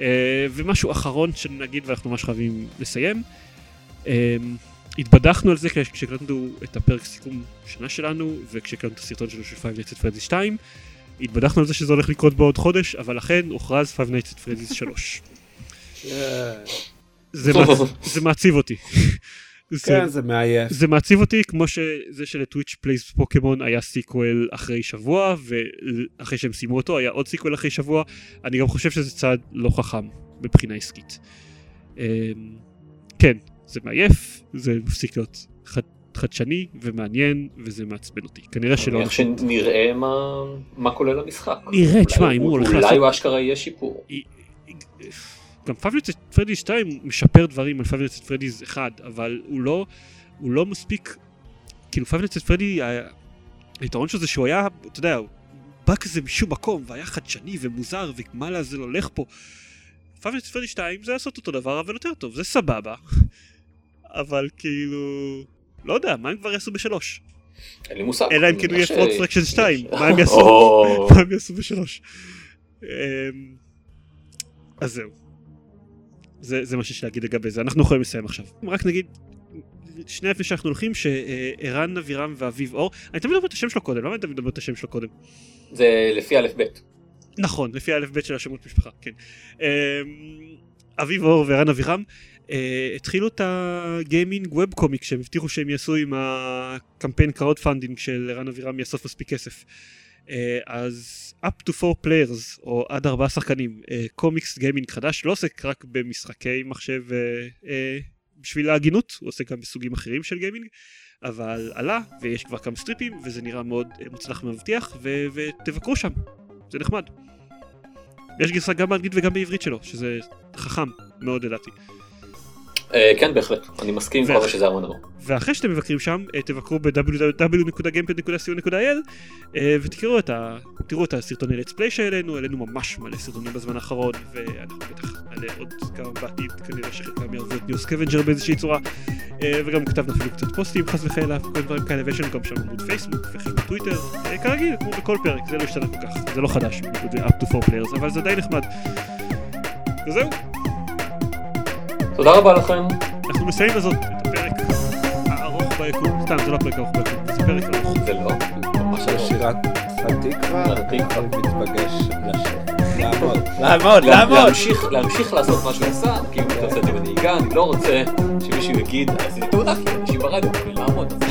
[0.00, 0.06] אה,
[0.54, 3.22] ומשהו אחרון שנגיד ואנחנו ממש חייבים לסיים,
[4.06, 4.36] אה,
[4.98, 9.56] התבדחנו על זה כש- כשהקלטנו את הפרק סיכום שנה שלנו וכשהקלטנו את הסרטון שלנו של
[9.56, 10.56] Five Nights at Freddy's 2
[11.20, 14.74] התבדחנו על זה שזה הולך לקרות בעוד חודש אבל אכן הוכרז Five Nights at Freddy's
[14.74, 15.20] 3
[17.32, 17.68] זה, מעצ...
[18.04, 18.76] זה מעציב אותי.
[19.70, 20.72] זה, כן, זה מעייף.
[20.72, 21.86] זה מעציב אותי כמו שזה
[22.26, 25.36] של Twitch Plays Pokémon היה sequel אחרי שבוע
[26.18, 28.02] ואחרי שהם סיימו אותו היה עוד sequel אחרי שבוע
[28.44, 30.08] אני גם חושב שזה צעד לא חכם
[30.42, 31.18] מבחינה עסקית.
[31.98, 32.04] אמ,
[33.18, 33.36] כן
[33.66, 35.80] זה מעייף זה מפסיק להיות חד,
[36.16, 40.44] חדשני ומעניין וזה מעצבן אותי כנראה שלא איך שנראה מה-
[40.76, 41.58] מה כולל המשחק.
[41.72, 44.04] נראה, תשמע, אם הוא הולך לעשות- אולי הוא אשכרה יהיה שיפור.
[45.66, 49.86] גם פאבליץ פרדיס 2 משפר דברים על פאבליץ פרדיס 1 אבל הוא לא
[50.38, 51.16] הוא לא מספיק
[51.92, 52.80] כאילו פאבליץ פרדי
[53.80, 55.28] היתרון שלו זה שהוא היה אתה יודע הוא
[55.86, 59.24] בא כזה משום מקום והיה חדשני ומוזר ומה לעזאזל הולך פה.
[60.20, 62.94] פאבליץ פרדי 2 זה לעשות אותו דבר אבל יותר טוב זה סבבה
[64.04, 64.98] אבל כאילו
[65.84, 67.20] לא יודע מה הם כבר יעשו בשלוש
[67.90, 68.26] אין לי מושג.
[68.32, 71.54] אלא אם הוא יהיה יש- פרוט פרקשן 2 יש- מה הם יעשו מה הם יעשו
[71.54, 72.02] בשלוש.
[72.82, 72.88] אמ,
[74.80, 75.10] אז זהו.
[76.40, 78.44] זה, זה מה שיש להגיד לגבי זה, אנחנו יכולים לסיים עכשיו.
[78.62, 79.06] רק נגיד,
[80.06, 84.04] שנייה לפני שאנחנו הולכים, שערן אבירם ואביב אור, אני תמיד אומר את השם שלו קודם,
[84.04, 85.08] למה אני תמיד אומר את השם שלו קודם?
[85.72, 86.62] זה לפי א' ב'.
[87.38, 89.10] נכון, לפי האלף בית של השמות משפחה, כן.
[89.60, 89.66] אמ,
[90.98, 92.02] אביב אור וערן אבירם
[92.50, 98.30] אה, התחילו את ה gaming web comic שהם הבטיחו שהם יעשו אם הקמפיין crowdfunding של
[98.30, 99.64] ערן אבירם יאסוף מספיק כסף.
[100.30, 105.32] אה, אז up to 4 players או עד ארבעה שחקנים אה, קומיקס גיימינג חדש לא
[105.32, 107.98] עוסק רק במשחקי מחשב אה, אה,
[108.40, 110.66] בשביל ההגינות הוא עוסק גם בסוגים אחרים של גיימינג
[111.22, 116.12] אבל עלה ויש כבר כמה סטריפים וזה נראה מאוד אה, מוצלח ומבטיח ו- ותבקרו שם
[116.70, 117.04] זה נחמד.
[118.40, 120.18] יש גרסה גם באנגלית וגם בעברית שלו שזה
[120.56, 120.88] חכם
[121.20, 121.70] מאוד לדעתי.
[122.94, 124.94] אה, כן בהחלט אני מסכים עם כל מה שזה ארמן אמר.
[125.20, 128.96] ואחרי שאתם מבקרים שם אה, תבקרו ב-www.gamepad.co.il
[129.56, 130.56] אה, ותקראו את, ה...
[130.86, 135.52] תראו את הסרטוני let's play שהעלינו, העלינו ממש מלא סרטונים בזמן האחרון ואנחנו בטח נעלה
[135.58, 138.78] עוד כמה בעתיד כנראה שחלקם יערבו את NEO Scavenger באיזושהי צורה
[139.42, 142.82] וגם כתבנו אפילו קצת פוסטים חס וחלילה וכל דברים כאלה ויש לנו גם שם עמוד
[142.82, 143.96] פייסבוק וחשבון טוויטר
[144.42, 147.46] כרגיל כמו בכל פרק זה לא השתנה כל כך זה לא חדש בניגוד ל-up to
[147.54, 148.62] 4 players אבל זה די נחמד.
[150.08, 150.30] וזהו
[152.16, 152.84] תודה רבה לכם.
[153.30, 154.52] אנחנו מסיימים בזאת את הפרק
[155.26, 158.30] הארוך ביקום סתם זה לא הפרק הארוך ביקום זה פרק ארוך זה לא
[158.74, 159.18] ממש של לא.
[159.18, 159.56] שירת
[159.98, 161.20] התקווה, התקווה.
[161.38, 161.92] מתפגש.
[162.98, 164.38] לעמוד, לעמוד, לעמוד.
[164.90, 168.02] להמשיך לעשות מה שהוא עשה כי אם אתה עושה את זה בנהיגה אני לא רוצה
[168.46, 171.24] שמישהו יגיד עשיתי תאונה כי אנשים ברדיו יכולים לעמוד